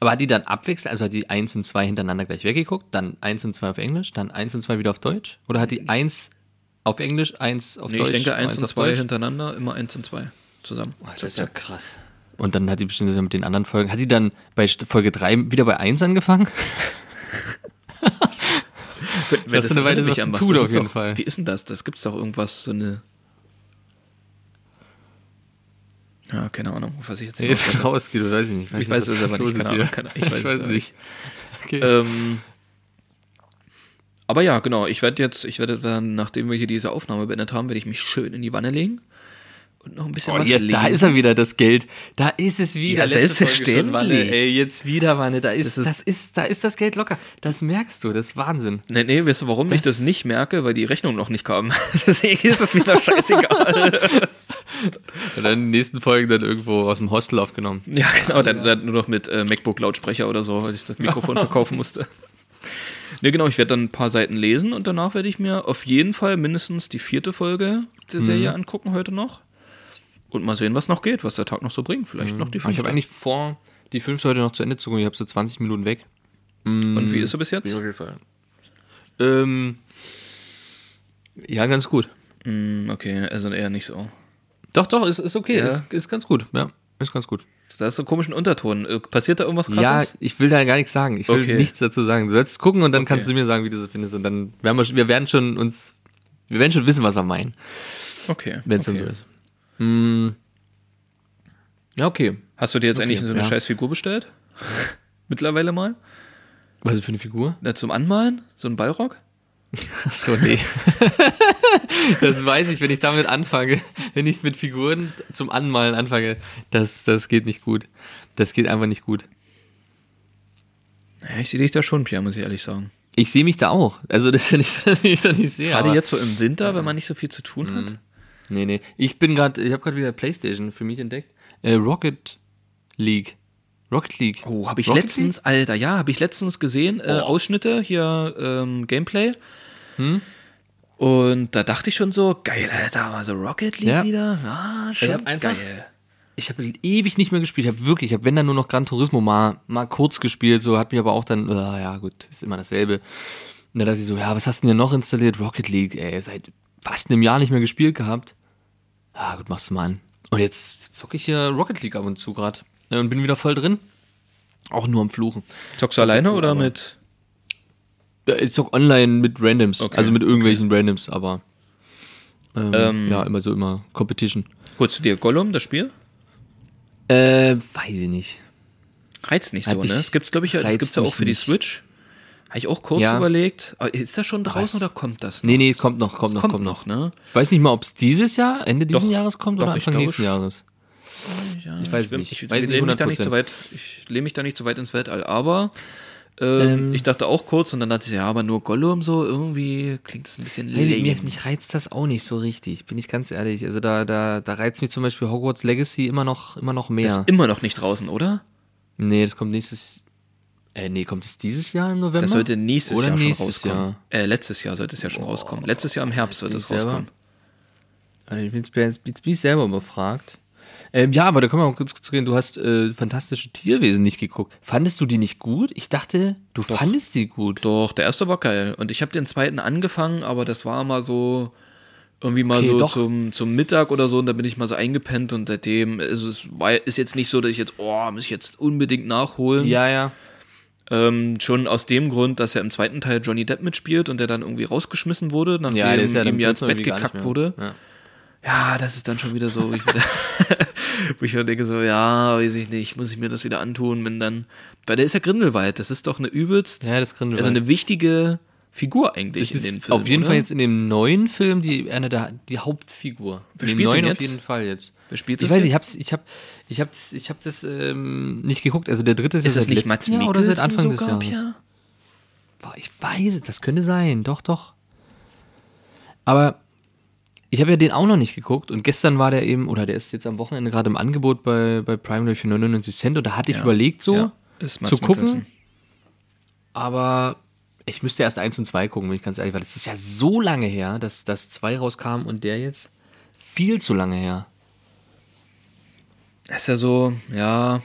Aber 0.00 0.12
hat 0.12 0.20
die 0.20 0.26
dann 0.26 0.42
abwechselnd, 0.42 0.92
also 0.92 1.06
hat 1.06 1.12
die 1.12 1.28
1 1.28 1.56
und 1.56 1.64
2 1.64 1.86
hintereinander 1.86 2.24
gleich 2.24 2.44
weggeguckt, 2.44 2.86
dann 2.90 3.16
1 3.20 3.44
und 3.44 3.54
2 3.54 3.70
auf 3.70 3.78
Englisch, 3.78 4.12
dann 4.12 4.30
1 4.30 4.54
und 4.54 4.62
2 4.62 4.78
wieder 4.78 4.90
auf 4.90 4.98
Deutsch? 4.98 5.38
Oder 5.46 5.60
hat 5.60 5.70
die 5.70 5.88
1 5.88 6.30
auf 6.84 7.00
Englisch, 7.00 7.38
1 7.38 7.78
auf 7.78 7.90
Nee, 7.90 7.98
Deutsch? 7.98 8.08
ich 8.08 8.24
denke 8.24 8.34
eins 8.34 8.56
und 8.56 8.66
zwei 8.66 8.96
hintereinander, 8.96 9.54
immer 9.54 9.74
eins 9.74 9.94
und 9.96 10.06
zwei 10.06 10.30
zusammen. 10.62 10.94
Das 11.14 11.22
ist 11.22 11.38
ja 11.38 11.46
krass. 11.46 11.92
Und 12.40 12.54
dann 12.54 12.70
hat 12.70 12.80
die 12.80 12.86
bestimmt 12.86 13.14
mit 13.14 13.32
den 13.34 13.44
anderen 13.44 13.66
Folgen. 13.66 13.92
Hat 13.92 13.98
die 13.98 14.08
dann 14.08 14.32
bei 14.54 14.66
Folge 14.66 15.12
3 15.12 15.50
wieder 15.50 15.66
bei 15.66 15.76
1 15.76 16.02
angefangen? 16.02 16.48
Wenn, 19.28 19.52
Das 19.52 19.66
ist 19.66 19.72
eine 19.72 19.84
Weile 19.84 20.06
was 20.08 20.18
an 20.18 20.32
Das 20.32 20.40
auf 20.40 20.50
ist 20.50 20.70
jeden 20.70 20.84
doch, 20.84 20.90
Fall. 20.90 21.18
Wie 21.18 21.22
ist 21.22 21.36
denn 21.36 21.44
das? 21.44 21.66
Das 21.66 21.84
gibt's 21.84 22.00
doch 22.02 22.14
irgendwas, 22.14 22.64
so 22.64 22.70
eine. 22.70 23.02
Ja, 26.32 26.48
keine 26.48 26.72
Ahnung, 26.72 26.94
was 27.06 27.20
ich 27.20 27.26
jetzt 27.26 27.40
Nee, 27.40 27.48
nicht 27.48 27.84
rausgeht, 27.84 28.22
weiß 28.30 28.46
ich 28.46 28.52
nicht. 28.52 28.72
Ich 28.72 28.88
weiß 28.88 29.08
es 29.08 29.22
aber 29.22 29.36
nicht, 29.44 29.58
keine 29.58 29.68
Ahnung, 29.68 29.88
keine- 29.90 30.10
ich 30.14 30.30
weiß 30.30 30.44
es 30.44 30.66
nicht. 30.66 30.94
ähm, 31.72 32.40
aber 34.26 34.40
ja, 34.40 34.60
genau. 34.60 34.86
Ich 34.86 35.02
werde 35.02 35.22
jetzt, 35.22 35.44
ich 35.44 35.58
werde 35.58 35.78
dann, 35.78 36.14
nachdem 36.14 36.48
wir 36.48 36.56
hier 36.56 36.68
diese 36.68 36.90
Aufnahme 36.92 37.26
beendet 37.26 37.52
haben, 37.52 37.68
werde 37.68 37.78
ich 37.78 37.86
mich 37.86 38.00
schön 38.00 38.32
in 38.32 38.40
die 38.40 38.52
Wanne 38.54 38.70
legen 38.70 39.02
und 39.82 39.96
noch 39.96 40.04
ein 40.06 40.12
bisschen 40.12 40.34
Oh, 40.34 40.38
was 40.38 40.48
jetzt, 40.48 40.60
lesen. 40.60 40.72
da 40.72 40.86
ist 40.88 41.02
er 41.02 41.14
wieder, 41.14 41.34
das 41.34 41.56
Geld. 41.56 41.86
Da 42.16 42.28
ist 42.28 42.60
es 42.60 42.76
wieder. 42.76 43.04
Ja, 43.04 43.08
selbstverständlich. 43.08 43.92
Wanne. 43.94 44.30
Ey, 44.30 44.50
jetzt 44.50 44.84
wieder, 44.84 45.18
Wanne. 45.18 45.40
Da 45.40 45.52
ist, 45.52 45.78
Das 45.78 45.84
das 45.86 45.98
ist- 46.02 46.06
ist, 46.08 46.36
da 46.36 46.44
ist 46.44 46.62
das 46.64 46.76
Geld 46.76 46.96
locker. 46.96 47.18
Das 47.40 47.62
merkst 47.62 48.04
du, 48.04 48.12
das 48.12 48.26
ist 48.30 48.36
Wahnsinn. 48.36 48.80
Nee, 48.88 49.04
nee, 49.04 49.24
weißt 49.24 49.42
du, 49.42 49.46
warum 49.48 49.72
ich 49.72 49.80
Das- 49.82 49.96
das 49.98 50.00
nicht 50.04 50.24
merke? 50.26 50.64
Weil 50.64 50.74
die 50.74 50.84
Rechnung 50.84 51.16
noch 51.16 51.30
nicht 51.30 51.44
kam. 51.44 51.72
Deswegen 52.06 52.46
ist 52.48 52.60
es 52.60 52.74
mir 52.74 52.84
doch 52.84 53.00
scheißegal. 53.00 54.00
Und 55.36 55.42
dann 55.42 55.52
in 55.54 55.60
den 55.60 55.70
nächsten 55.70 56.00
Folgen 56.00 56.28
dann 56.28 56.42
irgendwo 56.42 56.82
aus 56.88 56.98
dem 56.98 57.10
Hostel 57.10 57.38
aufgenommen. 57.38 57.82
ja, 57.86 58.06
genau, 58.26 58.42
dann, 58.42 58.62
dann 58.64 58.84
nur 58.84 58.94
noch 58.94 59.08
mit 59.08 59.28
äh, 59.28 59.44
MacBook-Lautsprecher 59.44 60.28
oder 60.28 60.44
so, 60.44 60.62
weil 60.62 60.74
ich 60.74 60.84
das 60.84 60.98
Mikrofon 60.98 61.36
verkaufen 61.36 61.76
musste. 61.76 62.06
Ne, 63.22 63.32
genau, 63.32 63.46
ich 63.46 63.58
werde 63.58 63.70
dann 63.70 63.84
ein 63.84 63.88
paar 63.88 64.08
Seiten 64.10 64.36
lesen 64.36 64.72
und 64.72 64.86
danach 64.86 65.14
werde 65.14 65.28
ich 65.28 65.38
mir 65.38 65.66
auf 65.68 65.84
jeden 65.86 66.12
Fall 66.14 66.36
mindestens 66.36 66.88
die 66.88 66.98
vierte 66.98 67.32
Folge 67.32 67.82
der 68.12 68.20
Serie 68.22 68.54
angucken 68.54 68.92
heute 68.92 69.12
noch. 69.12 69.40
Und 70.30 70.44
mal 70.44 70.56
sehen, 70.56 70.74
was 70.74 70.88
noch 70.88 71.02
geht, 71.02 71.24
was 71.24 71.34
der 71.34 71.44
Tag 71.44 71.62
noch 71.62 71.70
so 71.70 71.82
bringt. 71.82 72.08
Vielleicht 72.08 72.36
noch 72.38 72.48
die 72.48 72.58
Aber 72.60 72.70
ich 72.70 72.76
fünfte. 72.76 72.78
habe 72.82 72.88
eigentlich 72.90 73.06
vor, 73.08 73.58
die 73.92 74.00
fünfte 74.00 74.28
heute 74.28 74.40
noch 74.40 74.52
zu 74.52 74.62
Ende 74.62 74.76
zu 74.76 74.90
gucken. 74.90 75.00
Ich 75.00 75.06
habe 75.06 75.16
so 75.16 75.24
20 75.24 75.60
Minuten 75.60 75.84
weg. 75.84 76.06
und 76.64 77.12
wie 77.12 77.18
ist 77.20 77.34
er 77.34 77.38
bis 77.38 77.50
jetzt? 77.50 77.66
jeden 77.72 77.92
Fall. 77.92 78.16
Ähm, 79.18 79.78
ja, 81.46 81.66
ganz 81.66 81.88
gut. 81.88 82.08
Hm, 82.44 82.88
okay, 82.90 83.26
also 83.28 83.50
eher 83.50 83.70
nicht 83.70 83.86
so. 83.86 84.08
Doch, 84.72 84.86
doch, 84.86 85.06
ist, 85.06 85.18
ist 85.18 85.36
okay. 85.36 85.58
Ja. 85.58 85.66
Ist, 85.66 85.92
ist 85.92 86.08
ganz 86.08 86.26
gut. 86.26 86.46
Ja, 86.52 86.70
ist 86.98 87.12
ganz 87.12 87.26
gut. 87.26 87.44
Da 87.78 87.86
ist 87.86 87.96
so 87.96 88.02
einen 88.02 88.06
komischen 88.08 88.34
Unterton. 88.34 88.84
Äh, 88.86 89.00
Passiert 89.00 89.40
da 89.40 89.44
irgendwas 89.44 89.68
Ja, 89.68 89.74
krasses? 89.98 90.16
ich 90.20 90.38
will 90.40 90.48
da 90.48 90.64
gar 90.64 90.76
nichts 90.76 90.92
sagen. 90.92 91.18
Ich 91.18 91.28
will 91.28 91.42
Okay. 91.42 91.54
nichts 91.56 91.78
dazu 91.78 92.02
sagen. 92.04 92.26
Du 92.28 92.32
sollst 92.32 92.58
gucken 92.58 92.82
und 92.82 92.92
dann 92.92 93.02
Okay. 93.02 93.08
kannst 93.14 93.28
du 93.28 93.34
mir 93.34 93.46
sagen, 93.46 93.64
wie 93.64 93.70
du 93.70 93.76
es 93.76 93.86
findest. 93.90 94.14
Und 94.14 94.22
dann 94.22 94.52
werden 94.62 94.76
wir, 94.76 94.96
wir 94.96 95.08
werden 95.08 95.28
schon 95.28 95.56
uns, 95.56 95.94
wir 96.48 96.58
werden 96.60 96.72
schon 96.72 96.86
wissen, 96.86 97.02
was 97.04 97.14
wir 97.14 97.22
meinen, 97.22 97.54
Okay. 98.28 98.60
wenn 98.64 98.80
es 98.80 98.88
okay. 98.88 98.98
dann 98.98 99.06
so 99.06 99.10
ist. 99.12 99.26
Hm. 99.80 100.36
Ja, 101.96 102.06
okay. 102.06 102.36
Hast 102.56 102.74
du 102.74 102.78
dir 102.78 102.86
jetzt 102.86 103.00
eigentlich 103.00 103.20
so 103.20 103.26
eine 103.26 103.38
ja. 103.38 103.44
scheiß 103.44 103.64
Figur 103.64 103.88
bestellt? 103.88 104.28
Mittlerweile 105.28 105.72
mal? 105.72 105.96
Was 106.82 106.92
ist 106.92 106.98
das 106.98 107.04
für 107.06 107.12
eine 107.12 107.18
Figur? 107.18 107.56
Na, 107.62 107.74
zum 107.74 107.90
Anmalen? 107.90 108.42
So 108.56 108.68
ein 108.68 108.76
Ballrock? 108.76 109.16
Ach 110.04 110.12
so, 110.12 110.36
nee. 110.36 110.58
das 112.20 112.44
weiß 112.44 112.68
ich, 112.70 112.80
wenn 112.80 112.90
ich 112.90 112.98
damit 112.98 113.26
anfange. 113.26 113.80
Wenn 114.14 114.26
ich 114.26 114.42
mit 114.42 114.56
Figuren 114.56 115.12
zum 115.32 115.50
Anmalen 115.50 115.94
anfange, 115.94 116.36
das, 116.70 117.04
das 117.04 117.28
geht 117.28 117.46
nicht 117.46 117.62
gut. 117.62 117.86
Das 118.36 118.52
geht 118.52 118.66
einfach 118.66 118.86
nicht 118.86 119.04
gut. 119.04 119.24
Ja, 121.22 121.38
ich 121.38 121.48
sehe 121.48 121.60
dich 121.60 121.70
da 121.70 121.82
schon, 121.82 122.04
Pierre, 122.04 122.22
muss 122.22 122.36
ich 122.36 122.42
ehrlich 122.42 122.62
sagen. 122.62 122.90
Ich 123.14 123.30
sehe 123.30 123.44
mich 123.44 123.56
da 123.56 123.70
auch. 123.70 124.00
Also 124.08 124.30
das 124.30 124.42
ist 124.42 124.50
ja 124.50 124.58
nicht, 124.58 124.86
dass 124.86 124.98
ich 124.98 125.10
mich 125.10 125.20
da 125.20 125.32
nicht 125.32 125.52
sehe. 125.52 125.70
Gerade 125.70 125.92
jetzt 125.94 126.10
so 126.10 126.16
im 126.16 126.38
Winter, 126.38 126.74
wenn 126.74 126.84
man 126.84 126.96
nicht 126.96 127.06
so 127.06 127.14
viel 127.14 127.30
zu 127.30 127.42
tun 127.42 127.74
hat. 127.74 127.98
Nee, 128.50 128.66
nee. 128.66 128.80
Ich 128.96 129.18
bin 129.18 129.34
gerade, 129.34 129.62
ich 129.62 129.72
habe 129.72 129.82
gerade 129.82 129.96
wieder 129.96 130.12
PlayStation 130.12 130.72
für 130.72 130.84
mich 130.84 130.98
entdeckt. 130.98 131.32
Äh, 131.62 131.74
Rocket 131.74 132.38
League. 132.96 133.36
Rocket 133.92 134.18
League. 134.18 134.42
Oh, 134.46 134.68
habe 134.68 134.80
ich 134.80 134.88
Rocket 134.88 135.02
letztens, 135.04 135.38
Alter, 135.40 135.74
ja, 135.74 135.96
habe 135.98 136.10
ich 136.10 136.20
letztens 136.20 136.58
gesehen, 136.60 137.00
äh, 137.00 137.20
Oh. 137.22 137.26
Ausschnitte, 137.26 137.80
hier 137.80 138.34
ähm, 138.38 138.86
Gameplay. 138.86 139.32
Und 140.96 141.54
da 141.56 141.62
dachte 141.62 141.88
ich 141.88 141.94
schon 141.96 142.12
so, 142.12 142.38
geil, 142.44 142.70
Alter, 142.70 143.06
also 143.14 143.32
Rocket 143.34 143.78
League 143.80 143.88
Ja. 143.88 144.04
wieder. 144.04 144.38
Ah, 144.44 144.92
schon 144.94 145.12
hab 145.14 145.26
einfach- 145.26 145.54
geil. 145.54 145.86
Ich 146.36 146.48
habe 146.48 146.72
ewig 146.82 147.18
nicht 147.18 147.32
mehr 147.32 147.40
gespielt. 147.40 147.66
Ich 147.66 147.72
habe 147.72 147.84
wirklich, 147.84 148.10
ich 148.10 148.14
habe 148.14 148.24
wenn 148.24 148.34
dann 148.36 148.46
nur 148.46 148.54
noch 148.54 148.68
Gran 148.68 148.86
Turismo 148.86 149.20
mal, 149.20 149.60
mal 149.66 149.86
kurz 149.86 150.20
gespielt. 150.20 150.62
So 150.62 150.78
hat 150.78 150.90
mich 150.92 150.98
aber 150.98 151.12
auch 151.12 151.24
dann, 151.24 151.50
ah, 151.50 151.78
ja 151.78 151.96
gut, 151.98 152.26
ist 152.30 152.42
immer 152.42 152.56
dasselbe. 152.56 153.00
Und 153.74 153.78
dann 153.78 153.86
dachte 153.86 154.00
ich 154.00 154.06
so, 154.06 154.16
ja, 154.16 154.34
was 154.34 154.46
hast 154.46 154.62
du 154.62 154.66
denn 154.68 154.76
hier 154.76 154.82
noch 154.82 154.92
installiert? 154.94 155.38
Rocket 155.38 155.68
League, 155.68 155.96
ey, 155.96 156.18
seit 156.22 156.50
fast 156.82 157.10
einem 157.10 157.22
Jahr 157.22 157.38
nicht 157.38 157.50
mehr 157.50 157.60
gespielt 157.60 157.94
gehabt. 157.94 158.34
Ah, 159.12 159.36
gut, 159.36 159.48
machst 159.48 159.70
du 159.70 159.74
mal 159.74 159.84
an. 159.86 160.00
Und 160.30 160.40
jetzt 160.40 160.94
zocke 160.94 161.16
ich 161.16 161.24
hier 161.24 161.48
Rocket 161.48 161.82
League 161.82 161.96
ab 161.96 162.04
und 162.04 162.16
zu 162.18 162.32
gerade. 162.32 162.60
Und 162.90 163.08
bin 163.10 163.22
wieder 163.22 163.36
voll 163.36 163.54
drin. 163.54 163.78
Auch 164.70 164.86
nur 164.86 165.02
am 165.02 165.10
Fluchen. 165.10 165.42
Zockst 165.78 165.98
du 165.98 166.02
alleine 166.02 166.32
oder 166.32 166.50
aber- 166.50 166.60
mit? 166.60 166.96
Ich 168.38 168.52
zock 168.52 168.72
online 168.76 169.08
mit 169.14 169.40
Randoms, 169.40 169.80
Okay, 169.80 169.96
also 169.96 170.12
mit 170.12 170.22
irgendwelchen 170.22 170.70
Randoms, 170.72 171.08
aber 171.08 171.40
ähm, 172.54 172.72
Ähm, 172.74 173.10
ja, 173.10 173.24
immer 173.24 173.40
so 173.40 173.52
immer 173.52 173.84
Competition. 173.92 174.44
Holst 174.78 174.98
du 174.98 175.02
dir 175.02 175.16
Gollum, 175.16 175.52
das 175.52 175.62
Spiel? 175.64 175.90
Äh, 177.08 177.56
weiß 177.56 177.96
ich 177.98 178.08
nicht. 178.08 178.38
Reizt 179.24 179.52
nicht 179.52 179.64
so, 179.68 179.82
ne? 179.82 179.88
Das 179.88 180.12
gibt's, 180.12 180.30
glaube 180.30 180.46
ich, 180.46 180.52
das 180.52 180.64
gibt's 180.78 180.94
ja 180.94 181.02
auch 181.02 181.12
für 181.14 181.24
die. 181.24 181.34
Switch. 181.34 181.82
Habe 182.50 182.58
ich 182.58 182.66
auch 182.66 182.82
kurz 182.82 183.00
Ja. 183.02 183.16
überlegt. 183.16 183.74
Aber 183.78 183.94
Ist 183.94 184.18
das 184.18 184.26
schon 184.26 184.44
draußen 184.44 184.76
es- 184.78 184.82
oder 184.82 184.88
kommt 184.88 185.24
das 185.24 185.42
Nee, 185.44 185.56
nee, 185.56 185.72
kommt 185.72 185.98
noch, 185.98 186.18
kommt 186.18 186.34
noch, 186.34 186.42
kommt 186.42 186.54
noch, 186.62 186.84
noch. 186.84 186.86
ne? 186.86 187.12
Ich 187.28 187.34
weiß 187.34 187.50
nicht 187.52 187.60
mal, 187.60 187.70
ob 187.70 187.82
es 187.84 187.94
dieses 187.94 188.36
Jahr, 188.36 188.66
Ende 188.66 188.86
dieses 188.86 189.02
Doch, 189.02 189.10
Jahres 189.10 189.38
kommt 189.38 189.60
doch, 189.60 189.68
oder 189.68 189.76
ich 189.76 189.86
Anfang 189.86 190.02
nächsten. 190.02 190.22
Jahres. 190.24 190.64
ich 191.82 191.92
weiß 191.92 192.12
Ich, 192.12 192.18
nicht. 192.18 192.32
ich, 192.32 192.42
ich 192.42 192.50
nicht 192.50 192.68
lehne 192.68 192.86
mich 192.86 192.96
da 192.96 193.06
nicht 193.06 193.20
100%. 193.20 193.24
so 193.24 193.30
weit, 193.30 193.52
ich 193.72 194.08
lehne 194.08 194.22
mich 194.22 194.32
da 194.32 194.42
nicht 194.42 194.56
so 194.56 194.64
weit 194.64 194.78
ins 194.78 194.92
Weltall, 194.94 195.22
aber 195.24 195.70
ähm, 196.40 196.94
ich 196.94 197.02
dachte 197.02 197.26
auch 197.26 197.44
kurz 197.44 197.72
und 197.74 197.80
dann 197.80 197.90
dachte 197.90 198.06
ich, 198.06 198.12
ja, 198.14 198.24
aber 198.26 198.42
nur 198.42 198.62
Gollum 198.62 199.02
so, 199.02 199.24
irgendwie 199.24 199.98
klingt 200.02 200.26
das 200.26 200.38
ein 200.38 200.44
bisschen 200.44 200.68
ich, 200.70 200.90
lame. 200.90 201.02
mich, 201.02 201.22
mich 201.22 201.44
reizt 201.44 201.74
das 201.74 201.92
auch 201.92 202.06
nicht 202.06 202.24
so 202.24 202.38
richtig, 202.38 202.86
bin 202.86 202.96
ich 202.96 203.08
ganz 203.08 203.30
ehrlich. 203.30 203.64
Also 203.66 203.78
da, 203.80 204.04
da, 204.06 204.40
da 204.40 204.54
reizt 204.54 204.80
mich 204.80 204.90
zum 204.90 205.02
Beispiel 205.02 205.28
Hogwarts 205.28 205.62
Legacy 205.64 206.06
immer 206.06 206.24
noch, 206.24 206.56
immer 206.56 206.72
noch 206.72 206.88
mehr. 206.88 207.04
Das 207.06 207.18
ist 207.18 207.28
immer 207.28 207.46
noch 207.46 207.62
nicht 207.62 207.74
draußen, 207.80 208.08
oder? 208.08 208.42
nee, 208.96 209.24
das 209.24 209.34
kommt 209.36 209.50
nächstes, 209.50 209.99
äh, 210.74 210.88
nee, 210.88 211.04
kommt 211.04 211.24
es 211.24 211.36
dieses 211.38 211.72
Jahr 211.72 211.92
im 211.92 212.00
November? 212.00 212.20
Das 212.22 212.30
sollte 212.30 212.56
nächstes 212.56 212.98
Oder 212.98 213.08
Jahr 213.08 213.16
schon 213.18 213.26
nächstes 213.26 213.46
rauskommen. 213.46 213.76
Jahr? 213.76 213.96
Äh, 214.10 214.26
letztes 214.26 214.62
Jahr 214.62 214.76
sollte 214.76 214.96
es 214.96 215.02
ja 215.02 215.10
schon 215.10 215.24
rauskommen. 215.24 215.64
Letztes 215.64 215.94
Jahr 215.94 216.06
im 216.06 216.12
Herbst 216.12 216.42
wird 216.42 216.52
bin 216.52 216.58
es 216.58 216.68
selber- 216.68 216.84
rauskommen. 216.84 217.08
Also 218.26 218.44
ich 218.44 218.52
bin 218.52 218.62
jetzt, 218.84 219.02
bin 219.02 219.14
ich 219.24 219.40
selber 219.40 219.64
überfragt. 219.64 220.38
Ähm, 220.92 221.12
ja, 221.12 221.24
aber 221.24 221.40
da 221.40 221.48
können 221.48 221.62
wir 221.62 221.66
mal 221.68 221.74
kurz 221.74 221.92
zu 222.00 222.10
gehen. 222.10 222.24
Du 222.24 222.34
hast 222.34 222.56
äh, 222.56 222.92
fantastische 222.92 223.50
Tierwesen 223.50 224.02
nicht 224.02 224.18
geguckt. 224.18 224.52
Fandest 224.62 225.00
du 225.00 225.06
die 225.06 225.18
nicht 225.18 225.38
gut? 225.38 225.70
Ich 225.74 225.88
dachte, 225.88 226.36
du 226.54 226.62
fandest 226.62 227.14
die 227.14 227.26
gut. 227.26 227.64
Doch, 227.64 227.92
der 227.92 228.04
erste 228.04 228.28
war 228.28 228.38
geil. 228.38 228.74
Und 228.76 228.90
ich 228.90 229.02
habe 229.02 229.12
den 229.12 229.26
zweiten 229.26 229.58
angefangen, 229.58 230.22
aber 230.22 230.44
das 230.44 230.64
war 230.64 230.82
mal 230.84 231.02
so 231.02 231.52
irgendwie 232.22 232.44
mal 232.44 232.58
Okay, 232.58 232.66
so 232.72 232.78
doch. 232.78 232.92
zum, 232.92 233.32
zum 233.32 233.54
Mittag 233.54 233.90
oder 233.90 234.08
so 234.08 234.18
und 234.18 234.26
da 234.26 234.32
bin 234.32 234.44
ich 234.44 234.56
mal 234.58 234.68
so 234.68 234.74
eingepennt 234.74 235.32
und 235.32 235.48
seitdem, 235.48 236.00
also 236.00 236.28
es 236.28 236.46
ist 236.84 236.98
jetzt 236.98 237.16
nicht 237.16 237.28
so, 237.30 237.40
dass 237.40 237.50
ich 237.50 237.56
jetzt, 237.56 237.74
oh, 237.78 238.10
muss 238.10 238.24
ich 238.24 238.30
jetzt 238.30 238.60
unbedingt 238.60 239.06
nachholen. 239.06 239.66
Ja, 239.66 239.88
ja. 239.88 240.12
Ähm, 240.90 241.38
schon 241.40 241.66
aus 241.68 241.86
dem 241.86 242.08
Grund, 242.08 242.40
dass 242.40 242.54
er 242.56 242.62
im 242.62 242.70
zweiten 242.70 243.00
Teil 243.00 243.20
Johnny 243.22 243.44
Depp 243.44 243.62
mitspielt 243.62 244.08
und 244.08 244.18
der 244.18 244.26
dann 244.26 244.42
irgendwie 244.42 244.64
rausgeschmissen 244.64 245.30
wurde, 245.30 245.58
nachdem 245.60 245.76
Ja, 245.76 245.94
ja 245.94 246.22
ihm 246.24 246.40
ja 246.40 246.50
ins 246.50 246.60
Bett 246.60 246.82
gekackt 246.82 247.22
wurde. 247.22 247.54
Ja. 247.58 247.74
Ja, 248.44 248.78
das 248.78 248.96
ist 248.96 249.06
dann 249.06 249.18
schon 249.18 249.34
wieder 249.34 249.50
so, 249.50 249.70
wo 249.70 249.74
ich, 249.74 249.86
wieder, 249.86 250.00
wo 251.18 251.24
ich 251.26 251.34
mir 251.34 251.44
denke 251.44 251.64
so, 251.66 251.80
ja, 251.82 252.36
weiß 252.38 252.54
ich 252.54 252.70
nicht, 252.70 252.96
muss 252.96 253.12
ich 253.12 253.18
mir 253.18 253.28
das 253.28 253.44
wieder 253.44 253.60
antun, 253.60 254.02
wenn 254.04 254.18
dann, 254.18 254.46
weil 254.86 254.96
der 254.96 255.04
ist 255.04 255.12
ja 255.12 255.20
Grindelwald, 255.20 255.78
das 255.78 255.90
ist 255.90 256.06
doch 256.06 256.18
eine 256.18 256.28
übelst, 256.28 256.84
Ja, 256.84 256.98
das 256.98 257.14
Grindelwald. 257.16 257.46
also 257.46 257.56
eine 257.56 257.68
wichtige 257.68 258.38
Figur 258.72 259.14
eigentlich 259.14 259.50
Das 259.52 259.56
in 259.58 259.62
den 259.64 259.76
ist 259.76 259.84
Filmen. 259.84 260.00
auf 260.00 260.08
jeden 260.08 260.22
oder? 260.22 260.30
Fall 260.30 260.36
jetzt 260.38 260.50
in 260.50 260.58
dem 260.58 260.88
neuen 260.88 261.28
Film 261.28 261.60
die 261.60 261.90
eine 261.92 262.08
der 262.08 262.32
die 262.48 262.58
Hauptfigur. 262.58 263.42
Dem 263.60 263.68
spielt 263.68 263.88
neuen 263.90 264.10
auf 264.10 264.20
jeden 264.20 264.40
Fall 264.40 264.64
jetzt. 264.64 264.94
Wer 265.10 265.18
spielt 265.18 265.42
Ich 265.42 265.48
das 265.48 265.56
weiß, 265.56 265.64
jetzt? 265.64 265.68
ich 265.68 265.74
hab's, 265.74 265.94
ich 265.96 266.12
hab, 266.12 266.24
ich 266.68 266.80
hab 266.80 266.90
das, 266.90 267.12
ich 267.12 267.28
hab 267.30 267.40
das 267.40 267.62
ähm, 267.64 268.40
nicht 268.42 268.62
geguckt. 268.62 268.88
Also 268.88 269.02
der 269.02 269.14
dritte 269.14 269.36
ist, 269.38 269.44
Ist 269.44 269.54
ja 269.56 269.60
das 269.60 269.64
seit 269.66 269.74
nicht 269.74 269.86
Mats 269.86 270.06
Jahr 270.06 270.28
oder 270.28 270.42
seit 270.42 270.58
Anfang 270.58 270.88
des 270.90 271.00
Jahres? 271.00 271.18
Pia? 271.28 271.54
Boah, 272.60 272.72
ich 272.76 272.90
weiß 273.00 273.34
es, 273.34 273.42
das 273.42 273.60
könnte 273.60 273.82
sein. 273.82 274.22
Doch, 274.24 274.40
doch. 274.40 274.72
Aber 276.24 276.60
ich 277.50 277.60
habe 277.60 277.70
ja 277.72 277.76
den 277.76 277.90
auch 277.90 278.06
noch 278.06 278.16
nicht 278.16 278.34
geguckt 278.34 278.70
und 278.70 278.82
gestern 278.84 279.18
war 279.18 279.30
der 279.32 279.42
eben, 279.44 279.68
oder 279.68 279.84
der 279.86 279.96
ist 279.96 280.12
jetzt 280.12 280.26
am 280.26 280.38
Wochenende 280.38 280.70
gerade 280.70 280.88
im 280.88 280.96
Angebot 280.96 281.42
bei, 281.42 281.82
bei 281.84 281.96
Prime 281.96 282.34
für 282.36 282.46
99 282.48 282.94
Cent 282.94 283.16
und 283.16 283.26
da 283.26 283.36
hatte 283.36 283.50
ich 283.50 283.56
Ja. 283.58 283.64
überlegt 283.64 284.02
so 284.02 284.14
Ja, 284.14 284.32
zu 284.84 284.96
gucken, 284.98 285.24
Mikkelsen. 285.24 285.46
aber 286.72 287.36
Ich 287.86 288.02
müsste 288.04 288.22
erst 288.22 288.38
1 288.38 288.56
und 288.58 288.66
2 288.66 288.86
gucken, 288.86 289.08
bin 289.08 289.16
ich 289.16 289.22
ganz 289.22 289.38
ehrlich, 289.38 289.52
weil 289.54 289.60
das 289.62 289.74
ist 289.74 289.86
ja 289.86 289.96
so 289.96 290.40
lange 290.40 290.66
her, 290.66 291.00
dass 291.00 291.24
das 291.24 291.48
2 291.50 291.78
rauskam 291.78 292.22
und 292.26 292.44
der 292.44 292.60
jetzt 292.60 292.90
viel 293.36 293.80
zu 293.80 293.94
lange 293.94 294.14
her. 294.16 294.46
Ist 296.56 296.68
ja 296.68 296.76
so, 296.76 297.12
ja, 297.32 297.82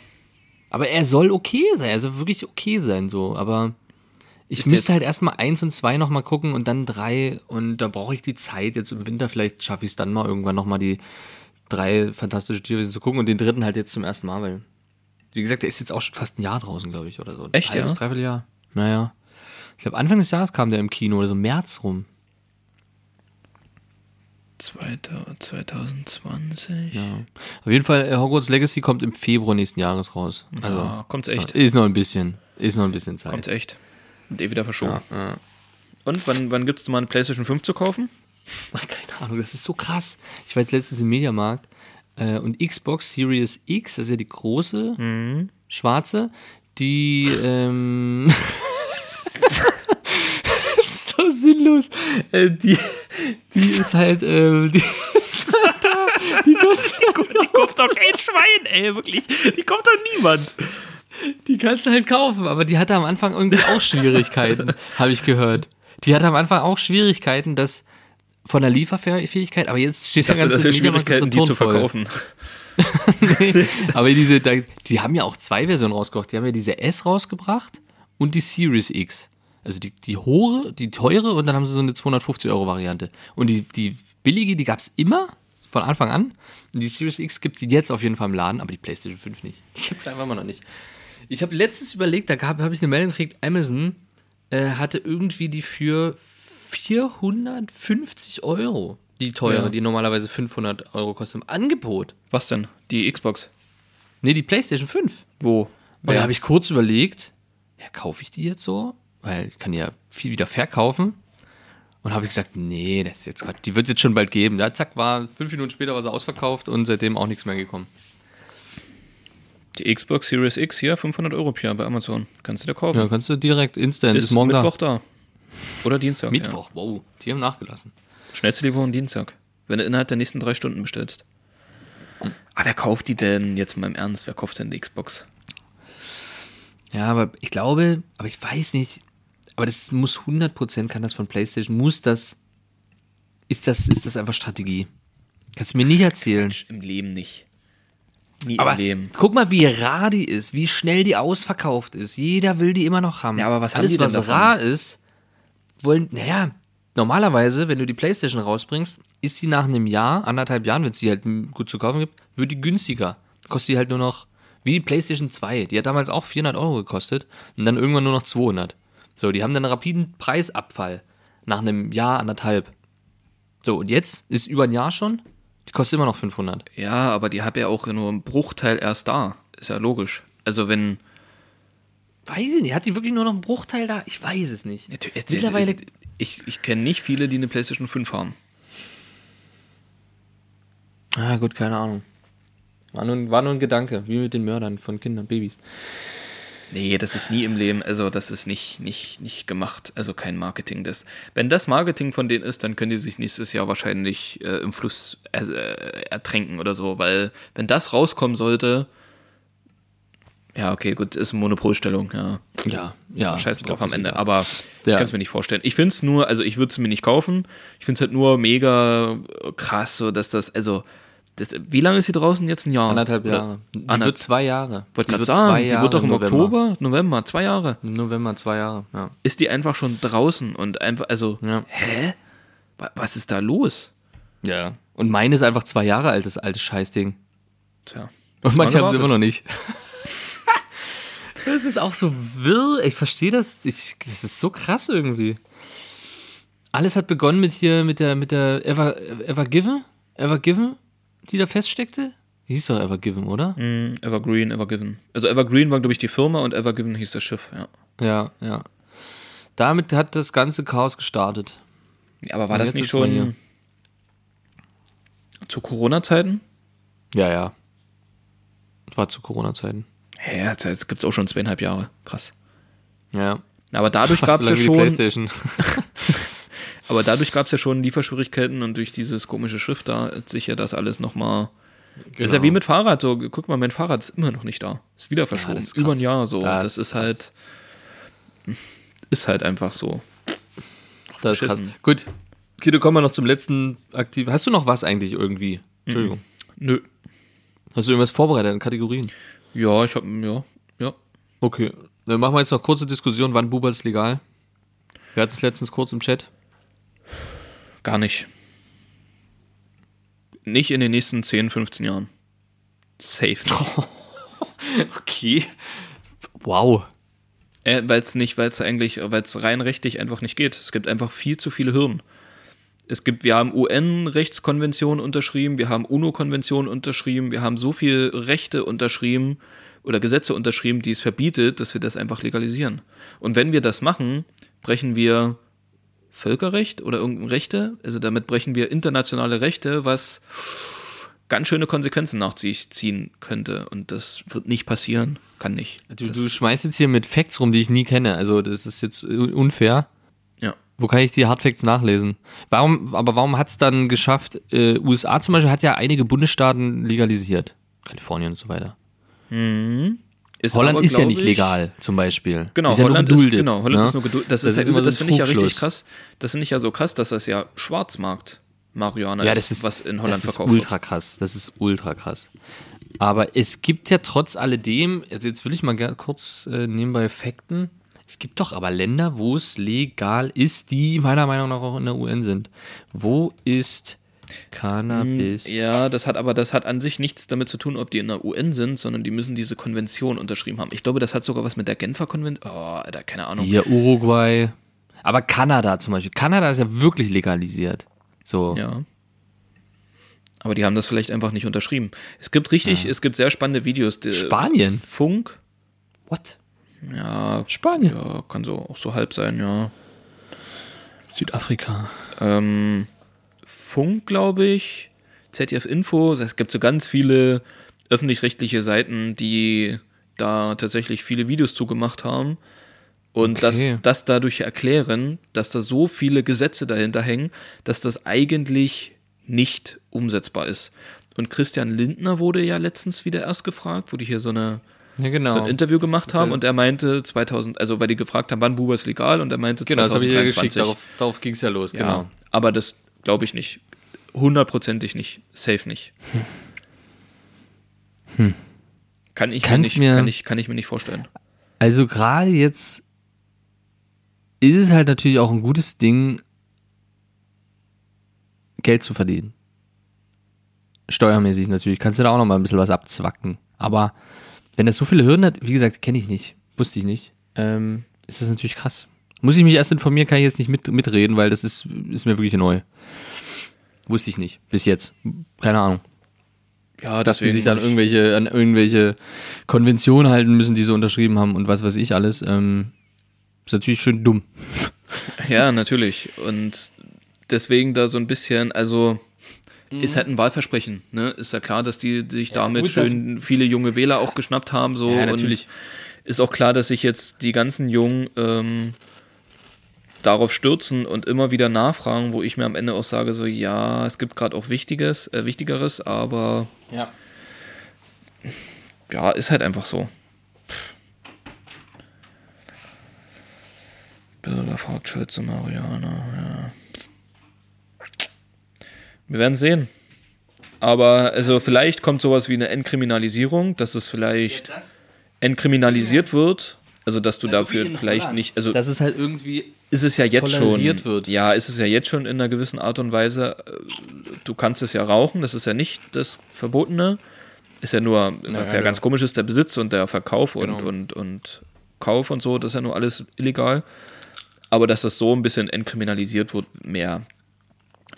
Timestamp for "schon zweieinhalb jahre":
271.12-271.90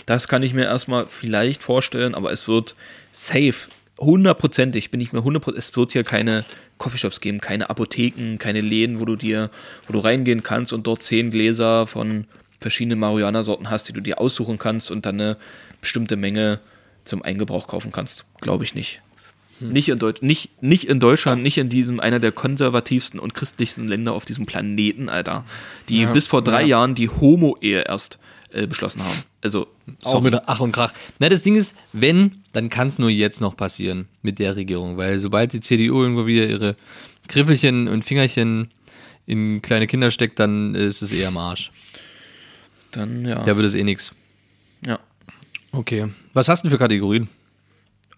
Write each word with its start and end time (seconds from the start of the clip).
Das 0.05 0.27
kann 0.29 0.43
ich 0.43 0.53
mir 0.53 0.63
erstmal 0.65 1.05
vielleicht 1.07 1.61
vorstellen, 1.61 2.15
aber 2.15 2.31
es 2.31 2.47
wird 2.47 2.75
safe, 3.11 3.55
hundertprozentig, 3.99 4.91
bin 4.91 5.01
ich 5.01 5.11
mir 5.11 5.23
hundertprozentig, 5.23 5.65
es 5.69 5.75
wird 5.75 5.91
hier 5.91 6.03
keine 6.05 6.45
Coffeeshops 6.78 7.21
geben, 7.21 7.41
keine 7.41 7.69
Apotheken, 7.69 8.38
keine 8.38 8.61
Läden, 8.61 8.99
wo 8.99 9.05
du 9.05 9.15
dir, 9.15 9.49
wo 9.88 9.93
du 9.93 9.99
reingehen 9.99 10.43
kannst 10.43 10.73
und 10.73 10.88
dort 10.88 11.03
zehn 11.03 11.30
Gläser 11.30 11.88
von 11.88 12.25
verschiedenen 12.59 12.99
Marihuana-Sorten 12.99 13.69
hast, 13.69 13.89
die 13.89 13.93
du 13.93 14.01
dir 14.01 14.19
aussuchen 14.19 14.57
kannst 14.57 14.91
und 14.91 15.05
dann 15.05 15.19
eine 15.19 15.38
bestimmte 15.82 16.15
Menge 16.15 16.59
zum 17.05 17.21
Eingebrauch 17.21 17.67
kaufen 17.67 17.91
kannst. 17.91 18.25
Glaube 18.41 18.63
ich 18.63 18.75
nicht. 18.75 19.01
Nicht, 19.59 19.89
in 19.89 19.97
Deutsch, 19.97 20.21
nicht, 20.21 20.61
nicht 20.61 20.88
in 20.88 20.99
Deutschland, 20.99 21.41
nicht 21.41 21.57
in 21.57 21.69
diesem 21.69 21.99
einer 21.99 22.19
der 22.19 22.32
konservativsten 22.32 23.19
und 23.19 23.34
christlichsten 23.34 23.88
Länder 23.88 24.13
auf 24.13 24.23
diesem 24.23 24.45
Planeten, 24.45 25.09
Alter. 25.09 25.45
Die 25.89 26.01
Ja, 26.01 26.11
bis 26.11 26.28
vor 26.28 26.43
drei 26.43 26.61
ja. 26.61 26.67
Jahren 26.67 26.93
die 26.93 27.09
Homo-Ehe 27.09 27.86
erst 27.88 28.19
äh, 28.51 28.67
beschlossen 28.67 29.03
haben. 29.03 29.23
Also, 29.41 29.67
Auch 30.03 30.13
sorry. 30.13 30.31
mit 30.31 30.41
Ach 30.45 30.59
und 30.59 30.71
Krach. 30.71 30.93
Na, 31.19 31.29
das 31.29 31.41
Ding 31.41 31.55
ist, 31.55 31.75
wenn, 31.93 32.43
dann 32.53 32.69
kann 32.69 32.87
es 32.87 32.99
nur 32.99 33.09
jetzt 33.09 33.41
noch 33.41 33.55
passieren 33.57 34.07
mit 34.21 34.39
der 34.39 34.55
Regierung. 34.55 34.97
Weil 34.97 35.19
sobald 35.19 35.53
die 35.53 35.59
CDU 35.59 36.01
irgendwo 36.01 36.25
wieder 36.25 36.47
ihre 36.47 36.75
Griffelchen 37.27 37.87
und 37.87 38.03
Fingerchen 38.05 38.69
in 39.25 39.61
kleine 39.61 39.87
Kinder 39.87 40.11
steckt, 40.11 40.39
dann 40.39 40.75
ist 40.75 41.01
es 41.01 41.11
eher 41.11 41.27
am 41.27 41.37
Arsch. 41.37 41.71
Dann, 42.91 43.25
ja. 43.25 43.43
Da 43.43 43.55
wird 43.55 43.65
es 43.65 43.75
eh 43.75 43.83
nix. 43.83 44.13
ja. 44.85 44.99
Okay. 45.73 46.07
Was 46.33 46.47
hast 46.47 46.63
du 46.63 46.69
denn 46.69 46.71
für 46.77 46.79
Kategorien? 46.81 47.27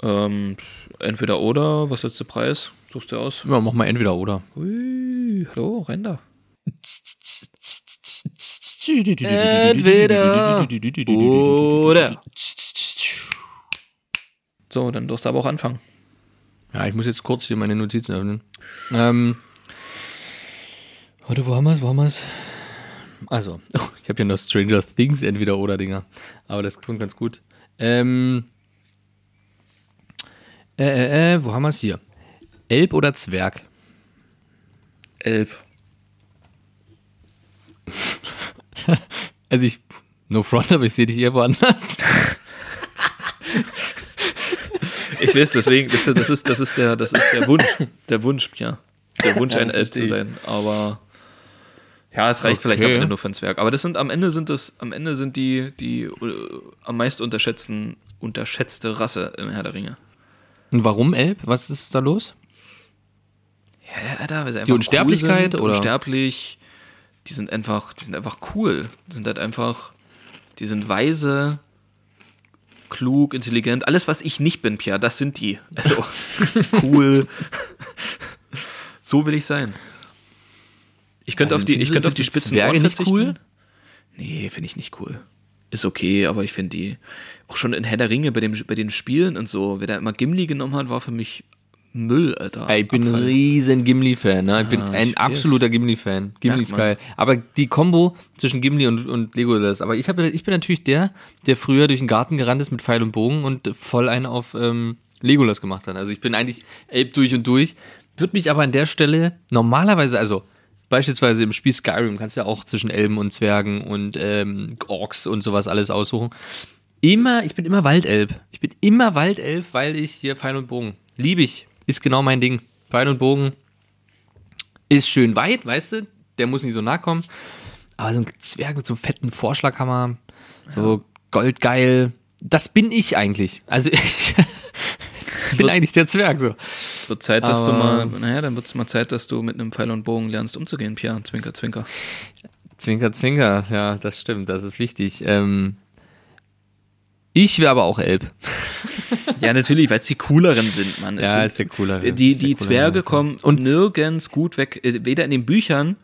Ähm, 0.01 0.55
entweder 0.99 1.39
oder, 1.41 1.89
was 1.89 2.03
ist 2.03 2.19
der 2.19 2.25
Preis? 2.25 2.71
Suchst 2.93 3.11
du 3.11 3.17
aus? 3.17 3.43
Ja, 3.49 3.59
mach 3.59 3.73
mal 3.73 3.86
entweder 3.86 4.15
oder. 4.15 4.43
Ui, 4.55 5.45
hallo, 5.55 5.80
renn 5.82 6.03
da. 6.03 6.19
Entweder 8.89 10.67
Oder. 11.07 12.21
So, 14.71 14.91
dann 14.91 15.07
darfst 15.07 15.25
du 15.25 15.29
aber 15.29 15.39
auch 15.39 15.45
anfangen. 15.45 15.79
Ja, 16.73 16.85
ich 16.85 16.93
muss 16.93 17.07
jetzt 17.07 17.23
kurz 17.23 17.45
hier 17.45 17.57
meine 17.57 17.75
Notizen 17.75 18.13
öffnen. 18.13 18.41
Ähm, 18.93 19.37
warte, 21.25 21.45
wo 21.45 21.55
haben 21.55 21.63
wir 21.63 21.73
es? 21.73 21.81
Wo 21.81 21.87
haben 21.89 21.95
wir 21.95 22.05
es? 22.05 22.23
Also, 23.27 23.59
oh, 23.73 23.79
ich 24.03 24.09
habe 24.09 24.19
ja 24.19 24.25
noch 24.25 24.37
Stranger 24.37 24.83
Things 24.83 25.23
entweder 25.23 25.57
oder 25.57 25.77
Dinger. 25.77 26.05
Aber 26.47 26.63
das 26.63 26.79
kommt 26.79 26.99
ganz 26.99 27.15
gut. 27.15 27.41
Ähm, 27.79 28.45
äh, 30.77 30.83
äh, 30.83 31.33
äh, 31.33 31.43
wo 31.43 31.53
haben 31.53 31.63
wir 31.63 31.69
es 31.69 31.79
hier? 31.79 31.99
Elb 32.67 32.93
oder 32.93 33.13
Zwerg? 33.13 33.63
Elf. 35.19 35.63
Also 39.51 39.65
ich, 39.65 39.79
no 40.27 40.43
front, 40.43 40.71
aber 40.71 40.83
ich 40.83 40.93
sehe 40.93 41.07
dich 41.07 41.17
eher 41.17 41.33
woanders. 41.33 41.97
Ich 45.19 45.35
weiß, 45.35 45.51
deswegen, 45.51 45.89
das, 45.89 46.05
das, 46.05 46.29
ist, 46.29 46.47
das, 46.47 46.59
ist 46.59 46.77
der, 46.77 46.95
das 46.95 47.13
ist 47.13 47.27
der 47.33 47.47
Wunsch. 47.47 47.65
Der 48.09 48.23
Wunsch, 48.23 48.49
ja. 48.55 48.77
Der 49.23 49.35
Wunsch, 49.37 49.55
Ja, 49.55 49.61
ein 49.61 49.69
Elf 49.69 49.91
zu 49.91 50.05
sein. 50.07 50.37
Aber 50.45 50.99
ja, 52.15 52.29
es 52.29 52.43
reicht 52.43 52.61
vielleicht 52.61 52.81
Okay. 52.83 52.91
am 52.91 52.95
Ende 52.95 53.07
nur 53.07 53.17
für 53.17 53.29
ein 53.29 53.33
Zwerg. 53.33 53.57
Aber 53.57 53.71
das 53.71 53.81
sind 53.81 53.97
am 53.97 54.09
Ende 54.09 54.31
sind 54.31 54.49
das, 54.49 54.75
am 54.79 54.93
Ende 54.93 55.15
sind 55.15 55.35
die, 55.35 55.71
die 55.79 56.03
äh, 56.03 56.11
am 56.83 56.97
meisten 56.97 57.23
unterschätzten, 57.23 57.97
unterschätzte 58.19 58.99
Rasse 58.99 59.33
im 59.37 59.49
Herr 59.49 59.63
der 59.63 59.73
Ringe. 59.73 59.97
Und 60.71 60.83
warum 60.83 61.13
Elb? 61.13 61.39
Was 61.43 61.69
ist 61.69 61.93
da 61.95 61.99
los? 61.99 62.33
Ja, 63.87 64.17
Alter, 64.19 64.45
weil 64.45 64.53
sie 64.53 64.59
einfach 64.59 64.73
Unsterblichkeit, 64.75 65.45
cool 65.45 65.51
sind, 65.51 65.61
oder? 65.61 65.75
Unsterblich. 65.77 66.59
Die 67.30 67.34
sind 67.34 67.51
einfach, 67.51 67.93
die 67.93 68.05
sind 68.05 68.15
einfach 68.15 68.38
cool. 68.55 68.89
Die 69.07 69.15
sind 69.15 69.27
halt 69.27 69.39
einfach, 69.39 69.93
die 70.57 70.65
sind 70.65 70.89
weise, 70.89 71.59
klug, 72.89 73.34
intelligent. 73.34 73.88
Alles, 73.88 74.07
was 74.07 74.21
ich 74.21 74.39
nicht 74.39 74.61
bin, 74.61 74.77
Pierre, 74.77 74.99
das 74.99 75.17
sind 75.17 75.39
die. 75.39 75.59
Also, 75.75 76.03
cool. 76.84 77.27
so 79.01 79.25
will 79.25 79.36
ich 79.36 79.45
sein. 79.45 79.73
Ich 81.25 81.36
könnte 81.36 81.53
Also 81.53 81.61
auf 81.61 81.65
die, 81.65 81.80
ich 81.80 81.91
könnte 81.91 82.07
auf 82.07 82.15
die 82.15 82.23
spitzen 82.23 82.51
Zwerge 82.51 82.82
nicht 82.82 82.99
cool? 83.05 83.36
Nee, 84.17 84.49
finde 84.49 84.65
ich 84.65 84.75
nicht 84.75 84.99
cool. 84.99 85.19
Ist 85.69 85.86
okay, 85.86 86.25
aber 86.25 86.43
ich 86.43 86.51
finde 86.51 86.75
die, 86.75 86.97
auch 87.47 87.55
schon 87.55 87.73
in 87.73 87.84
Herr 87.84 87.97
der 87.97 88.09
Ringe 88.09 88.32
bei, 88.32 88.39
dem, 88.39 88.59
bei 88.65 88.73
den 88.73 88.89
Spielen 88.89 89.38
und 89.38 89.47
so, 89.47 89.80
wer 89.80 89.88
da 89.88 89.97
immer 89.97 90.13
Gimli 90.13 90.47
genommen 90.47 90.73
hat, 90.73 90.89
war 90.89 90.99
für 90.99 91.11
mich 91.11 91.43
Müll, 91.93 92.35
Alter. 92.35 92.69
Ey, 92.69 92.81
ich 92.81 92.87
bin 92.87 93.07
ein 93.07 93.15
riesen 93.15 93.83
Gimli-Fan, 93.83 94.45
ne? 94.45 94.61
Ich 94.61 94.67
bin 94.67 94.81
Ah, 94.81 94.91
ein 94.91 95.09
ich 95.09 95.17
absoluter 95.17 95.69
Gimli-Fan. 95.69 96.33
Gimli 96.39 96.61
ist 96.61 96.75
geil. 96.75 96.97
Aber 97.17 97.35
die 97.35 97.67
Kombo 97.67 98.15
zwischen 98.37 98.61
Gimli 98.61 98.85
und, 98.85 99.07
und 99.07 99.35
Legolas. 99.35 99.81
Aber 99.81 99.95
ich, 99.95 100.07
hab, 100.07 100.19
ich 100.19 100.43
bin 100.43 100.53
natürlich 100.53 100.83
der, 100.83 101.11
der 101.47 101.57
früher 101.57 101.87
durch 101.87 101.99
den 101.99 102.07
Garten 102.07 102.37
gerannt 102.37 102.61
ist 102.61 102.71
mit 102.71 102.81
Pfeil 102.81 103.01
und 103.01 103.11
Bogen 103.11 103.43
und 103.43 103.71
voll 103.75 104.07
einen 104.07 104.25
auf 104.27 104.53
ähm, 104.53 104.97
Legolas 105.21 105.61
gemacht 105.61 105.87
hat. 105.87 105.95
Also 105.95 106.11
ich 106.11 106.21
bin 106.21 106.35
eigentlich 106.35 106.63
Elb 106.87 107.13
durch 107.13 107.33
und 107.33 107.45
durch. 107.47 107.75
Würde 108.17 108.33
mich 108.33 108.51
aber 108.51 108.61
an 108.63 108.71
der 108.71 108.85
Stelle 108.85 109.37
normalerweise, 109.49 110.19
also 110.19 110.43
beispielsweise 110.89 111.41
im 111.43 111.51
Spiel 111.53 111.73
Skyrim 111.73 112.17
kannst 112.17 112.35
du 112.35 112.41
ja 112.41 112.45
auch 112.45 112.63
zwischen 112.65 112.89
Elben 112.89 113.17
und 113.17 113.31
Zwergen 113.33 113.81
und 113.81 114.17
ähm, 114.19 114.75
Orks 114.87 115.25
und 115.25 115.41
sowas 115.43 115.67
alles 115.67 115.89
aussuchen. 115.89 116.29
Immer, 117.01 117.45
ich 117.45 117.55
bin 117.55 117.65
immer 117.65 117.83
Waldelb. 117.83 118.35
Ich 118.51 118.59
bin 118.59 118.71
immer 118.81 119.15
Waldelb, 119.15 119.65
weil 119.71 119.95
ich 119.95 120.11
hier 120.11 120.35
Pfeil 120.35 120.57
und 120.57 120.67
Bogen. 120.67 120.95
Liebe 121.15 121.41
ich. 121.41 121.65
Ist 121.89 122.01
genau 122.01 122.21
mein 122.21 122.39
Ding. 122.39 122.61
Pfeil 122.91 123.07
und 123.07 123.17
Bogen 123.17 123.53
ist 124.89 125.09
schön 125.09 125.35
weit, 125.35 125.65
weißt 125.65 125.93
du? 125.93 126.07
Der 126.37 126.45
muss 126.45 126.61
nicht 126.63 126.73
so 126.75 126.81
nah 126.81 126.99
kommen. 126.99 127.23
Aber 127.97 128.13
so 128.13 128.19
ein 128.19 128.25
Zwerg 128.37 128.77
mit 128.77 128.85
so 128.85 128.93
einem 128.93 128.99
fetten 128.99 129.31
Vorschlaghammer, 129.31 130.17
so 130.73 131.03
goldgeil, 131.31 132.11
das 132.41 132.69
bin 132.69 132.91
ich 132.91 133.17
eigentlich. 133.17 133.63
Also 133.65 133.89
ich 133.91 134.35
bin 135.51 135.59
Wird- 135.59 135.69
eigentlich 135.71 135.91
der 135.93 136.05
Zwerg 136.05 136.39
so. 136.39 136.55
Es 137.01 137.09
wird 137.09 137.23
Zeit, 137.23 137.43
dass 137.43 137.65
du 137.65 137.71
Aber- 137.71 138.05
mal, 138.05 138.19
naja, 138.19 138.41
dann 138.41 138.55
wird 138.55 138.67
es 138.67 138.75
mal 138.75 138.85
Zeit, 138.85 139.11
dass 139.11 139.25
du 139.25 139.41
mit 139.41 139.55
einem 139.59 139.71
Pfeil 139.71 139.89
und 139.89 140.03
Bogen 140.03 140.29
lernst 140.29 140.55
umzugehen, 140.57 140.93
Pierre. 140.95 141.21
Zwinker, 141.23 141.53
zwinker. 141.55 141.85
Zwinker, 142.77 143.11
zwinker, 143.11 143.65
ja, 143.71 143.97
das 143.97 144.21
stimmt, 144.21 144.47
das 144.47 144.61
ist 144.63 144.77
wichtig. 144.79 145.23
Ähm, 145.25 145.77
ich 147.43 147.59
wäre 147.59 147.71
aber 147.71 147.83
auch 147.83 147.99
Elb. 147.99 148.29
Ja, 149.41 149.53
natürlich, 149.53 149.89
weil 149.89 149.99
es 149.99 150.05
die 150.05 150.15
cooleren 150.15 150.69
sind, 150.69 150.99
Mann. 150.99 151.17
Es 151.17 151.23
Ja, 151.23 151.33
sind, 151.35 151.45
ist 151.45 151.59
der 151.59 151.65
coolere. 151.67 152.11
Die, 152.11 152.35
die 152.35 152.55
coolere, 152.55 152.57
Zwerge 152.57 153.03
kommen 153.03 153.37
Und- 153.41 153.61
nirgends 153.61 154.29
gut 154.29 154.57
weg. 154.57 154.81
Äh, 154.83 155.05
Weder 155.05 155.23
in 155.23 155.31
den 155.31 155.45
Büchern, 155.45 155.95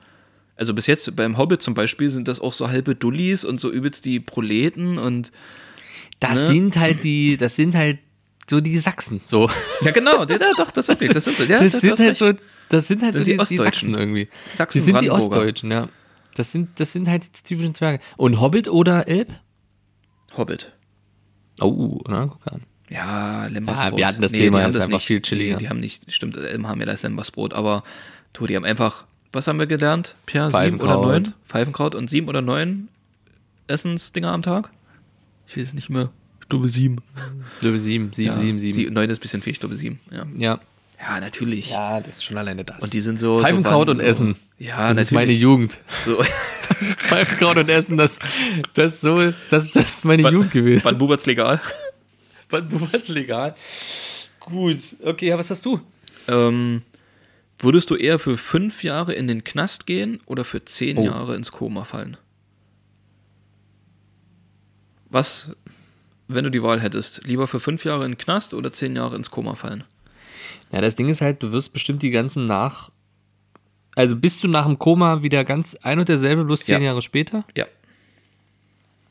also 0.55 0.73
bis 0.73 0.87
jetzt 0.87 1.13
beim 1.17 1.37
Hobbit 1.37 1.61
zum 1.61 1.73
Beispiel, 1.73 2.09
sind 2.09 2.29
das 2.29 2.39
auch 2.39 2.53
so 2.53 2.69
halbe 2.69 2.95
Dullis 2.95 3.43
und 3.43 3.59
so 3.59 3.69
übelst 3.71 4.05
die 4.05 4.21
Proleten 4.21 4.97
und. 4.97 5.31
Das 6.21 6.39
Ne? 6.39 6.45
sind 6.47 6.77
halt 6.77 7.03
die, 7.03 7.35
das 7.35 7.57
sind 7.57 7.75
halt 7.75 7.99
so 8.49 8.61
die 8.61 8.77
Sachsen, 8.77 9.19
so. 9.25 9.49
Ja, 9.81 9.91
genau, 9.91 10.23
ja, 10.23 10.37
doch, 10.57 10.71
das 10.71 10.87
wirklich. 10.87 11.09
Das 11.09 11.25
sind, 11.25 11.37
ja, 11.39 11.59
das 11.59 11.73
du 11.73 11.79
sind 11.81 11.99
halt 11.99 12.17
so, 12.17 12.31
das 12.69 12.87
sind 12.87 13.03
halt 13.03 13.15
Das 13.15 13.19
so 13.19 13.25
die, 13.25 13.31
die 13.31 13.35
die 13.35 13.41
Ostdeutschen. 13.41 13.65
Sachsen 13.65 13.93
irgendwie. 13.95 14.29
Sachsen, 14.55 14.77
die 14.79 14.83
sind 14.85 15.01
die. 15.01 15.11
Ostdeutschen, 15.11 15.71
ja. 15.71 15.89
Das 16.35 16.53
sind, 16.53 16.79
das 16.79 16.93
sind 16.93 17.09
halt 17.09 17.23
die 17.25 17.43
typischen 17.43 17.75
Zwerge. 17.75 18.01
Und 18.15 18.39
Hobbit 18.39 18.69
oder 18.69 19.09
Elb? 19.09 19.29
Hobbit. 20.37 20.71
Oh, 21.61 22.01
na, 22.07 22.25
guck 22.25 22.53
an. 22.53 22.61
Ja, 22.89 23.47
Lembersbrot. 23.47 23.91
Ja, 23.93 23.97
wir 23.97 24.07
hatten 24.07 24.21
das 24.21 24.31
die 24.31 24.37
Thema, 24.39 24.61
haben 24.61 24.69
ist 24.69 24.79
einfach 24.79 25.01
viel 25.01 25.21
chilliger. 25.21 25.53
Nee, 25.55 25.59
die 25.59 25.69
haben 25.69 25.79
nicht, 25.79 26.11
stimmt, 26.11 26.37
Elben 26.37 26.67
haben 26.67 26.79
ja 26.79 26.85
das 26.85 27.01
Lembersbrot, 27.03 27.53
aber 27.53 27.83
du, 28.33 28.45
die 28.45 28.55
haben 28.55 28.65
einfach, 28.65 29.05
was 29.31 29.47
haben 29.47 29.57
wir 29.59 29.65
gelernt, 29.65 30.15
Pierre? 30.25 30.51
Sieben 30.51 30.79
oder 30.79 30.95
neun? 30.95 31.33
Pfeifenkraut 31.45 31.95
und 31.95 32.09
sieben 32.09 32.27
oder 32.27 32.41
neun 32.41 32.89
Essensdinger 33.67 34.31
am 34.31 34.41
Tag? 34.43 34.69
Ich 35.47 35.57
weiß 35.57 35.73
nicht 35.73 35.89
mehr. 35.89 36.09
Glaube 36.47 36.69
sieben. 36.69 36.97
Löwe 37.61 37.79
7, 37.79 38.13
7, 38.13 38.27
Ja, 38.27 38.37
7, 38.37 38.59
7. 38.59 38.73
sie- 38.73 38.89
Neun 38.91 39.09
ist 39.09 39.17
ein 39.17 39.21
bisschen 39.21 39.41
viel, 39.41 39.53
glaube 39.53 39.75
sieben. 39.75 39.99
Ja, 40.11 40.25
Ja. 40.37 40.59
Ja 40.99 41.19
natürlich. 41.19 41.69
Ja, 41.71 41.99
das 41.99 42.15
ist 42.15 42.23
schon 42.23 42.37
alleine 42.37 42.63
das. 42.65 42.79
Und 42.79 42.93
die 42.93 43.01
sind 43.01 43.19
so. 43.19 43.39
Pfeifenkraut 43.39 43.87
so 43.87 43.91
und 43.91 43.99
Essen. 43.99 44.35
Ja, 44.57 44.89
das 44.89 44.97
ist 45.03 45.11
meine 45.11 45.25
natürlich. 45.27 45.41
Jugend. 45.41 45.79
So, 46.03 46.23
Pfeifenkraut 46.97 47.57
und 47.57 47.69
Essen, 47.69 47.97
das, 47.97 48.19
das 48.73 49.01
so, 49.01 49.31
das, 49.49 49.71
das 49.71 49.89
ist 49.97 50.05
meine 50.05 50.23
Wann- 50.23 50.33
Jugend 50.33 50.51
gewesen. 50.51 50.85
wann 50.85 50.97
bubert's 50.97 51.25
legal? 51.25 51.61
Wann 52.49 52.71
wurde 52.71 53.11
legal? 53.11 53.55
Gut, 54.39 54.77
okay, 55.03 55.29
ja, 55.29 55.37
was 55.39 55.49
hast 55.49 55.65
du? 55.65 55.81
Ähm, 56.27 56.83
würdest 57.57 57.89
du 57.89 57.95
eher 57.95 58.19
für 58.19 58.37
fünf 58.37 58.83
Jahre 58.83 59.13
in 59.13 59.27
den 59.27 59.43
Knast 59.43 59.87
gehen 59.87 60.19
oder 60.27 60.45
für 60.45 60.63
zehn 60.63 60.99
Oh. 60.99 61.03
Jahre 61.05 61.35
ins 61.35 61.51
Koma 61.51 61.83
fallen? 61.85 62.17
Was, 65.09 65.55
wenn 66.27 66.43
du 66.43 66.51
die 66.51 66.61
Wahl 66.63 66.81
hättest, 66.81 67.25
lieber 67.25 67.47
für 67.47 67.59
fünf 67.59 67.83
Jahre 67.85 68.05
in 68.05 68.11
den 68.11 68.17
Knast 68.17 68.53
oder 68.53 68.71
zehn 68.73 68.95
Jahre 68.95 69.15
ins 69.15 69.31
Koma 69.31 69.55
fallen? 69.55 69.83
Ja, 70.71 70.81
das 70.81 70.95
Ding 70.95 71.09
ist 71.09 71.21
halt, 71.21 71.41
du 71.43 71.51
wirst 71.51 71.73
bestimmt 71.73 72.01
die 72.03 72.11
ganzen 72.11 72.45
nach. 72.45 72.91
Also 73.95 74.15
bist 74.17 74.43
du 74.43 74.47
nach 74.47 74.65
dem 74.65 74.77
Koma 74.77 75.21
wieder 75.21 75.45
ganz 75.45 75.75
ein 75.75 75.99
und 75.99 76.09
derselbe, 76.09 76.43
bloß 76.43 76.61
zehn 76.61 76.81
Ja. 76.81 76.87
Jahre 76.87 77.01
später? 77.01 77.45
Ja. 77.55 77.65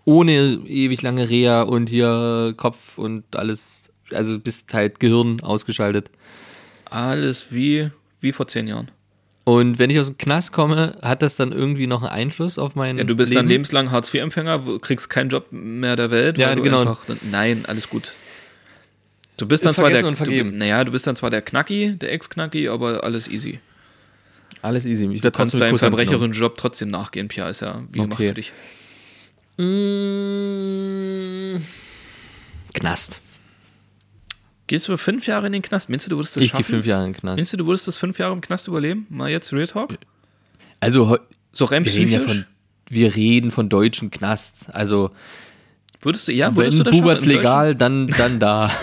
Ohne 0.05 0.32
ewig 0.66 1.00
lange 1.02 1.30
Reha 1.30 1.62
und 1.62 1.88
hier 1.88 2.52
Kopf 2.57 2.98
und 2.98 3.24
alles. 3.34 3.90
Also 4.12 4.38
bist 4.38 4.74
halt 4.74 5.00
Gehirn 5.00 5.40
ausgeschaltet. 5.40 6.11
Alles 6.90 7.46
wie, 7.50 7.90
wie 8.20 8.32
vor 8.32 8.46
zehn 8.46 8.68
Jahren. 8.68 8.90
Und 9.44 9.78
wenn 9.78 9.90
ich 9.90 9.98
aus 9.98 10.09
dem 10.09 10.18
Knast 10.18 10.52
komme, 10.52 10.96
hat 11.02 11.22
das 11.22 11.36
dann 11.36 11.52
irgendwie 11.52 11.86
noch 11.86 12.02
einen 12.02 12.12
Einfluss 12.12 12.59
auf 12.59 12.74
mein 12.76 12.96
Ja, 12.98 13.05
du 13.05 13.14
bist 13.14 13.30
Leben? 13.30 13.40
dann 13.40 13.48
lebenslang 13.48 13.90
Hartz-IV-Empfänger, 13.90 14.78
kriegst 14.80 15.09
keinen 15.11 15.30
Job 15.30 15.46
mehr 15.50 15.96
der 15.96 16.11
Welt. 16.11 16.38
Ja, 16.38 16.55
genau. 16.55 16.80
Einfach, 16.80 17.05
nein, 17.22 17.64
alles 17.66 17.88
gut. 17.88 18.14
Du 19.37 19.47
bist 19.49 19.64
dann 19.64 19.74
zwar 19.74 19.91
der, 19.91 20.03
du, 20.03 20.45
naja, 20.45 20.85
du 20.85 20.93
bist 20.93 21.07
dann 21.07 21.16
zwar 21.16 21.30
der 21.30 21.43
Knacki, 21.43 21.97
der 21.97 22.12
Ex-Knacki, 22.12 22.68
aber 22.68 23.03
alles 23.03 23.26
easy. 23.28 23.59
Alles 24.62 24.87
easy. 24.87 25.07
Ich 25.12 25.20
Du 25.22 25.30
kannst 25.30 25.55
trotzdem 25.55 25.61
deinem 25.61 25.70
Kuss 25.72 25.82
angenommen. 25.82 26.07
verbrecherischen 26.09 26.41
Job 26.41 26.57
trotzdem 26.57 26.91
nachgehen, 26.91 27.26
Pia, 27.28 27.49
ist 27.49 27.61
ja 27.61 27.82
wie 27.93 28.01
Okay. 28.01 28.28
für 28.28 28.35
dich. 28.35 28.53
Mm, 30.35 31.57
Knast. 32.74 33.20
Gehst 34.66 34.89
du 34.89 34.93
für 34.93 34.99
fünf 34.99 35.26
Jahre 35.26 35.47
in 35.47 35.53
den 35.53 35.62
Knast? 35.62 35.91
Meinst 35.91 36.07
du, 36.07 36.11
du 36.11 36.16
würdest 36.16 36.37
das 36.37 36.43
Ich 36.43 36.53
gehe 36.53 36.61
schaffen? 36.61 36.70
fünf 36.76 36.87
Jahre 36.87 37.05
in 37.07 37.12
den 37.12 37.18
Knast. 37.20 37.37
Meinst 37.37 37.53
du, 37.53 37.57
du 37.59 37.66
würdest 37.66 37.87
das 37.87 37.99
fünf 37.99 38.18
Jahre 38.18 38.32
im 38.32 38.41
Knast 38.41 38.66
überleben? 38.68 39.07
Mal 39.11 39.30
jetzt 39.30 39.53
Real 39.53 39.66
Talk? 39.66 39.99
Also 40.80 41.09
heu- 41.09 41.18
So 41.53 41.70
wir 41.70 41.85
reden 41.85 42.11
ja 42.12 42.20
von 42.20 42.47
wir 42.89 43.14
reden 43.16 43.51
von 43.51 43.68
deutschen 43.68 44.11
Knast. 44.11 44.68
Also 44.74 45.11
würdest 46.03 46.28
du, 46.28 46.32
ja, 46.32 46.55
würdest 46.55 46.78
wenn 46.78 46.85
du 46.85 46.91
das 46.91 46.97
Buberts 46.99 47.24
legal, 47.24 47.74
dann 47.74 48.07
dann 48.09 48.39
da. 48.39 48.70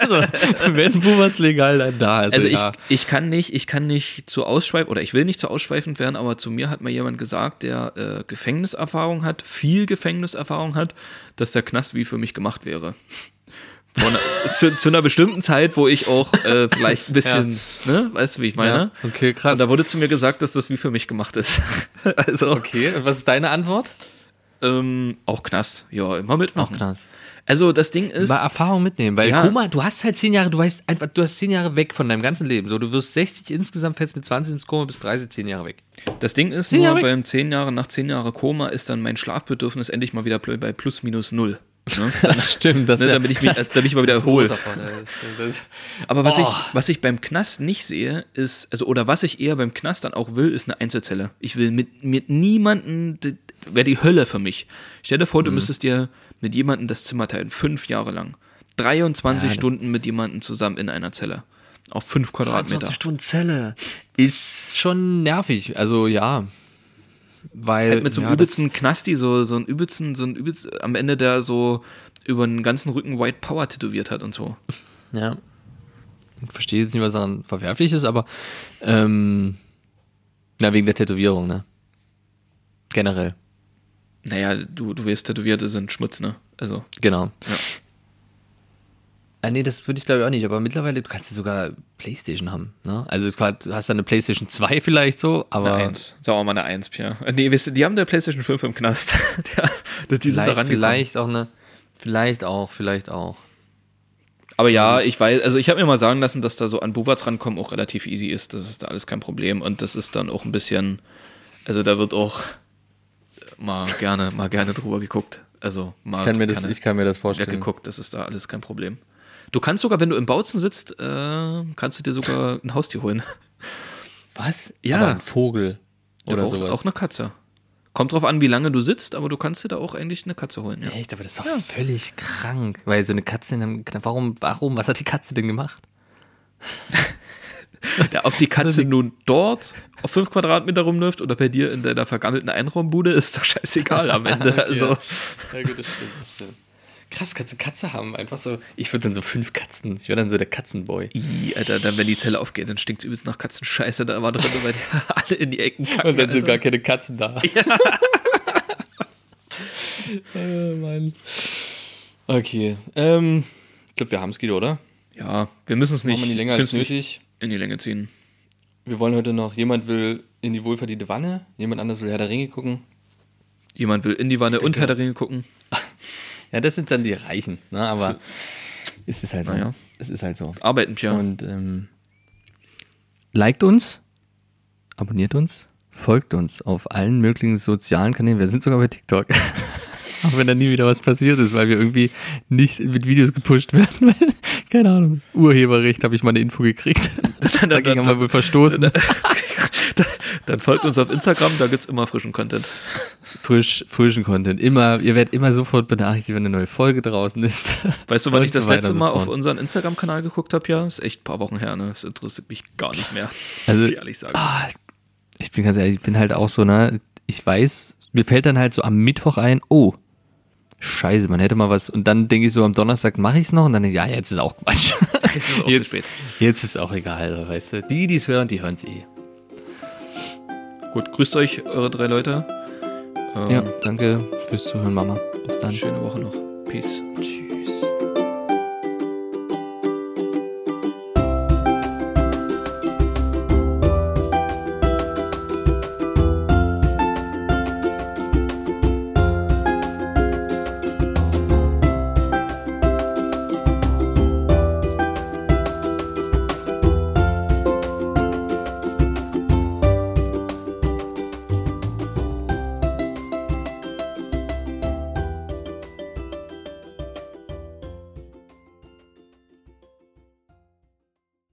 Also, 0.00 0.22
wenn 0.68 1.00
Buberts 1.00 1.38
legal, 1.38 1.78
dann 1.78 1.98
da. 1.98 2.18
Also, 2.18 2.36
Also 2.36 2.48
ja. 2.48 2.72
ich, 2.88 3.02
ich 3.02 3.06
kann 3.06 3.28
nicht, 3.28 3.54
ich 3.54 3.66
kann 3.66 3.86
nicht 3.86 4.28
zu 4.28 4.44
ausschweifend 4.44 4.90
oder 4.90 5.02
ich 5.02 5.14
will 5.14 5.24
nicht 5.24 5.40
zu 5.40 5.48
ausschweifend 5.48 5.98
werden, 5.98 6.16
aber 6.16 6.38
zu 6.38 6.50
mir 6.50 6.70
hat 6.70 6.80
mal 6.80 6.90
jemand 6.90 7.18
gesagt, 7.18 7.62
der 7.62 7.92
äh, 7.96 8.24
Gefängniserfahrung 8.26 9.24
hat, 9.24 9.42
viel 9.42 9.86
Gefängniserfahrung 9.86 10.74
hat, 10.74 10.94
dass 11.36 11.52
der 11.52 11.62
Knast 11.62 11.94
wie 11.94 12.04
für 12.04 12.18
mich 12.18 12.34
gemacht 12.34 12.64
wäre. 12.64 12.94
Von, 13.96 14.16
zu, 14.54 14.76
zu 14.76 14.88
einer 14.88 15.02
bestimmten 15.02 15.42
Zeit, 15.42 15.76
wo 15.76 15.88
ich 15.88 16.08
auch 16.08 16.32
äh, 16.44 16.68
vielleicht 16.68 17.08
ein 17.08 17.12
bisschen, 17.12 17.60
ne, 17.84 18.10
weißt 18.12 18.38
du, 18.38 18.42
wie 18.42 18.48
ich 18.48 18.56
meine? 18.56 18.90
ja. 19.02 19.08
Okay, 19.08 19.32
krass. 19.32 19.52
Und 19.52 19.60
da 19.60 19.68
wurde 19.68 19.84
zu 19.84 19.98
mir 19.98 20.08
gesagt, 20.08 20.42
dass 20.42 20.52
das 20.52 20.70
wie 20.70 20.76
für 20.76 20.90
mich 20.90 21.08
gemacht 21.08 21.36
ist. 21.36 21.60
also 22.16 22.52
okay, 22.52 22.94
und 22.94 23.04
was 23.04 23.18
ist 23.18 23.28
deine 23.28 23.50
Antwort? 23.50 23.90
ähm, 24.62 25.16
auch 25.26 25.42
Knast, 25.42 25.86
ja, 25.90 26.16
immer 26.16 26.36
mitmachen. 26.36 26.76
Knast. 26.76 27.08
Also 27.48 27.72
das 27.72 27.90
Ding 27.90 28.10
ist, 28.10 28.28
Mal 28.28 28.42
Erfahrung 28.42 28.82
mitnehmen, 28.82 29.16
weil 29.16 29.30
Ja. 29.30 29.50
mal, 29.50 29.68
du 29.70 29.82
hast 29.82 30.04
halt 30.04 30.18
zehn 30.18 30.34
Jahre, 30.34 30.50
du 30.50 30.58
weißt 30.58 30.84
einfach, 30.86 31.06
du 31.08 31.22
hast 31.22 31.38
zehn 31.38 31.50
Jahre 31.50 31.76
weg 31.76 31.94
von 31.94 32.06
deinem 32.08 32.20
ganzen 32.20 32.46
Leben. 32.46 32.68
So, 32.68 32.78
du 32.78 32.92
wirst 32.92 33.14
60 33.14 33.50
insgesamt, 33.50 33.96
fällst 33.96 34.14
mit 34.16 34.24
20 34.26 34.52
ins 34.52 34.66
Koma, 34.66 34.84
bis 34.84 34.98
30, 34.98 35.30
zehn 35.30 35.48
Jahre 35.48 35.64
weg. 35.64 35.76
Das 36.20 36.34
Ding 36.34 36.52
ist 36.52 36.68
Zehn 36.68 36.80
nur, 36.80 36.88
Jahre 36.88 37.00
beim 37.00 37.24
zehn 37.24 37.50
Jahre, 37.50 37.72
nach 37.72 37.86
zehn 37.86 38.08
Jahre 38.10 38.32
Koma 38.32 38.68
ist 38.68 38.90
dann 38.90 39.00
mein 39.00 39.16
Schlafbedürfnis 39.16 39.88
endlich 39.88 40.12
mal 40.12 40.26
wieder 40.26 40.38
bei 40.38 40.72
plus 40.72 41.02
minus 41.02 41.32
null. 41.32 41.58
Ne? 41.96 42.12
Dann, 42.20 42.34
stimmt, 42.34 42.86
das 42.90 43.00
ne, 43.00 43.18
bin 43.18 43.30
ich, 43.30 43.40
mich, 43.40 43.50
das- 43.54 43.70
bin 43.70 43.86
ich 43.86 43.94
mal 43.94 44.02
wieder 44.02 44.12
das 44.12 44.22
erholt. 44.24 44.50
das 44.50 44.60
das- 45.38 45.62
Aber 46.06 46.22
was, 46.22 46.36
Oh. 46.36 46.42
ich, 46.42 46.74
was 46.74 46.88
ich 46.90 47.00
beim 47.00 47.22
Knast 47.22 47.60
nicht 47.60 47.86
sehe, 47.86 48.26
ist, 48.34 48.68
also, 48.70 48.84
oder 48.84 49.06
was 49.06 49.22
ich 49.22 49.40
eher 49.40 49.56
beim 49.56 49.72
Knast 49.72 50.04
dann 50.04 50.12
auch 50.12 50.34
will, 50.36 50.50
ist 50.52 50.68
eine 50.68 50.78
Einzelzelle. 50.82 51.30
Ich 51.40 51.56
will 51.56 51.70
mit, 51.70 52.04
mit 52.04 52.28
niemanden, 52.28 53.18
wäre 53.66 53.84
die 53.84 54.02
Hölle 54.02 54.26
für 54.26 54.38
mich. 54.38 54.66
Stell 55.02 55.18
dir 55.18 55.24
Mhm. 55.24 55.28
vor, 55.28 55.42
du 55.44 55.50
müsstest 55.50 55.82
dir 55.82 56.08
mit 56.40 56.54
jemandem 56.54 56.88
das 56.88 57.04
Zimmer 57.04 57.26
teilen, 57.28 57.50
fünf 57.50 57.88
Jahre 57.88 58.10
lang. 58.10 58.36
23 58.76 59.48
Ja, 59.50 59.54
Stunden 59.54 59.90
mit 59.90 60.06
jemandem 60.06 60.40
zusammen 60.40 60.76
in 60.76 60.88
einer 60.88 61.10
Zelle. 61.12 61.42
Auf 61.90 62.04
fünf 62.04 62.32
Quadratmeter. 62.32 62.80
20 62.80 62.94
Stunden 62.94 63.18
Zelle. 63.18 63.74
Ist 64.16 64.76
schon 64.76 65.22
nervig. 65.22 65.78
Also 65.78 66.06
ja. 66.06 66.46
Weil. 67.52 67.90
Halt 67.90 68.02
mit 68.04 68.14
so 68.14 68.20
einem 68.20 68.28
ja, 68.28 68.34
übelsten 68.34 68.72
Knasti, 68.72 69.16
so, 69.16 69.42
so 69.44 69.56
ein 69.56 69.64
übelsten, 69.64 70.14
so 70.14 70.24
ein 70.24 70.36
übelst, 70.36 70.82
am 70.82 70.94
Ende 70.94 71.16
der 71.16 71.40
so 71.42 71.82
über 72.24 72.46
den 72.46 72.62
ganzen 72.62 72.90
Rücken 72.92 73.18
White 73.18 73.38
Power 73.40 73.66
tätowiert 73.68 74.10
hat 74.10 74.22
und 74.22 74.34
so. 74.34 74.56
Ja. 75.12 75.36
Ich 76.44 76.52
verstehe 76.52 76.82
jetzt 76.82 76.94
nicht, 76.94 77.02
was 77.02 77.14
daran 77.14 77.42
verwerflich 77.42 77.92
ist, 77.92 78.04
aber 78.04 78.24
ähm, 78.82 79.56
na, 80.60 80.72
wegen 80.72 80.86
der 80.86 80.94
Tätowierung, 80.94 81.46
ne? 81.48 81.64
Generell. 82.90 83.34
Naja, 84.28 84.54
du, 84.56 84.94
du 84.94 85.04
weißt, 85.06 85.26
Tätowierte 85.26 85.68
sind 85.68 85.92
Schmutz, 85.92 86.20
ne? 86.20 86.36
Also, 86.56 86.84
Genau. 87.00 87.30
Ja. 87.48 87.56
Ah, 89.40 89.50
nee, 89.50 89.62
das 89.62 89.86
würde 89.86 89.98
ich 90.00 90.04
glaube 90.04 90.20
ich 90.22 90.26
auch 90.26 90.30
nicht, 90.30 90.44
aber 90.44 90.58
mittlerweile, 90.58 91.00
du 91.00 91.08
kannst 91.08 91.30
ja 91.30 91.36
sogar 91.36 91.70
Playstation 91.96 92.50
haben, 92.50 92.74
ne? 92.82 93.04
Also 93.08 93.30
du 93.30 93.72
hast 93.72 93.88
ja 93.88 93.92
eine 93.92 94.02
Playstation 94.02 94.48
2 94.48 94.80
vielleicht 94.80 95.20
so, 95.20 95.46
aber 95.50 95.74
eine 95.74 95.84
Eins. 95.90 96.16
Sagen 96.22 96.38
wir 96.38 96.44
mal 96.44 96.50
eine 96.50 96.64
Eins, 96.64 96.88
Pierre. 96.88 97.16
Äh, 97.24 97.32
Nee, 97.32 97.52
weißt 97.52 97.68
du, 97.68 97.70
die 97.70 97.84
haben 97.84 97.94
der 97.94 98.04
PlayStation 98.04 98.42
5 98.42 98.64
im 98.64 98.74
Knast. 98.74 99.14
Die 100.10 100.30
sind 100.30 100.38
da 100.38 100.42
vielleicht, 100.42 100.56
rangekommen. 100.56 100.66
vielleicht 100.66 101.16
auch 101.16 101.28
eine, 101.28 101.46
vielleicht 101.96 102.42
auch, 102.42 102.72
vielleicht 102.72 103.10
auch. 103.10 103.36
Aber 104.56 104.70
ja, 104.70 105.00
ich 105.00 105.18
weiß, 105.20 105.40
also 105.42 105.56
ich 105.56 105.68
habe 105.70 105.78
mir 105.78 105.86
mal 105.86 105.98
sagen 105.98 106.18
lassen, 106.18 106.42
dass 106.42 106.56
da 106.56 106.66
so 106.66 106.80
an 106.80 106.92
Bubats 106.92 107.24
rankommen 107.28 107.60
auch 107.60 107.70
relativ 107.70 108.06
easy 108.08 108.26
ist. 108.26 108.54
Das 108.54 108.68
ist 108.68 108.82
da 108.82 108.88
alles 108.88 109.06
kein 109.06 109.20
Problem. 109.20 109.62
Und 109.62 109.82
das 109.82 109.94
ist 109.94 110.16
dann 110.16 110.30
auch 110.30 110.44
ein 110.44 110.50
bisschen, 110.50 111.00
also 111.64 111.84
da 111.84 111.96
wird 111.96 112.12
auch 112.12 112.40
mal 113.58 113.86
gerne, 113.98 114.30
mal 114.30 114.48
gerne 114.48 114.72
drüber 114.72 114.98
geguckt. 115.00 115.42
Also 115.60 115.92
mal 116.04 116.20
Ich 116.20 116.24
kann 116.24 116.38
mir 116.38 116.46
das, 116.46 116.64
ich 116.64 116.80
kann 116.80 116.96
mir 116.96 117.04
das 117.04 117.16
Ja, 117.18 117.20
vorstellen. 117.22 117.50
geguckt, 117.50 117.86
das 117.86 117.98
ist 117.98 118.14
da 118.14 118.24
alles 118.24 118.48
kein 118.48 118.60
Problem. 118.60 118.98
Du 119.52 119.60
kannst 119.60 119.82
sogar, 119.82 119.98
wenn 120.00 120.10
du 120.10 120.16
im 120.16 120.26
Bautzen 120.26 120.60
sitzt, 120.60 120.98
äh, 121.00 121.64
kannst 121.76 121.98
du 121.98 122.02
dir 122.02 122.12
sogar 122.12 122.60
ein 122.62 122.74
Haustier 122.74 123.02
holen. 123.02 123.22
Was? 124.34 124.72
Ja. 124.82 124.98
Aber 124.98 125.08
ein 125.08 125.20
Vogel 125.20 125.78
oder 126.26 126.38
Ja, 126.38 126.44
auch, 126.44 126.48
sowas. 126.50 126.70
Auch 126.70 126.84
eine 126.84 126.92
Katze. 126.92 127.32
Kommt 127.94 128.12
drauf 128.12 128.24
an, 128.24 128.40
wie 128.40 128.46
lange 128.46 128.70
du 128.70 128.80
sitzt, 128.80 129.16
aber 129.16 129.28
du 129.28 129.36
kannst 129.36 129.64
dir 129.64 129.68
da 129.68 129.76
auch 129.78 129.94
eigentlich 129.96 130.24
eine 130.24 130.34
Katze 130.36 130.62
holen. 130.62 130.82
Ja. 130.82 130.90
Echt, 130.90 131.12
aber 131.12 131.22
das 131.24 131.32
ist 131.32 131.40
doch 131.40 131.58
völlig 131.60 132.14
krank. 132.16 132.78
Weil 132.84 133.04
so 133.04 133.12
eine 133.12 133.22
Katze 133.22 133.54
in 133.56 133.62
einem, 133.62 133.84
warum, 134.02 134.36
warum, 134.40 134.76
was 134.76 134.86
hat 134.86 135.00
die 135.00 135.04
Katze 135.04 135.34
denn 135.34 135.48
gemacht? 135.48 135.82
Ja, 138.12 138.24
ob 138.24 138.36
die 138.38 138.46
Katze 138.46 138.84
nun 138.84 139.12
dort 139.26 139.74
auf 140.02 140.10
fünf 140.10 140.30
Quadratmeter 140.30 140.82
rumläuft 140.82 141.20
oder 141.20 141.36
bei 141.36 141.48
dir 141.48 141.72
in 141.72 141.82
deiner 141.82 142.06
vergammelten 142.06 142.48
Einraumbude, 142.48 143.12
ist 143.12 143.36
doch 143.36 143.44
scheißegal 143.44 144.10
am 144.10 144.26
Ende. 144.26 144.54
Also, 144.68 144.96
Ja, 145.52 145.62
gut, 145.62 145.78
das 145.78 145.86
stimmt, 145.86 146.10
das 146.20 146.34
stimmt. 146.34 146.54
Krass, 147.10 147.34
kannst 147.34 147.54
du 147.54 147.56
Katze 147.56 147.94
haben, 147.94 148.14
einfach 148.16 148.36
so. 148.36 148.58
Ich 148.76 148.92
würde 148.92 149.04
dann 149.04 149.14
so 149.14 149.22
fünf 149.22 149.54
Katzen. 149.54 149.98
Ich 150.00 150.08
wäre 150.10 150.16
dann 150.16 150.28
so 150.28 150.36
der 150.36 150.46
Katzenboy. 150.46 151.08
i, 151.14 151.54
Alter, 151.56 151.78
dann, 151.78 151.96
wenn 151.96 152.06
die 152.06 152.16
Zelle 152.18 152.38
aufgeht, 152.38 152.68
dann 152.68 152.76
stinkt 152.76 153.02
es 153.02 153.06
übelst 153.06 153.24
nach 153.24 153.38
Katzenscheiße 153.38 154.04
da 154.04 154.20
war 154.20 154.32
drin, 154.32 154.44
weil 154.62 154.74
die 154.74 154.78
alle 155.08 155.34
in 155.40 155.50
die 155.50 155.60
Ecken 155.60 155.86
kacken. 155.86 156.10
Und 156.10 156.18
dann 156.18 156.30
sind 156.30 156.42
Alter. 156.42 156.58
gar 156.58 156.58
keine 156.58 156.80
Katzen 156.80 157.16
da. 157.16 157.40
Ja. 157.54 157.78
oh, 160.34 160.76
Mann. 160.76 161.14
Okay. 162.26 162.76
Ähm, 162.94 163.44
ich 163.88 163.96
glaube, 163.96 164.12
wir 164.12 164.20
haben 164.20 164.30
es, 164.30 164.38
Guido, 164.38 164.56
oder? 164.56 164.78
Ja, 165.16 165.48
wir 165.66 165.76
müssen 165.76 165.94
es 165.94 166.04
nicht, 166.04 166.16
Machen 166.18 166.24
wir 166.24 166.28
nicht 166.28 166.36
länger 166.36 166.54
als 166.54 166.72
nötig. 166.72 167.20
In 167.40 167.50
die 167.50 167.56
Länge 167.56 167.78
ziehen. 167.78 168.08
Wir 168.84 168.98
wollen 168.98 169.14
heute 169.14 169.32
noch, 169.32 169.54
jemand 169.54 169.86
will 169.86 170.24
in 170.40 170.52
die 170.52 170.64
wohlverdiente 170.64 171.08
Wanne, 171.08 171.46
jemand 171.56 171.80
anders 171.80 172.00
will 172.00 172.10
Herr 172.10 172.18
der 172.18 172.28
Ringe 172.28 172.48
gucken. 172.48 172.80
Jemand 173.74 174.04
will 174.04 174.14
in 174.14 174.30
die 174.30 174.40
Wanne 174.40 174.60
und 174.60 174.76
Herr 174.76 174.86
der 174.86 174.98
Ringe 174.98 175.14
gucken. 175.14 175.44
Ja, 176.50 176.62
das 176.62 176.76
sind 176.76 176.90
dann 176.90 177.04
die 177.04 177.12
Reichen, 177.12 177.58
ne? 177.70 177.80
aber 177.80 178.18
es 179.04 179.22
ist 179.22 179.34
halt 179.34 179.44
so. 179.44 179.52
Naja. 179.52 179.74
Es 179.98 180.08
ist 180.08 180.22
halt 180.22 180.38
so. 180.38 180.54
Arbeiten, 180.60 180.94
Pierre. 180.94 181.18
Und 181.18 181.42
ähm, 181.42 181.88
liked 183.34 183.62
uns, 183.62 184.00
abonniert 184.96 185.34
uns, 185.34 185.68
folgt 185.90 186.32
uns 186.32 186.62
auf 186.62 186.90
allen 186.90 187.20
möglichen 187.20 187.58
sozialen 187.58 188.14
Kanälen. 188.14 188.38
Wir 188.38 188.48
sind 188.48 188.62
sogar 188.62 188.78
bei 188.78 188.88
TikTok. 188.88 189.26
Auch 190.24 190.36
wenn 190.36 190.46
da 190.46 190.54
nie 190.54 190.70
wieder 190.70 190.86
was 190.86 191.00
passiert 191.00 191.38
ist, 191.38 191.54
weil 191.54 191.68
wir 191.68 191.76
irgendwie 191.76 192.10
nicht 192.48 192.80
mit 192.80 193.06
Videos 193.06 193.32
gepusht 193.32 193.72
werden. 193.72 194.14
Keine 194.70 194.90
Ahnung, 194.90 195.22
Urheberrecht 195.34 196.04
habe 196.04 196.14
ich 196.14 196.22
mal 196.22 196.30
eine 196.30 196.40
Info 196.40 196.62
gekriegt. 196.62 197.10
Dagegen 197.68 198.00
haben 198.00 198.06
wir 198.08 198.20
wohl 198.20 198.28
verstoßen. 198.28 198.90
Dann 200.46 200.60
folgt 200.60 200.84
uns 200.84 200.96
auf 200.98 201.10
Instagram, 201.10 201.52
da 201.58 201.66
gibt's 201.66 201.86
immer 201.86 202.06
frischen 202.06 202.32
Content. 202.32 202.66
Frisch, 203.22 203.84
frischen 203.86 204.24
Content. 204.24 204.60
Immer, 204.60 205.00
ihr 205.00 205.14
werdet 205.14 205.34
immer 205.34 205.52
sofort 205.52 205.88
benachrichtigt, 205.88 206.30
wenn 206.34 206.46
eine 206.46 206.50
neue 206.50 206.66
Folge 206.66 207.02
draußen 207.02 207.42
ist. 207.42 207.78
Weißt 208.06 208.26
du, 208.26 208.32
wann 208.32 208.42
ich 208.42 208.50
das 208.50 208.64
so 208.64 208.70
letzte 208.70 208.94
Mal 208.94 209.10
auf 209.10 209.26
unseren 209.26 209.58
Instagram-Kanal 209.58 210.22
geguckt 210.22 210.54
habe? 210.54 210.64
Ja, 210.68 210.86
ist 210.86 211.02
echt 211.02 211.20
ein 211.20 211.24
paar 211.24 211.38
Wochen 211.40 211.58
her. 211.58 211.76
Ne? 211.76 211.88
Das 211.88 212.04
interessiert 212.04 212.48
mich 212.48 212.62
gar 212.76 212.90
nicht 212.92 213.12
mehr. 213.12 213.28
Also- 213.66 213.80
muss 213.80 213.90
ich 213.90 213.96
ehrlich 213.96 214.18
sagen. 214.18 214.34
Ah, 214.36 214.68
ich 215.38 215.50
bin 215.50 215.64
ganz 215.64 215.76
ehrlich, 215.76 215.96
ich 215.96 216.02
bin 216.02 216.18
halt 216.18 216.32
auch 216.32 216.48
so, 216.48 216.64
ne, 216.64 217.00
ich 217.26 217.44
weiß, 217.44 217.98
mir 218.12 218.24
fällt 218.24 218.46
dann 218.46 218.58
halt 218.58 218.74
so 218.74 218.82
am 218.82 218.96
Mittwoch 218.96 219.36
ein, 219.38 219.60
oh, 219.68 219.94
scheiße, 220.80 221.28
man 221.28 221.40
hätte 221.40 221.54
mal 221.54 221.70
was, 221.70 221.90
und 221.90 222.04
dann 222.04 222.28
denke 222.28 222.46
ich 222.46 222.52
so 222.52 222.64
am 222.64 222.72
Donnerstag 222.72 223.18
mache 223.18 223.38
ich 223.38 223.46
es 223.48 223.52
noch, 223.52 223.66
und 223.66 223.72
dann 223.72 223.82
denke 223.82 223.98
ich, 223.98 224.04
ja, 224.04 224.06
jetzt 224.14 224.30
ist 224.30 224.38
auch 224.38 224.56
Quatsch. 224.56 224.94
Jetzt 225.22 225.36
ist 225.36 225.60
auch 225.62 225.66
zu 225.68 225.84
spät. 225.84 226.04
Jetzt 226.40 226.64
ist 226.64 226.78
auch 226.78 226.92
egal, 226.92 227.48
weißt 227.48 227.72
du, 227.74 227.82
die, 227.82 228.06
die 228.06 228.16
es 228.16 228.28
hören, 228.28 228.48
die 228.48 228.62
hören 228.62 228.74
es 228.74 228.84
eh. 228.84 229.04
Gut, 230.92 231.12
grüßt 231.12 231.36
euch, 231.36 231.64
eure 231.66 231.90
drei 231.90 232.06
Leute. 232.06 232.46
Ähm, 233.36 233.50
Ja, 233.50 233.62
danke 233.82 234.20
fürs 234.48 234.64
Zuhören, 234.64 234.94
Mama. 234.94 235.18
Bis 235.46 235.58
dann. 235.58 235.74
Schöne 235.74 236.00
Woche 236.02 236.20
noch. 236.20 236.34
Peace. 236.64 237.02
Tschüss. 237.16 237.47